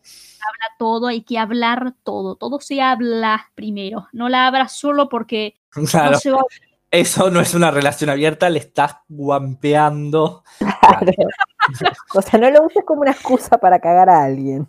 habla 0.45 0.77
todo, 0.79 1.07
hay 1.07 1.22
que 1.22 1.39
hablar 1.39 1.95
todo, 2.03 2.37
todo 2.37 2.61
se 2.61 2.81
habla 2.81 3.51
primero, 3.55 4.09
no 4.12 4.29
la 4.29 4.47
abras 4.47 4.72
solo 4.72 5.09
porque 5.09 5.57
Claro, 5.91 6.18
no 6.25 6.47
eso 6.91 7.29
no 7.29 7.41
es 7.41 7.55
una 7.55 7.72
relación 7.72 8.09
abierta, 8.09 8.49
le 8.49 8.61
estás 8.61 8.99
guampeando. 9.09 10.45
Claro. 10.59 11.12
O 12.14 12.22
sea, 12.22 12.39
no 12.39 12.49
lo 12.51 12.62
uses 12.66 12.85
como 12.87 13.01
una 13.01 13.11
excusa 13.11 13.59
para 13.59 13.81
cagar 13.81 14.09
a 14.09 14.22
alguien. 14.22 14.68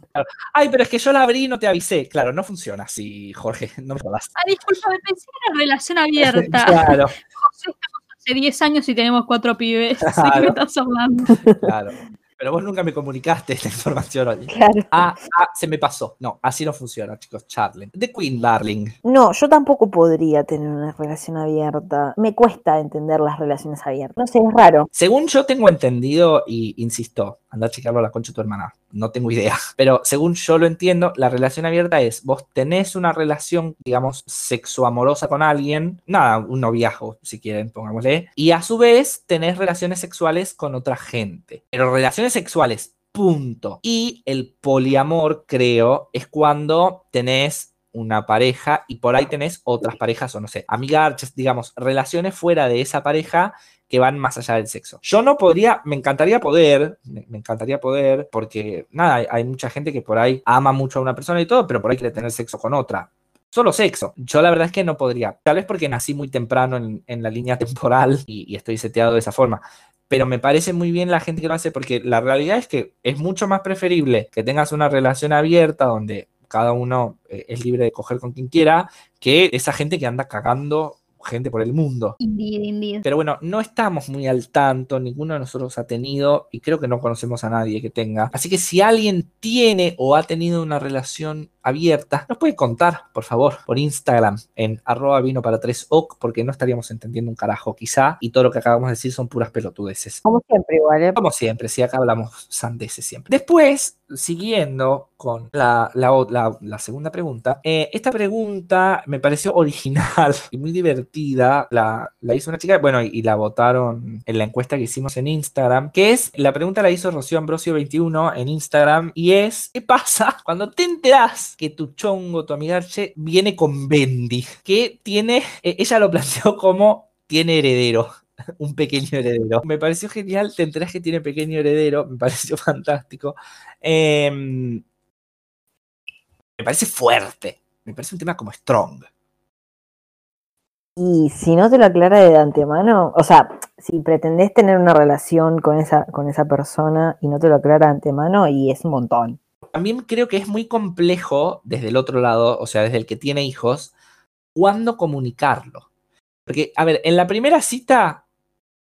Ay, 0.52 0.70
pero 0.70 0.82
es 0.84 0.90
que 0.90 0.98
yo 0.98 1.12
la 1.12 1.22
abrí 1.22 1.44
y 1.44 1.48
no 1.48 1.60
te 1.60 1.68
avisé. 1.68 2.10
Claro, 2.10 2.34
no 2.34 2.44
funciona 2.44 2.86
así, 2.86 3.32
Jorge, 3.34 3.72
no 3.84 3.94
me 3.94 4.00
jodas. 4.00 4.32
Ah, 4.34 4.42
disculpa, 4.48 4.90
pensé 5.08 5.28
en 5.30 5.52
una 5.54 5.60
relación 5.62 5.98
abierta. 6.00 6.66
Claro, 6.66 7.08
José, 7.08 7.70
estamos 7.70 8.02
hace 8.18 8.34
10 8.34 8.62
años 8.64 8.90
y 8.90 8.96
tenemos 8.96 9.26
cuatro 9.28 9.56
pibes. 9.56 10.00
¿De 10.00 10.06
qué 10.08 10.12
Claro. 10.14 10.42
me 10.42 10.48
estás 10.48 10.78
hablando? 10.78 11.24
claro. 11.60 11.92
Pero 12.38 12.52
vos 12.52 12.64
nunca 12.64 12.84
me 12.84 12.94
comunicaste 12.94 13.54
esta 13.54 13.68
información 13.70 14.28
hoy. 14.28 14.46
Claro. 14.48 14.82
Ah, 14.92 15.16
ah, 15.40 15.48
se 15.54 15.68
me 15.68 15.78
pasó. 15.78 16.18
No, 16.20 16.40
así 16.42 16.66
no 16.66 16.74
funciona, 16.74 17.18
chicos. 17.18 17.48
Charlen. 17.48 17.92
The 17.92 18.12
Queen, 18.12 18.42
darling. 18.42 18.88
No, 19.04 19.32
yo 19.32 19.48
tampoco 19.48 19.90
podría 19.90 20.44
tener 20.44 20.68
una 20.68 20.92
relación 20.92 21.38
abierta. 21.38 22.14
Me 22.18 22.36
cuesta 22.36 22.80
entender 22.80 23.20
las 23.20 23.40
relaciones 23.40 23.80
abiertas. 23.86 24.18
No 24.18 24.28
sé, 24.28 24.40
es 24.40 24.54
raro. 24.54 24.88
Según 24.92 25.28
yo 25.28 25.46
tengo 25.46 25.70
entendido, 25.70 26.44
y 26.46 26.76
insisto, 26.78 27.40
anda 27.50 27.68
a 27.68 27.70
checarlo 27.70 28.00
a 28.00 28.04
la 28.04 28.12
concha 28.12 28.32
de 28.32 28.36
tu 28.36 28.42
hermana, 28.42 28.74
no 28.96 29.12
tengo 29.12 29.30
idea, 29.30 29.58
pero 29.78 30.02
según 30.04 30.34
yo 30.34 30.58
lo 30.58 30.66
entiendo, 30.66 31.14
la 31.16 31.30
relación 31.30 31.66
abierta 31.66 32.02
es, 32.02 32.24
vos 32.24 32.46
tenés 32.54 32.96
una 32.96 33.12
relación, 33.12 33.76
digamos, 33.84 34.24
sexoamorosa 34.26 35.28
con 35.28 35.42
alguien, 35.42 36.02
nada, 36.08 36.40
un 36.40 36.62
noviazgo, 36.62 37.20
si 37.22 37.40
quieren, 37.40 37.70
pongámosle, 37.70 38.30
y 38.36 38.52
a 38.52 38.62
su 38.62 38.78
vez 38.78 39.24
tenés 39.28 39.58
relaciones 39.58 40.00
sexuales 40.00 40.54
con 40.54 40.76
otra 40.76 40.96
gente, 40.96 41.66
pero 41.70 41.94
relaciones 41.94 42.34
sexuales, 42.34 42.96
punto. 43.12 43.80
Y 43.82 44.22
el 44.26 44.56
poliamor, 44.60 45.46
creo, 45.48 46.10
es 46.12 46.28
cuando 46.28 47.06
tenés 47.12 47.75
una 47.96 48.26
pareja 48.26 48.84
y 48.88 48.98
por 48.98 49.16
ahí 49.16 49.26
tenés 49.26 49.62
otras 49.64 49.96
parejas 49.96 50.36
o 50.36 50.42
no 50.42 50.48
sé, 50.48 50.66
amigarches, 50.68 51.34
digamos, 51.34 51.74
relaciones 51.76 52.36
fuera 52.36 52.68
de 52.68 52.82
esa 52.82 53.02
pareja 53.02 53.56
que 53.88 54.00
van 54.00 54.20
más 54.20 54.38
allá 54.38 54.56
del 54.56 54.68
sexo. 54.68 55.00
Yo 55.02 55.22
no 55.22 55.38
podría, 55.38 55.82
me 55.86 55.96
encantaría 55.96 56.40
poder, 56.40 57.00
me, 57.06 57.38
encantaría 57.38 57.80
poder, 57.80 58.30
porque 58.32 58.88
nada, 58.92 59.26
hay, 59.30 59.44
mucha 59.44 59.70
gente 59.70 59.94
que 59.94 60.02
por 60.02 60.18
ahí 60.18 60.42
ama 60.46 60.72
mucho 60.72 61.00
a 61.00 61.02
una 61.02 61.16
persona 61.16 61.40
y 61.40 61.46
todo, 61.46 61.66
pero 61.66 61.82
por 61.82 61.92
ahí 61.92 61.98
quiere 61.98 62.14
tener 62.14 62.32
sexo 62.32 62.60
con 62.60 62.74
otra. 62.74 63.10
Solo 63.50 63.72
sexo. 63.72 64.14
Yo 64.18 64.42
la 64.42 64.50
verdad 64.50 64.66
es 64.66 64.74
que 64.74 64.84
no 64.84 64.98
podría. 64.98 65.40
Tal 65.42 65.56
vez 65.56 65.66
porque 65.66 65.88
nací 65.88 66.14
muy 66.14 66.28
temprano 66.28 66.76
en, 66.76 67.04
en 67.08 67.24
la 67.24 67.30
línea 67.30 67.58
temporal 67.58 68.20
y, 68.28 68.52
y 68.52 68.56
estoy 68.56 68.78
seteado 68.78 69.14
de 69.14 69.20
esa 69.20 69.32
forma 69.32 69.62
pero 70.08 70.26
me 70.26 70.40
parece 70.40 70.74
muy 70.74 70.92
bien 70.92 71.10
la 71.10 71.20
gente 71.20 71.42
que 71.42 71.48
lo 71.48 71.54
hace 71.54 71.72
porque 71.72 72.00
la 72.00 72.22
realidad 72.22 72.58
es 72.58 72.68
que 72.68 72.94
es 73.04 73.18
mucho 73.18 73.48
más 73.48 73.62
preferible 73.62 74.30
que 74.32 74.44
tengas 74.44 74.72
una 74.72 74.88
relación 74.88 75.34
abierta 75.34 75.86
donde 75.86 76.30
cada 76.56 76.72
uno 76.72 77.20
eh, 77.28 77.48
es 77.50 77.66
libre 77.66 77.84
de 77.84 77.92
coger 77.92 78.18
con 78.18 78.32
quien 78.32 78.48
quiera 78.48 78.90
que 79.20 79.50
esa 79.52 79.74
gente 79.74 80.00
que 80.00 80.06
anda 80.06 80.30
cagando 80.30 81.00
gente 81.26 81.52
por 81.52 81.62
el 81.62 81.74
mundo. 81.74 82.16
Indeed, 82.20 82.62
indeed. 82.62 83.02
Pero 83.04 83.18
bueno, 83.18 83.38
no 83.42 83.60
estamos 83.60 84.08
muy 84.08 84.26
al 84.28 84.48
tanto, 84.50 84.98
ninguno 84.98 85.34
de 85.34 85.42
nosotros 85.42 85.78
ha 85.78 85.86
tenido 85.86 86.48
y 86.52 86.62
creo 86.62 86.80
que 86.80 86.88
no 86.88 87.02
conocemos 87.02 87.44
a 87.44 87.50
nadie 87.50 87.82
que 87.82 87.90
tenga. 87.90 88.30
Así 88.32 88.50
que 88.50 88.58
si 88.58 88.80
alguien 88.80 89.30
tiene 89.42 89.96
o 89.98 90.16
ha 90.16 90.24
tenido 90.24 90.64
una 90.64 90.80
relación 90.80 91.50
abierta, 91.66 92.26
nos 92.30 92.38
puede 92.38 92.56
contar, 92.56 93.06
por 93.12 93.24
favor, 93.24 93.58
por 93.66 93.80
Instagram 93.80 94.38
en 94.56 94.82
arroba 94.86 95.20
vino 95.22 95.42
para 95.42 95.60
3 95.60 95.88
oc, 95.90 96.18
porque 96.20 96.44
no 96.44 96.52
estaríamos 96.52 96.92
entendiendo 96.92 97.32
un 97.32 97.36
carajo 97.36 97.76
quizá 97.76 98.18
y 98.22 98.30
todo 98.30 98.46
lo 98.46 98.52
que 98.52 98.60
acabamos 98.60 98.88
de 98.88 98.92
decir 98.92 99.12
son 99.12 99.28
puras 99.28 99.50
pelotudeces. 99.50 100.22
Como 100.22 100.42
siempre, 100.48 100.78
igual. 100.78 101.04
¿eh? 101.04 101.14
Como 101.14 101.32
siempre, 101.32 101.68
sí, 101.68 101.82
acá 101.82 101.98
hablamos 101.98 102.48
sandeces 102.50 103.06
siempre. 103.06 103.36
Después, 103.36 103.98
siguiendo 104.14 105.10
con 105.18 105.50
la, 105.54 105.90
la, 105.96 106.12
la, 106.30 106.58
la 106.62 106.80
segunda 106.80 107.12
pregunta, 107.12 107.60
eh, 107.64 107.90
esta 107.92 108.12
pregunta 108.12 109.04
me 109.08 109.20
pareció 109.20 109.54
original 109.54 110.36
y 110.52 110.58
muy 110.58 110.72
divertida. 110.72 111.68
La, 111.72 112.14
la 112.22 112.36
hizo 112.36 112.52
una 112.52 112.60
chica, 112.60 112.78
bueno, 112.78 113.02
y, 113.02 113.10
y, 113.12 113.22
la 113.24 113.36
votaron 113.36 114.22
en 114.24 114.38
la 114.38 114.44
encuesta 114.44 114.78
que 114.78 114.84
hicimos 114.84 115.18
en 115.18 115.28
Instagram, 115.28 115.92
que 115.92 116.12
es, 116.12 116.32
la 116.36 116.54
pregunta 116.54 116.84
la 116.84 116.92
hizo 116.92 117.10
Rocío 117.10 117.40
Ambrosio 117.40 117.74
21 117.74 118.36
en 118.36 118.48
Instagram, 118.50 119.12
y 119.16 119.34
es, 119.34 119.72
¿qué 119.74 119.82
pasa 119.82 120.38
cuando 120.46 120.70
te 120.70 120.84
enteras 120.84 121.55
que 121.56 121.70
tu 121.70 121.94
chongo, 121.94 122.46
tu 122.46 122.54
amigarche, 122.54 123.14
viene 123.16 123.56
con 123.56 123.88
Bendy? 123.88 124.46
Que 124.64 125.00
tiene, 125.04 125.44
eh, 125.64 125.76
ella 125.80 126.00
lo 126.00 126.12
planteó 126.12 126.58
como, 126.58 127.12
tiene 127.28 127.60
heredero 127.60 128.10
un 128.60 128.76
pequeño 128.76 129.18
heredero. 129.20 129.62
Me 129.64 129.78
pareció 129.78 130.10
genial, 130.10 130.54
te 130.56 130.64
enterás 130.64 130.92
que 130.92 131.02
tiene 131.02 131.22
pequeño 131.22 131.60
heredero, 131.60 132.06
me 132.06 132.18
pareció 132.18 132.58
fantástico. 132.58 133.36
Eh, 133.82 134.32
me 136.58 136.64
parece 136.64 136.86
fuerte, 136.86 137.62
me 137.84 137.94
parece 137.94 138.16
un 138.16 138.20
tema 138.20 138.38
como 138.38 138.52
strong. 138.52 139.04
Y 140.98 141.30
si 141.30 141.58
no 141.58 141.70
te 141.70 141.78
lo 141.78 141.86
aclara 141.86 142.22
de 142.22 142.38
antemano, 142.38 143.14
o 143.18 143.24
sea, 143.24 143.60
si 143.78 144.00
pretendés 144.00 144.54
tener 144.54 144.78
una 144.78 144.94
relación 144.94 145.60
con 145.60 145.78
esa, 145.78 146.06
con 146.06 146.30
esa 146.30 146.46
persona 146.46 147.18
y 147.20 147.28
no 147.28 147.38
te 147.38 147.50
lo 147.50 147.56
aclara 147.56 147.88
de 147.88 147.92
antemano, 147.92 148.48
y 148.48 148.72
es 148.72 148.86
un 148.86 148.92
montón. 148.92 149.42
También 149.76 150.00
creo 150.04 150.30
que 150.30 150.38
es 150.38 150.48
muy 150.48 150.70
complejo 150.70 151.60
desde 151.66 151.90
el 151.90 151.98
otro 151.98 152.22
lado, 152.22 152.58
o 152.60 152.66
sea, 152.66 152.84
desde 152.84 152.96
el 152.96 153.06
que 153.06 153.18
tiene 153.18 153.44
hijos, 153.44 153.94
cuándo 154.54 154.96
comunicarlo. 154.96 155.92
Porque, 156.46 156.72
a 156.78 156.86
ver, 156.86 157.02
en 157.04 157.18
la 157.18 157.28
primera 157.28 157.62
cita, 157.62 158.26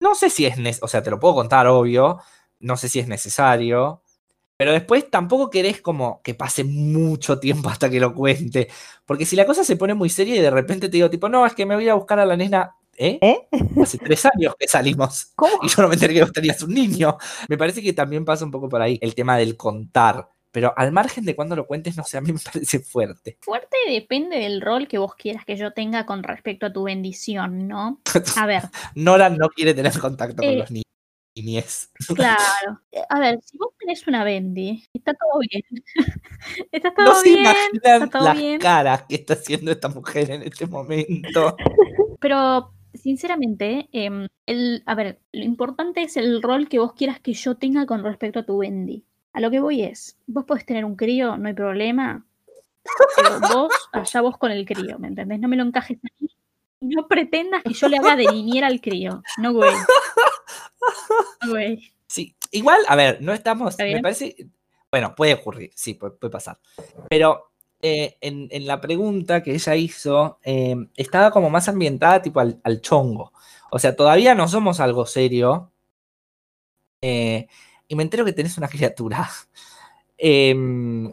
no 0.01 0.15
sé 0.15 0.31
si 0.31 0.47
es, 0.47 0.83
o 0.83 0.89
sea, 0.89 1.03
te 1.03 1.11
lo 1.11 1.21
puedo 1.21 1.35
contar, 1.35 1.67
obvio, 1.67 2.21
no 2.61 2.79
sé 2.79 2.89
si 2.89 2.99
es 2.99 3.09
necesario, 3.09 4.01
pero 4.57 4.73
después 4.73 5.11
tampoco 5.11 5.51
querés 5.51 5.83
como 5.83 6.23
que 6.23 6.35
pase 6.35 6.65
mucho 6.65 7.39
tiempo 7.39 7.69
hasta 7.69 7.91
que 7.91 8.01
lo 8.01 8.15
cuente, 8.15 8.69
porque 9.05 9.27
si 9.27 9.37
la 9.37 9.45
cosa 9.45 9.65
se 9.65 9.77
pone 9.77 9.93
muy 9.93 10.09
seria 10.09 10.37
y 10.37 10.41
de 10.41 10.51
repente 10.51 10.89
te 10.89 10.97
digo, 10.97 11.11
tipo, 11.11 11.29
no, 11.29 11.45
es 11.45 11.53
que 11.53 11.67
me 11.67 11.75
voy 11.75 11.91
a 11.91 11.95
buscar 11.95 12.21
a 12.21 12.25
la 12.25 12.39
nena, 12.39 12.75
¿eh? 12.97 13.19
¿Eh? 13.21 13.49
Hace 13.83 13.99
tres 13.99 14.25
años 14.25 14.55
que 14.59 14.67
salimos 14.67 15.33
¿Cómo? 15.35 15.59
y 15.63 15.69
yo 15.69 15.83
no 15.83 15.89
me 15.89 15.95
enteré 15.97 16.15
que 16.15 16.23
vos 16.23 16.33
tenías 16.33 16.63
un 16.63 16.73
niño. 16.73 17.19
Me 17.49 17.59
parece 17.59 17.83
que 17.83 17.93
también 17.93 18.25
pasa 18.25 18.47
un 18.47 18.51
poco 18.51 18.71
por 18.71 18.81
ahí 18.81 18.99
el 19.03 19.15
tema 19.15 19.37
del 19.37 19.59
contar. 19.59 20.27
Pero 20.53 20.75
al 20.77 20.91
margen 20.93 21.25
de 21.25 21.37
cuando 21.37 21.55
lo 21.57 21.67
cuentes, 21.67 21.97
no 21.97 22.05
sé, 22.05 22.19
a 22.19 22.21
mí 22.21 22.33
me 22.33 22.39
parece 22.53 22.81
fuerte. 22.81 23.39
Fuerte 23.41 23.77
depende 23.89 24.39
del 24.39 24.61
rol 24.61 24.89
que 24.89 24.99
vos 24.99 25.15
quieras 25.15 25.45
que 25.45 25.57
yo 25.57 25.73
tenga 25.73 26.07
con 26.07 26.23
respecto 26.23 26.67
a 26.67 26.73
tu 26.73 26.85
bendición, 26.85 27.69
¿no? 27.69 28.01
A 28.37 28.47
ver. 28.47 28.63
Nora 28.95 29.29
no 29.31 29.49
quiere 29.49 29.75
tener 29.75 29.99
contacto 29.99 30.43
Eh, 30.43 30.47
con 30.47 30.59
los 30.59 30.71
niños. 30.71 30.85
Niñez. 31.37 31.91
Claro. 32.17 32.81
Eh, 32.91 33.03
A 33.09 33.21
ver, 33.21 33.39
si 33.45 33.57
vos 33.57 33.69
tenés 33.79 34.05
una 34.09 34.25
bendy, 34.25 34.85
está 34.93 35.15
todo 35.15 35.39
bien. 35.49 35.63
está 36.73 36.93
todo 36.93 37.07
No 37.07 37.15
se 37.15 37.29
bien, 37.29 37.41
imaginan 37.43 38.03
está 38.03 38.07
todo 38.09 38.25
las 38.25 38.37
bien. 38.37 38.59
caras 38.61 39.05
que 39.09 39.15
está 39.15 39.35
haciendo 39.35 39.71
esta 39.71 39.89
mujer 39.89 40.31
en 40.33 40.43
este 40.43 40.67
momento. 40.67 41.57
Pero, 42.19 42.75
sinceramente, 42.95 43.89
em, 43.93 44.27
el, 44.47 44.83
a 44.87 44.95
ver, 44.97 45.21
lo 45.33 45.45
importante 45.45 46.03
es 46.03 46.17
el 46.17 46.43
rol 46.43 46.69
que 46.69 46.81
vos 46.81 46.95
quieras 46.95 47.21
que 47.21 47.33
yo 47.33 47.57
tenga 47.57 47.87
con 47.87 48.03
respecto 48.03 48.41
a 48.41 48.45
tu 48.45 48.59
bendy. 48.59 49.05
A 49.33 49.41
lo 49.41 49.51
que 49.51 49.61
voy 49.61 49.83
es, 49.83 50.19
vos 50.27 50.45
podés 50.45 50.67
tener 50.67 50.85
un 50.85 50.97
crío, 50.97 51.37
no 51.37 51.49
hay 51.49 51.55
problema, 51.55 52.27
pero 53.17 53.41
vos, 53.55 53.73
allá 53.93 54.21
vos 54.21 54.39
con 54.39 54.51
el 54.51 54.67
crío, 54.67 54.99
¿me 54.99 55.09
entendés? 55.09 55.39
No 55.41 55.49
me 55.49 55.57
lo 55.57 55.63
encajes 55.63 55.99
a 55.99 56.09
mí. 56.21 56.31
No 56.81 57.07
pretendas 57.09 57.63
que 57.63 57.75
yo 57.75 57.89
le 57.89 57.99
haga 57.99 58.17
de 58.17 58.27
niñera 58.27 58.67
al 58.67 58.81
crío. 58.81 59.23
No, 59.37 59.53
güey. 59.53 59.75
No, 61.43 61.51
güey. 61.51 61.93
Sí, 62.07 62.35
igual, 62.51 62.81
a 62.89 62.97
ver, 62.97 63.21
no 63.21 63.33
estamos. 63.33 63.71
¿Está 63.71 63.85
Me 63.85 64.01
parece. 64.01 64.49
Bueno, 64.91 65.15
puede 65.15 65.35
ocurrir, 65.35 65.71
sí, 65.75 65.95
puede, 65.95 66.15
puede 66.15 66.33
pasar. 66.33 66.59
Pero 67.09 67.53
eh, 67.83 68.17
en, 68.21 68.49
en 68.51 68.67
la 68.67 68.81
pregunta 68.81 69.43
que 69.43 69.55
ella 69.55 69.77
hizo, 69.77 70.39
eh, 70.43 70.75
estaba 70.97 71.31
como 71.31 71.51
más 71.51 71.69
ambientada 71.69 72.21
tipo 72.23 72.41
al, 72.41 72.61
al 72.65 72.81
chongo. 72.81 73.33
O 73.71 73.79
sea, 73.79 73.95
todavía 73.95 74.35
no 74.35 74.49
somos 74.49 74.81
algo 74.81 75.07
serio. 75.07 75.71
Eh, 77.01 77.49
y 77.91 77.97
me 77.97 78.05
entero 78.05 78.25
que 78.25 78.33
tenés 78.33 78.57
una 78.57 78.69
criatura. 78.69 79.29
Em, 80.23 81.05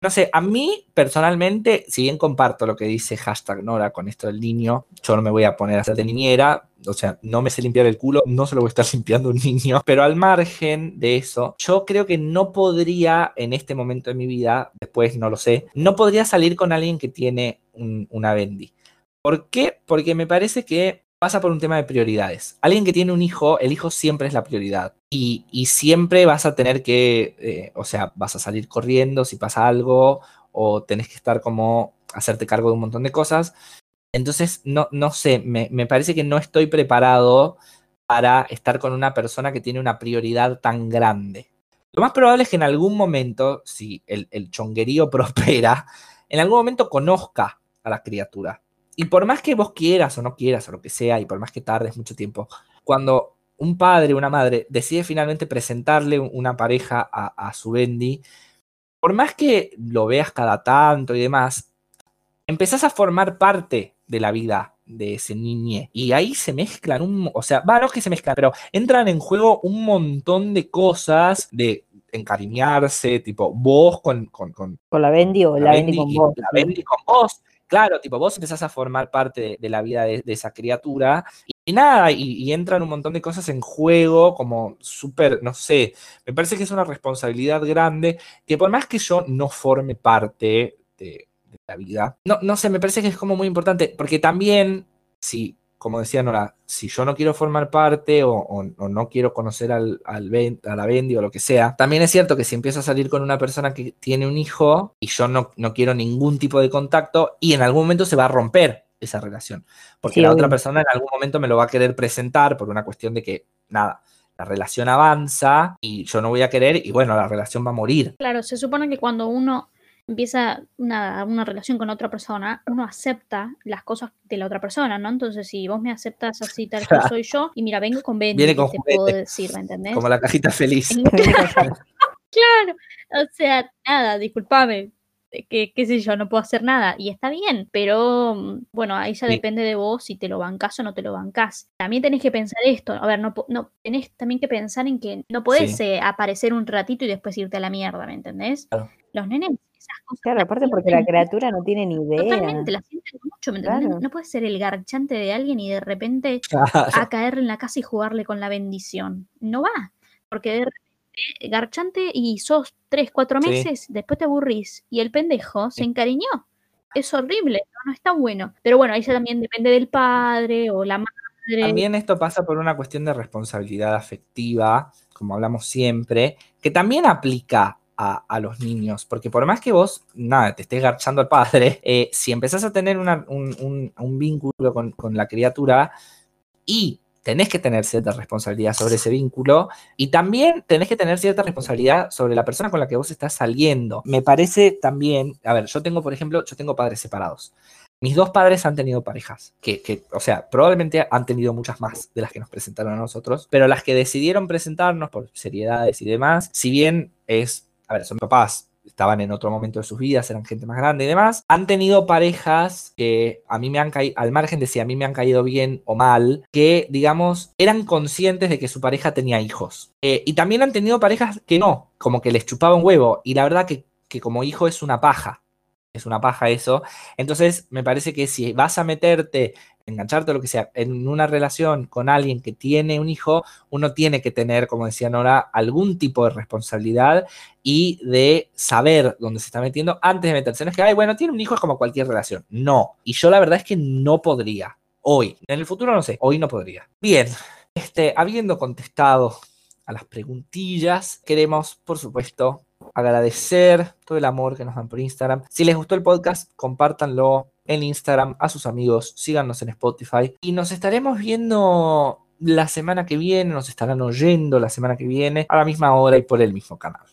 no 0.00 0.10
sé, 0.10 0.30
a 0.32 0.40
mí 0.40 0.86
personalmente, 0.94 1.84
si 1.88 2.02
bien 2.02 2.18
comparto 2.18 2.66
lo 2.66 2.76
que 2.76 2.84
dice 2.84 3.16
hashtag 3.16 3.62
Nora 3.64 3.90
con 3.92 4.08
esto 4.08 4.26
del 4.28 4.40
niño, 4.40 4.86
yo 5.02 5.16
no 5.16 5.22
me 5.22 5.30
voy 5.30 5.44
a 5.44 5.56
poner 5.56 5.78
a 5.78 5.84
ser 5.84 5.96
de 5.96 6.04
niñera, 6.04 6.68
o 6.86 6.92
sea, 6.92 7.18
no 7.22 7.42
me 7.42 7.50
sé 7.50 7.62
limpiar 7.62 7.86
el 7.86 7.98
culo, 7.98 8.22
no 8.26 8.46
se 8.46 8.54
lo 8.54 8.60
voy 8.60 8.68
a 8.68 8.70
estar 8.70 8.86
limpiando 8.92 9.30
un 9.30 9.36
niño, 9.36 9.80
pero 9.84 10.02
al 10.02 10.16
margen 10.16 10.98
de 11.00 11.16
eso, 11.16 11.56
yo 11.58 11.84
creo 11.84 12.06
que 12.06 12.18
no 12.18 12.52
podría 12.52 13.32
en 13.36 13.52
este 13.52 13.74
momento 13.74 14.10
de 14.10 14.14
mi 14.14 14.26
vida, 14.26 14.72
después 14.80 15.16
no 15.16 15.30
lo 15.30 15.36
sé, 15.36 15.66
no 15.74 15.96
podría 15.96 16.24
salir 16.24 16.54
con 16.56 16.72
alguien 16.72 16.98
que 16.98 17.08
tiene 17.08 17.60
un- 17.72 18.06
una 18.10 18.34
bendy. 18.34 18.72
¿Por 19.22 19.48
qué? 19.50 19.78
Porque 19.86 20.14
me 20.16 20.26
parece 20.26 20.64
que 20.64 21.01
pasa 21.22 21.40
por 21.40 21.52
un 21.52 21.60
tema 21.60 21.76
de 21.76 21.84
prioridades. 21.84 22.58
Alguien 22.62 22.84
que 22.84 22.92
tiene 22.92 23.12
un 23.12 23.22
hijo, 23.22 23.60
el 23.60 23.70
hijo 23.70 23.92
siempre 23.92 24.26
es 24.26 24.34
la 24.34 24.42
prioridad. 24.42 24.96
Y, 25.08 25.44
siempre 25.66 26.26
vas 26.26 26.46
a 26.46 26.56
tener 26.56 26.82
que, 26.82 27.36
eh, 27.38 27.72
o 27.76 27.84
sea, 27.84 28.12
vas 28.16 28.34
a 28.34 28.40
salir 28.40 28.66
corriendo 28.66 29.24
si 29.24 29.36
pasa 29.36 29.68
algo, 29.68 30.20
o 30.50 30.82
tenés 30.82 31.06
que 31.06 31.14
estar 31.14 31.40
como 31.40 31.94
hacerte 32.12 32.44
cargo 32.44 32.70
de 32.70 32.74
un 32.74 32.80
montón 32.80 33.04
de 33.04 33.12
cosas. 33.12 33.54
Entonces, 34.12 34.62
no, 34.64 34.88
no 34.90 35.12
sé, 35.12 35.38
me, 35.38 35.68
me 35.70 35.86
parece 35.86 36.12
que 36.12 36.24
no 36.24 36.38
estoy 36.38 36.66
preparado 36.66 37.56
para 38.06 38.42
estar 38.50 38.80
con 38.80 38.92
una 38.92 39.14
persona 39.14 39.52
que 39.52 39.60
tiene 39.60 39.78
una 39.78 40.00
prioridad 40.00 40.58
tan 40.58 40.88
grande. 40.88 41.52
Lo 41.92 42.02
más 42.02 42.10
probable 42.10 42.42
es 42.42 42.48
que 42.48 42.56
en 42.56 42.64
algún 42.64 42.96
momento, 42.96 43.62
si 43.64 44.02
el, 44.08 44.26
el 44.32 44.50
chonguerío 44.50 45.08
prospera, 45.10 45.86
en 46.28 46.40
algún 46.40 46.58
momento 46.58 46.88
conozca 46.90 47.60
a 47.84 47.90
la 47.90 48.02
criatura. 48.02 48.60
Y 48.96 49.06
por 49.06 49.24
más 49.26 49.42
que 49.42 49.54
vos 49.54 49.72
quieras 49.72 50.16
o 50.18 50.22
no 50.22 50.34
quieras 50.36 50.68
o 50.68 50.72
lo 50.72 50.80
que 50.80 50.90
sea, 50.90 51.20
y 51.20 51.26
por 51.26 51.38
más 51.38 51.52
que 51.52 51.60
tardes 51.60 51.96
mucho 51.96 52.14
tiempo, 52.14 52.48
cuando 52.84 53.36
un 53.56 53.78
padre 53.78 54.12
o 54.12 54.18
una 54.18 54.30
madre 54.30 54.66
decide 54.68 55.04
finalmente 55.04 55.46
presentarle 55.46 56.18
una 56.18 56.56
pareja 56.56 57.08
a, 57.12 57.48
a 57.48 57.52
su 57.52 57.70
Bendy, 57.70 58.22
por 59.00 59.12
más 59.12 59.34
que 59.34 59.70
lo 59.78 60.06
veas 60.06 60.32
cada 60.32 60.62
tanto 60.62 61.14
y 61.14 61.20
demás, 61.20 61.72
empezás 62.46 62.84
a 62.84 62.90
formar 62.90 63.38
parte 63.38 63.94
de 64.06 64.20
la 64.20 64.30
vida 64.30 64.74
de 64.84 65.14
ese 65.14 65.34
niñe. 65.34 65.90
Y 65.92 66.12
ahí 66.12 66.34
se 66.34 66.52
mezclan 66.52 67.02
un, 67.02 67.30
o 67.32 67.42
sea, 67.42 67.60
va, 67.60 67.78
no 67.78 67.86
es 67.86 67.92
que 67.92 68.00
se 68.00 68.10
mezclan, 68.10 68.34
pero 68.34 68.52
entran 68.72 69.08
en 69.08 69.18
juego 69.18 69.60
un 69.60 69.84
montón 69.84 70.54
de 70.54 70.70
cosas 70.70 71.48
de 71.50 71.86
encariñarse, 72.12 73.20
tipo 73.20 73.52
vos 73.52 74.00
con, 74.02 74.26
con, 74.26 74.52
con 74.52 74.78
Con 74.88 75.02
la 75.02 75.10
Bendy 75.10 75.44
o 75.46 75.58
la, 75.58 75.72
Bendy, 75.72 75.96
con 75.96 76.14
vos. 76.14 76.34
la 76.36 76.48
Bendy 76.52 76.82
con 76.82 76.98
vos. 77.06 77.42
Claro, 77.72 77.98
tipo, 78.02 78.18
vos 78.18 78.36
empezás 78.36 78.62
a 78.62 78.68
formar 78.68 79.10
parte 79.10 79.56
de, 79.58 79.68
la 79.70 79.80
vida 79.80 80.04
de, 80.04 80.22
esa 80.26 80.52
criatura 80.52 81.24
y, 81.64 81.72
nada, 81.72 82.10
y, 82.10 82.52
entran 82.52 82.82
un 82.82 82.90
montón 82.90 83.14
de 83.14 83.22
cosas 83.22 83.48
en 83.48 83.62
juego, 83.62 84.34
como 84.34 84.76
súper, 84.78 85.42
no 85.42 85.54
sé, 85.54 85.94
me 86.26 86.34
parece 86.34 86.58
que 86.58 86.64
es 86.64 86.70
una 86.70 86.84
responsabilidad 86.84 87.64
grande 87.64 88.18
que 88.44 88.58
por 88.58 88.68
más 88.68 88.86
que 88.86 88.98
yo 88.98 89.24
no 89.26 89.48
forme 89.48 89.94
parte 89.94 90.76
de, 90.98 91.28
de 91.46 91.58
la 91.66 91.76
vida, 91.76 92.18
no, 92.26 92.40
no 92.42 92.58
sé, 92.58 92.68
me 92.68 92.78
parece 92.78 93.00
que 93.00 93.08
es 93.08 93.16
como 93.16 93.36
muy 93.36 93.46
importante, 93.46 93.94
porque 93.96 94.18
también, 94.18 94.84
si 95.18 95.56
como 95.82 95.98
decía 95.98 96.22
Nora, 96.22 96.54
si 96.64 96.86
yo 96.86 97.04
no 97.04 97.16
quiero 97.16 97.34
formar 97.34 97.68
parte 97.68 98.22
o, 98.22 98.32
o- 98.34 98.64
o 98.78 98.88
no 98.88 99.08
quiero 99.08 99.34
conocer 99.34 99.72
al, 99.72 100.00
al 100.04 100.30
Ben- 100.30 100.60
a 100.64 100.76
la 100.76 100.86
Bendy 100.86 101.16
o 101.16 101.20
lo 101.22 101.32
que 101.32 101.40
sea, 101.40 101.74
también 101.76 102.02
es 102.02 102.10
cierto 102.12 102.36
que 102.36 102.44
si 102.44 102.54
empiezo 102.54 102.78
a 102.78 102.82
salir 102.84 103.10
con 103.10 103.20
una 103.20 103.36
persona 103.36 103.74
que 103.74 103.90
tiene 103.98 104.28
un 104.28 104.38
hijo 104.38 104.94
y 105.00 105.08
yo 105.08 105.26
no, 105.26 105.50
no 105.56 105.74
quiero 105.74 105.92
ningún 105.92 106.38
tipo 106.38 106.60
de 106.60 106.70
contacto 106.70 107.36
y 107.40 107.54
en 107.54 107.62
algún 107.62 107.82
momento 107.82 108.04
se 108.04 108.14
va 108.14 108.26
a 108.26 108.28
romper 108.28 108.84
esa 109.00 109.20
relación, 109.20 109.66
porque 110.00 110.14
Sí, 110.14 110.20
la 110.20 110.30
otra 110.30 110.48
persona 110.48 110.80
en 110.82 110.86
algún 110.92 111.08
momento 111.10 111.40
me 111.40 111.48
lo 111.48 111.56
va 111.56 111.64
a 111.64 111.66
querer 111.66 111.96
presentar 111.96 112.56
por 112.56 112.68
una 112.70 112.84
cuestión 112.84 113.12
de 113.14 113.24
que, 113.24 113.46
nada, 113.68 114.00
la 114.38 114.44
relación 114.44 114.88
avanza 114.88 115.76
y 115.80 116.04
yo 116.04 116.20
no 116.22 116.28
voy 116.28 116.42
a 116.42 116.48
querer 116.48 116.76
y 116.86 116.92
bueno, 116.92 117.16
la 117.16 117.26
relación 117.26 117.66
va 117.66 117.70
a 117.70 117.74
morir. 117.74 118.14
Claro, 118.18 118.44
se 118.44 118.56
supone 118.56 118.88
que 118.88 118.98
cuando 118.98 119.26
uno 119.26 119.70
empieza 120.08 120.62
una, 120.76 121.24
una 121.24 121.44
relación 121.44 121.78
con 121.78 121.88
otra 121.90 122.10
persona, 122.10 122.62
uno 122.66 122.84
acepta 122.84 123.54
las 123.64 123.82
cosas 123.84 124.10
de 124.24 124.36
la 124.36 124.46
otra 124.46 124.60
persona, 124.60 124.98
¿no? 124.98 125.08
Entonces, 125.08 125.46
si 125.48 125.68
vos 125.68 125.80
me 125.80 125.90
aceptas 125.92 126.42
así 126.42 126.66
tal 126.66 126.86
cual 126.88 127.02
soy 127.08 127.22
yo, 127.22 127.50
y 127.54 127.62
mira, 127.62 127.80
vengo 127.80 128.02
con 128.02 128.18
Bendy, 128.18 128.44
Viene 128.44 128.56
con 128.56 128.70
te 128.70 128.78
juguete. 128.78 128.96
puedo 128.96 129.16
decir, 129.16 129.50
¿me 129.54 129.60
entendés? 129.60 129.94
Como 129.94 130.08
la 130.08 130.20
cajita 130.20 130.50
feliz. 130.50 130.90
Claro, 132.30 132.76
o 133.10 133.26
sea, 133.32 133.70
nada, 133.86 134.16
discúlpame, 134.18 134.90
que 135.50 135.72
qué 135.74 135.86
sé 135.86 136.00
yo, 136.00 136.16
no 136.16 136.30
puedo 136.30 136.40
hacer 136.40 136.62
nada 136.62 136.94
y 136.96 137.10
está 137.10 137.28
bien, 137.28 137.68
pero 137.70 138.58
bueno, 138.72 138.96
ahí 138.96 139.12
ya 139.12 139.26
Sí. 139.26 139.34
depende 139.34 139.62
de 139.62 139.74
vos 139.74 140.04
si 140.04 140.16
te 140.16 140.28
lo 140.28 140.38
bancás 140.38 140.78
o 140.80 140.82
no 140.82 140.94
te 140.94 141.02
lo 141.02 141.12
bancás. 141.12 141.68
También 141.76 142.02
tenés 142.02 142.22
que 142.22 142.30
pensar 142.30 142.58
esto, 142.64 142.94
a 142.94 143.06
ver, 143.06 143.18
no, 143.18 143.34
no 143.48 143.70
tenés 143.82 144.12
también 144.16 144.40
que 144.40 144.48
pensar 144.48 144.86
en 144.86 144.98
que 144.98 145.24
no 145.28 145.44
podés 145.44 145.76
Sí. 145.76 145.84
eh, 145.84 146.00
aparecer 146.02 146.54
un 146.54 146.66
ratito 146.66 147.04
y 147.04 147.08
después 147.08 147.36
irte 147.36 147.58
a 147.58 147.60
la 147.60 147.68
mierda, 147.70 148.06
¿me 148.06 148.14
entendés? 148.14 148.66
Claro. 148.70 148.90
Los 149.12 149.28
nenes 149.28 149.50
esas 149.82 150.00
cosas 150.04 150.20
Claro, 150.22 150.40
aparte 150.42 150.68
porque 150.68 150.90
la 150.90 151.04
criatura 151.04 151.50
no 151.50 151.62
tiene 151.62 151.86
ni 151.86 151.94
idea. 151.96 152.22
Totalmente, 152.22 152.72
la 152.72 152.80
sienten 152.82 153.20
mucho. 153.24 153.52
Claro. 153.52 154.00
No 154.00 154.10
puedes 154.10 154.30
ser 154.30 154.44
el 154.44 154.58
garchante 154.58 155.14
de 155.14 155.32
alguien 155.32 155.60
y 155.60 155.70
de 155.70 155.80
repente 155.80 156.40
Claro. 156.50 156.88
a 156.94 157.08
caer 157.08 157.38
en 157.38 157.46
la 157.46 157.58
casa 157.58 157.78
y 157.80 157.82
jugarle 157.82 158.24
con 158.24 158.40
la 158.40 158.48
bendición. 158.48 159.28
No 159.40 159.62
va, 159.62 159.92
porque 160.28 160.50
de 160.50 160.64
repente 160.66 161.48
garchante 161.50 162.10
y 162.14 162.38
sos 162.38 162.74
tres, 162.88 163.10
cuatro 163.12 163.40
Sí. 163.42 163.48
meses, 163.50 163.86
después 163.90 164.18
te 164.18 164.24
aburrís 164.24 164.84
y 164.90 165.00
el 165.00 165.10
pendejo 165.10 165.70
se 165.70 165.84
encariñó. 165.84 166.46
Es 166.94 167.12
horrible, 167.14 167.60
no, 167.66 167.90
no 167.90 167.92
está 167.92 168.12
bueno. 168.12 168.54
Pero 168.62 168.76
bueno, 168.78 168.94
ahí 168.94 169.02
ya 169.02 169.12
también 169.14 169.40
depende 169.40 169.70
del 169.70 169.88
padre 169.88 170.70
o 170.70 170.84
la 170.84 170.98
madre. 170.98 171.60
También 171.60 171.94
esto 171.96 172.18
pasa 172.18 172.44
por 172.46 172.56
una 172.58 172.76
cuestión 172.76 173.04
de 173.04 173.12
responsabilidad 173.12 173.94
afectiva, 173.96 174.92
como 175.12 175.34
hablamos 175.34 175.66
siempre, 175.66 176.36
que 176.60 176.70
también 176.70 177.04
aplica 177.06 177.78
a, 177.96 178.24
a 178.28 178.40
los 178.40 178.60
niños, 178.60 179.04
porque 179.04 179.30
por 179.30 179.44
más 179.46 179.60
que 179.60 179.72
vos, 179.72 180.04
nada, 180.14 180.54
te 180.54 180.62
estés 180.62 180.82
garchando 180.82 181.20
al 181.20 181.28
padre, 181.28 181.80
eh, 181.84 182.10
si 182.12 182.32
empezás 182.32 182.64
a 182.64 182.72
tener 182.72 182.98
una- 182.98 183.24
un, 183.28 183.54
un- 183.60 183.92
un 183.98 184.18
vínculo 184.18 184.72
con, 184.74 184.92
con 184.92 185.14
la 185.16 185.26
criatura 185.28 185.92
y 186.66 187.00
tenés 187.22 187.48
que 187.48 187.58
tener 187.60 187.84
cierta 187.84 188.12
responsabilidad 188.12 188.72
sobre 188.74 188.96
ese 188.96 189.10
vínculo 189.10 189.68
y 189.96 190.08
también 190.08 190.64
tenés 190.66 190.88
que 190.88 190.96
tener 190.96 191.18
cierta 191.18 191.42
responsabilidad 191.42 192.10
sobre 192.10 192.34
la 192.34 192.44
persona 192.44 192.70
con 192.70 192.80
la 192.80 192.88
que 192.88 192.96
vos 192.96 193.10
estás 193.12 193.34
saliendo. 193.34 194.02
Me 194.04 194.22
parece 194.22 194.72
también, 194.80 195.34
a 195.44 195.52
ver, 195.54 195.66
yo 195.66 195.82
tengo, 195.82 196.02
por 196.02 196.12
ejemplo, 196.12 196.44
yo 196.44 196.56
tengo 196.56 196.74
padres 196.74 197.00
separados. 197.00 197.52
Mis 198.00 198.16
dos 198.16 198.30
padres 198.30 198.66
han 198.66 198.74
tenido 198.74 199.02
parejas, 199.02 199.54
que, 199.60 199.80
que, 199.80 200.02
o 200.12 200.18
sea, 200.18 200.50
probablemente 200.50 201.06
han 201.08 201.24
tenido 201.24 201.54
muchas 201.54 201.80
más 201.80 202.10
de 202.12 202.22
las 202.22 202.32
que 202.32 202.40
nos 202.40 202.48
presentaron 202.48 202.94
a 202.94 202.96
nosotros, 202.96 203.46
pero 203.48 203.68
las 203.68 203.84
que 203.84 203.94
decidieron 203.94 204.48
presentarnos 204.48 205.08
por 205.10 205.30
seriedades 205.32 206.02
y 206.02 206.06
demás, 206.06 206.50
si 206.52 206.72
bien 206.72 207.12
es, 207.28 207.68
a 207.92 207.98
ver, 207.98 208.06
son 208.06 208.18
papás, 208.18 208.70
estaban 208.84 209.20
en 209.20 209.30
otro 209.30 209.50
momento 209.50 209.78
de 209.78 209.84
sus 209.84 209.98
vidas, 209.98 210.30
eran 210.30 210.44
gente 210.44 210.66
más 210.66 210.78
grande 210.78 211.04
y 211.04 211.06
demás, 211.06 211.44
han 211.46 211.66
tenido 211.66 212.06
parejas 212.06 212.94
que 212.96 213.42
a 213.46 213.58
mí 213.58 213.70
me 213.70 213.78
han 213.78 213.90
caído, 213.90 214.14
al 214.16 214.32
margen 214.32 214.58
de 214.60 214.66
si 214.66 214.80
a 214.80 214.84
mí 214.84 214.96
me 214.96 215.04
han 215.04 215.12
caído 215.12 215.44
bien 215.44 215.82
o 215.84 215.94
mal, 215.94 216.44
que, 216.50 216.86
digamos, 216.90 217.52
eran 217.58 217.84
conscientes 217.84 218.48
de 218.50 218.58
que 218.58 218.68
su 218.68 218.80
pareja 218.80 219.14
tenía 219.14 219.40
hijos. 219.40 219.92
Eh, 220.02 220.22
y 220.26 220.32
también 220.32 220.62
han 220.62 220.72
tenido 220.72 220.98
parejas 220.98 221.42
que 221.46 221.58
no, 221.58 221.92
como 221.98 222.22
que 222.22 222.32
les 222.32 222.46
chupaba 222.46 222.74
un 222.74 222.84
huevo, 222.84 223.20
y 223.24 223.34
la 223.34 223.44
verdad 223.44 223.66
que, 223.66 223.84
que 224.08 224.20
como 224.20 224.42
hijo 224.42 224.66
es 224.66 224.82
una 224.82 225.00
paja. 225.00 225.42
Es 225.94 226.06
una 226.06 226.22
paja 226.22 226.48
eso. 226.48 226.82
Entonces, 227.18 227.66
me 227.68 227.84
parece 227.84 228.14
que 228.14 228.26
si 228.26 228.54
vas 228.54 228.78
a 228.78 228.84
meterte, 228.84 229.52
engancharte 229.84 230.30
o 230.30 230.34
lo 230.34 230.40
que 230.40 230.46
sea, 230.46 230.70
en 230.74 231.06
una 231.06 231.26
relación 231.26 231.84
con 231.86 232.08
alguien 232.08 232.40
que 232.40 232.52
tiene 232.52 232.98
un 232.98 233.10
hijo, 233.10 233.44
uno 233.68 233.92
tiene 233.92 234.22
que 234.22 234.30
tener, 234.30 234.68
como 234.68 234.86
decía 234.86 235.10
Nora, 235.10 235.38
algún 235.38 235.98
tipo 235.98 236.24
de 236.24 236.30
responsabilidad 236.30 237.26
y 237.62 238.00
de 238.06 238.50
saber 238.54 239.18
dónde 239.20 239.40
se 239.40 239.46
está 239.46 239.60
metiendo 239.60 239.98
antes 240.00 240.30
de 240.30 240.32
meterse. 240.32 240.64
No 240.64 240.70
es 240.70 240.76
que, 240.76 240.82
ay, 240.82 240.94
bueno, 240.94 241.14
tiene 241.14 241.34
un 241.34 241.40
hijo, 241.40 241.54
es 241.54 241.60
como 241.60 241.76
cualquier 241.76 242.08
relación. 242.08 242.46
No. 242.48 242.96
Y 243.04 243.12
yo 243.12 243.28
la 243.28 243.40
verdad 243.40 243.58
es 243.58 243.64
que 243.64 243.76
no 243.76 244.22
podría. 244.22 244.78
Hoy. 245.02 245.36
En 245.46 245.58
el 245.58 245.66
futuro 245.66 245.94
no 245.94 246.02
sé. 246.02 246.16
Hoy 246.22 246.38
no 246.38 246.48
podría. 246.48 246.88
Bien. 247.02 247.26
Este, 247.74 248.14
habiendo 248.16 248.58
contestado 248.58 249.38
a 249.84 249.92
las 249.92 250.04
preguntillas, 250.06 251.20
queremos, 251.26 251.78
por 251.84 251.98
supuesto, 251.98 252.62
agradecer 252.94 253.94
todo 254.04 254.18
el 254.18 254.24
amor 254.24 254.56
que 254.56 254.64
nos 254.64 254.74
dan 254.74 254.88
por 254.88 255.00
Instagram. 255.00 255.42
Si 255.48 255.64
les 255.64 255.76
gustó 255.76 255.94
el 255.94 256.02
podcast, 256.02 256.50
compártanlo 256.56 257.52
en 257.64 257.82
Instagram 257.82 258.36
a 258.38 258.48
sus 258.48 258.66
amigos, 258.66 259.12
síganos 259.16 259.62
en 259.62 259.70
Spotify 259.70 260.34
y 260.40 260.52
nos 260.52 260.72
estaremos 260.72 261.18
viendo 261.18 262.26
la 262.40 262.66
semana 262.68 263.06
que 263.06 263.16
viene, 263.16 263.54
nos 263.54 263.68
estarán 263.68 264.00
oyendo 264.00 264.58
la 264.58 264.68
semana 264.68 264.96
que 264.96 265.06
viene 265.06 265.46
a 265.48 265.56
la 265.56 265.64
misma 265.64 265.94
hora 265.94 266.16
y 266.16 266.22
por 266.22 266.42
el 266.42 266.52
mismo 266.52 266.78
canal. 266.78 267.06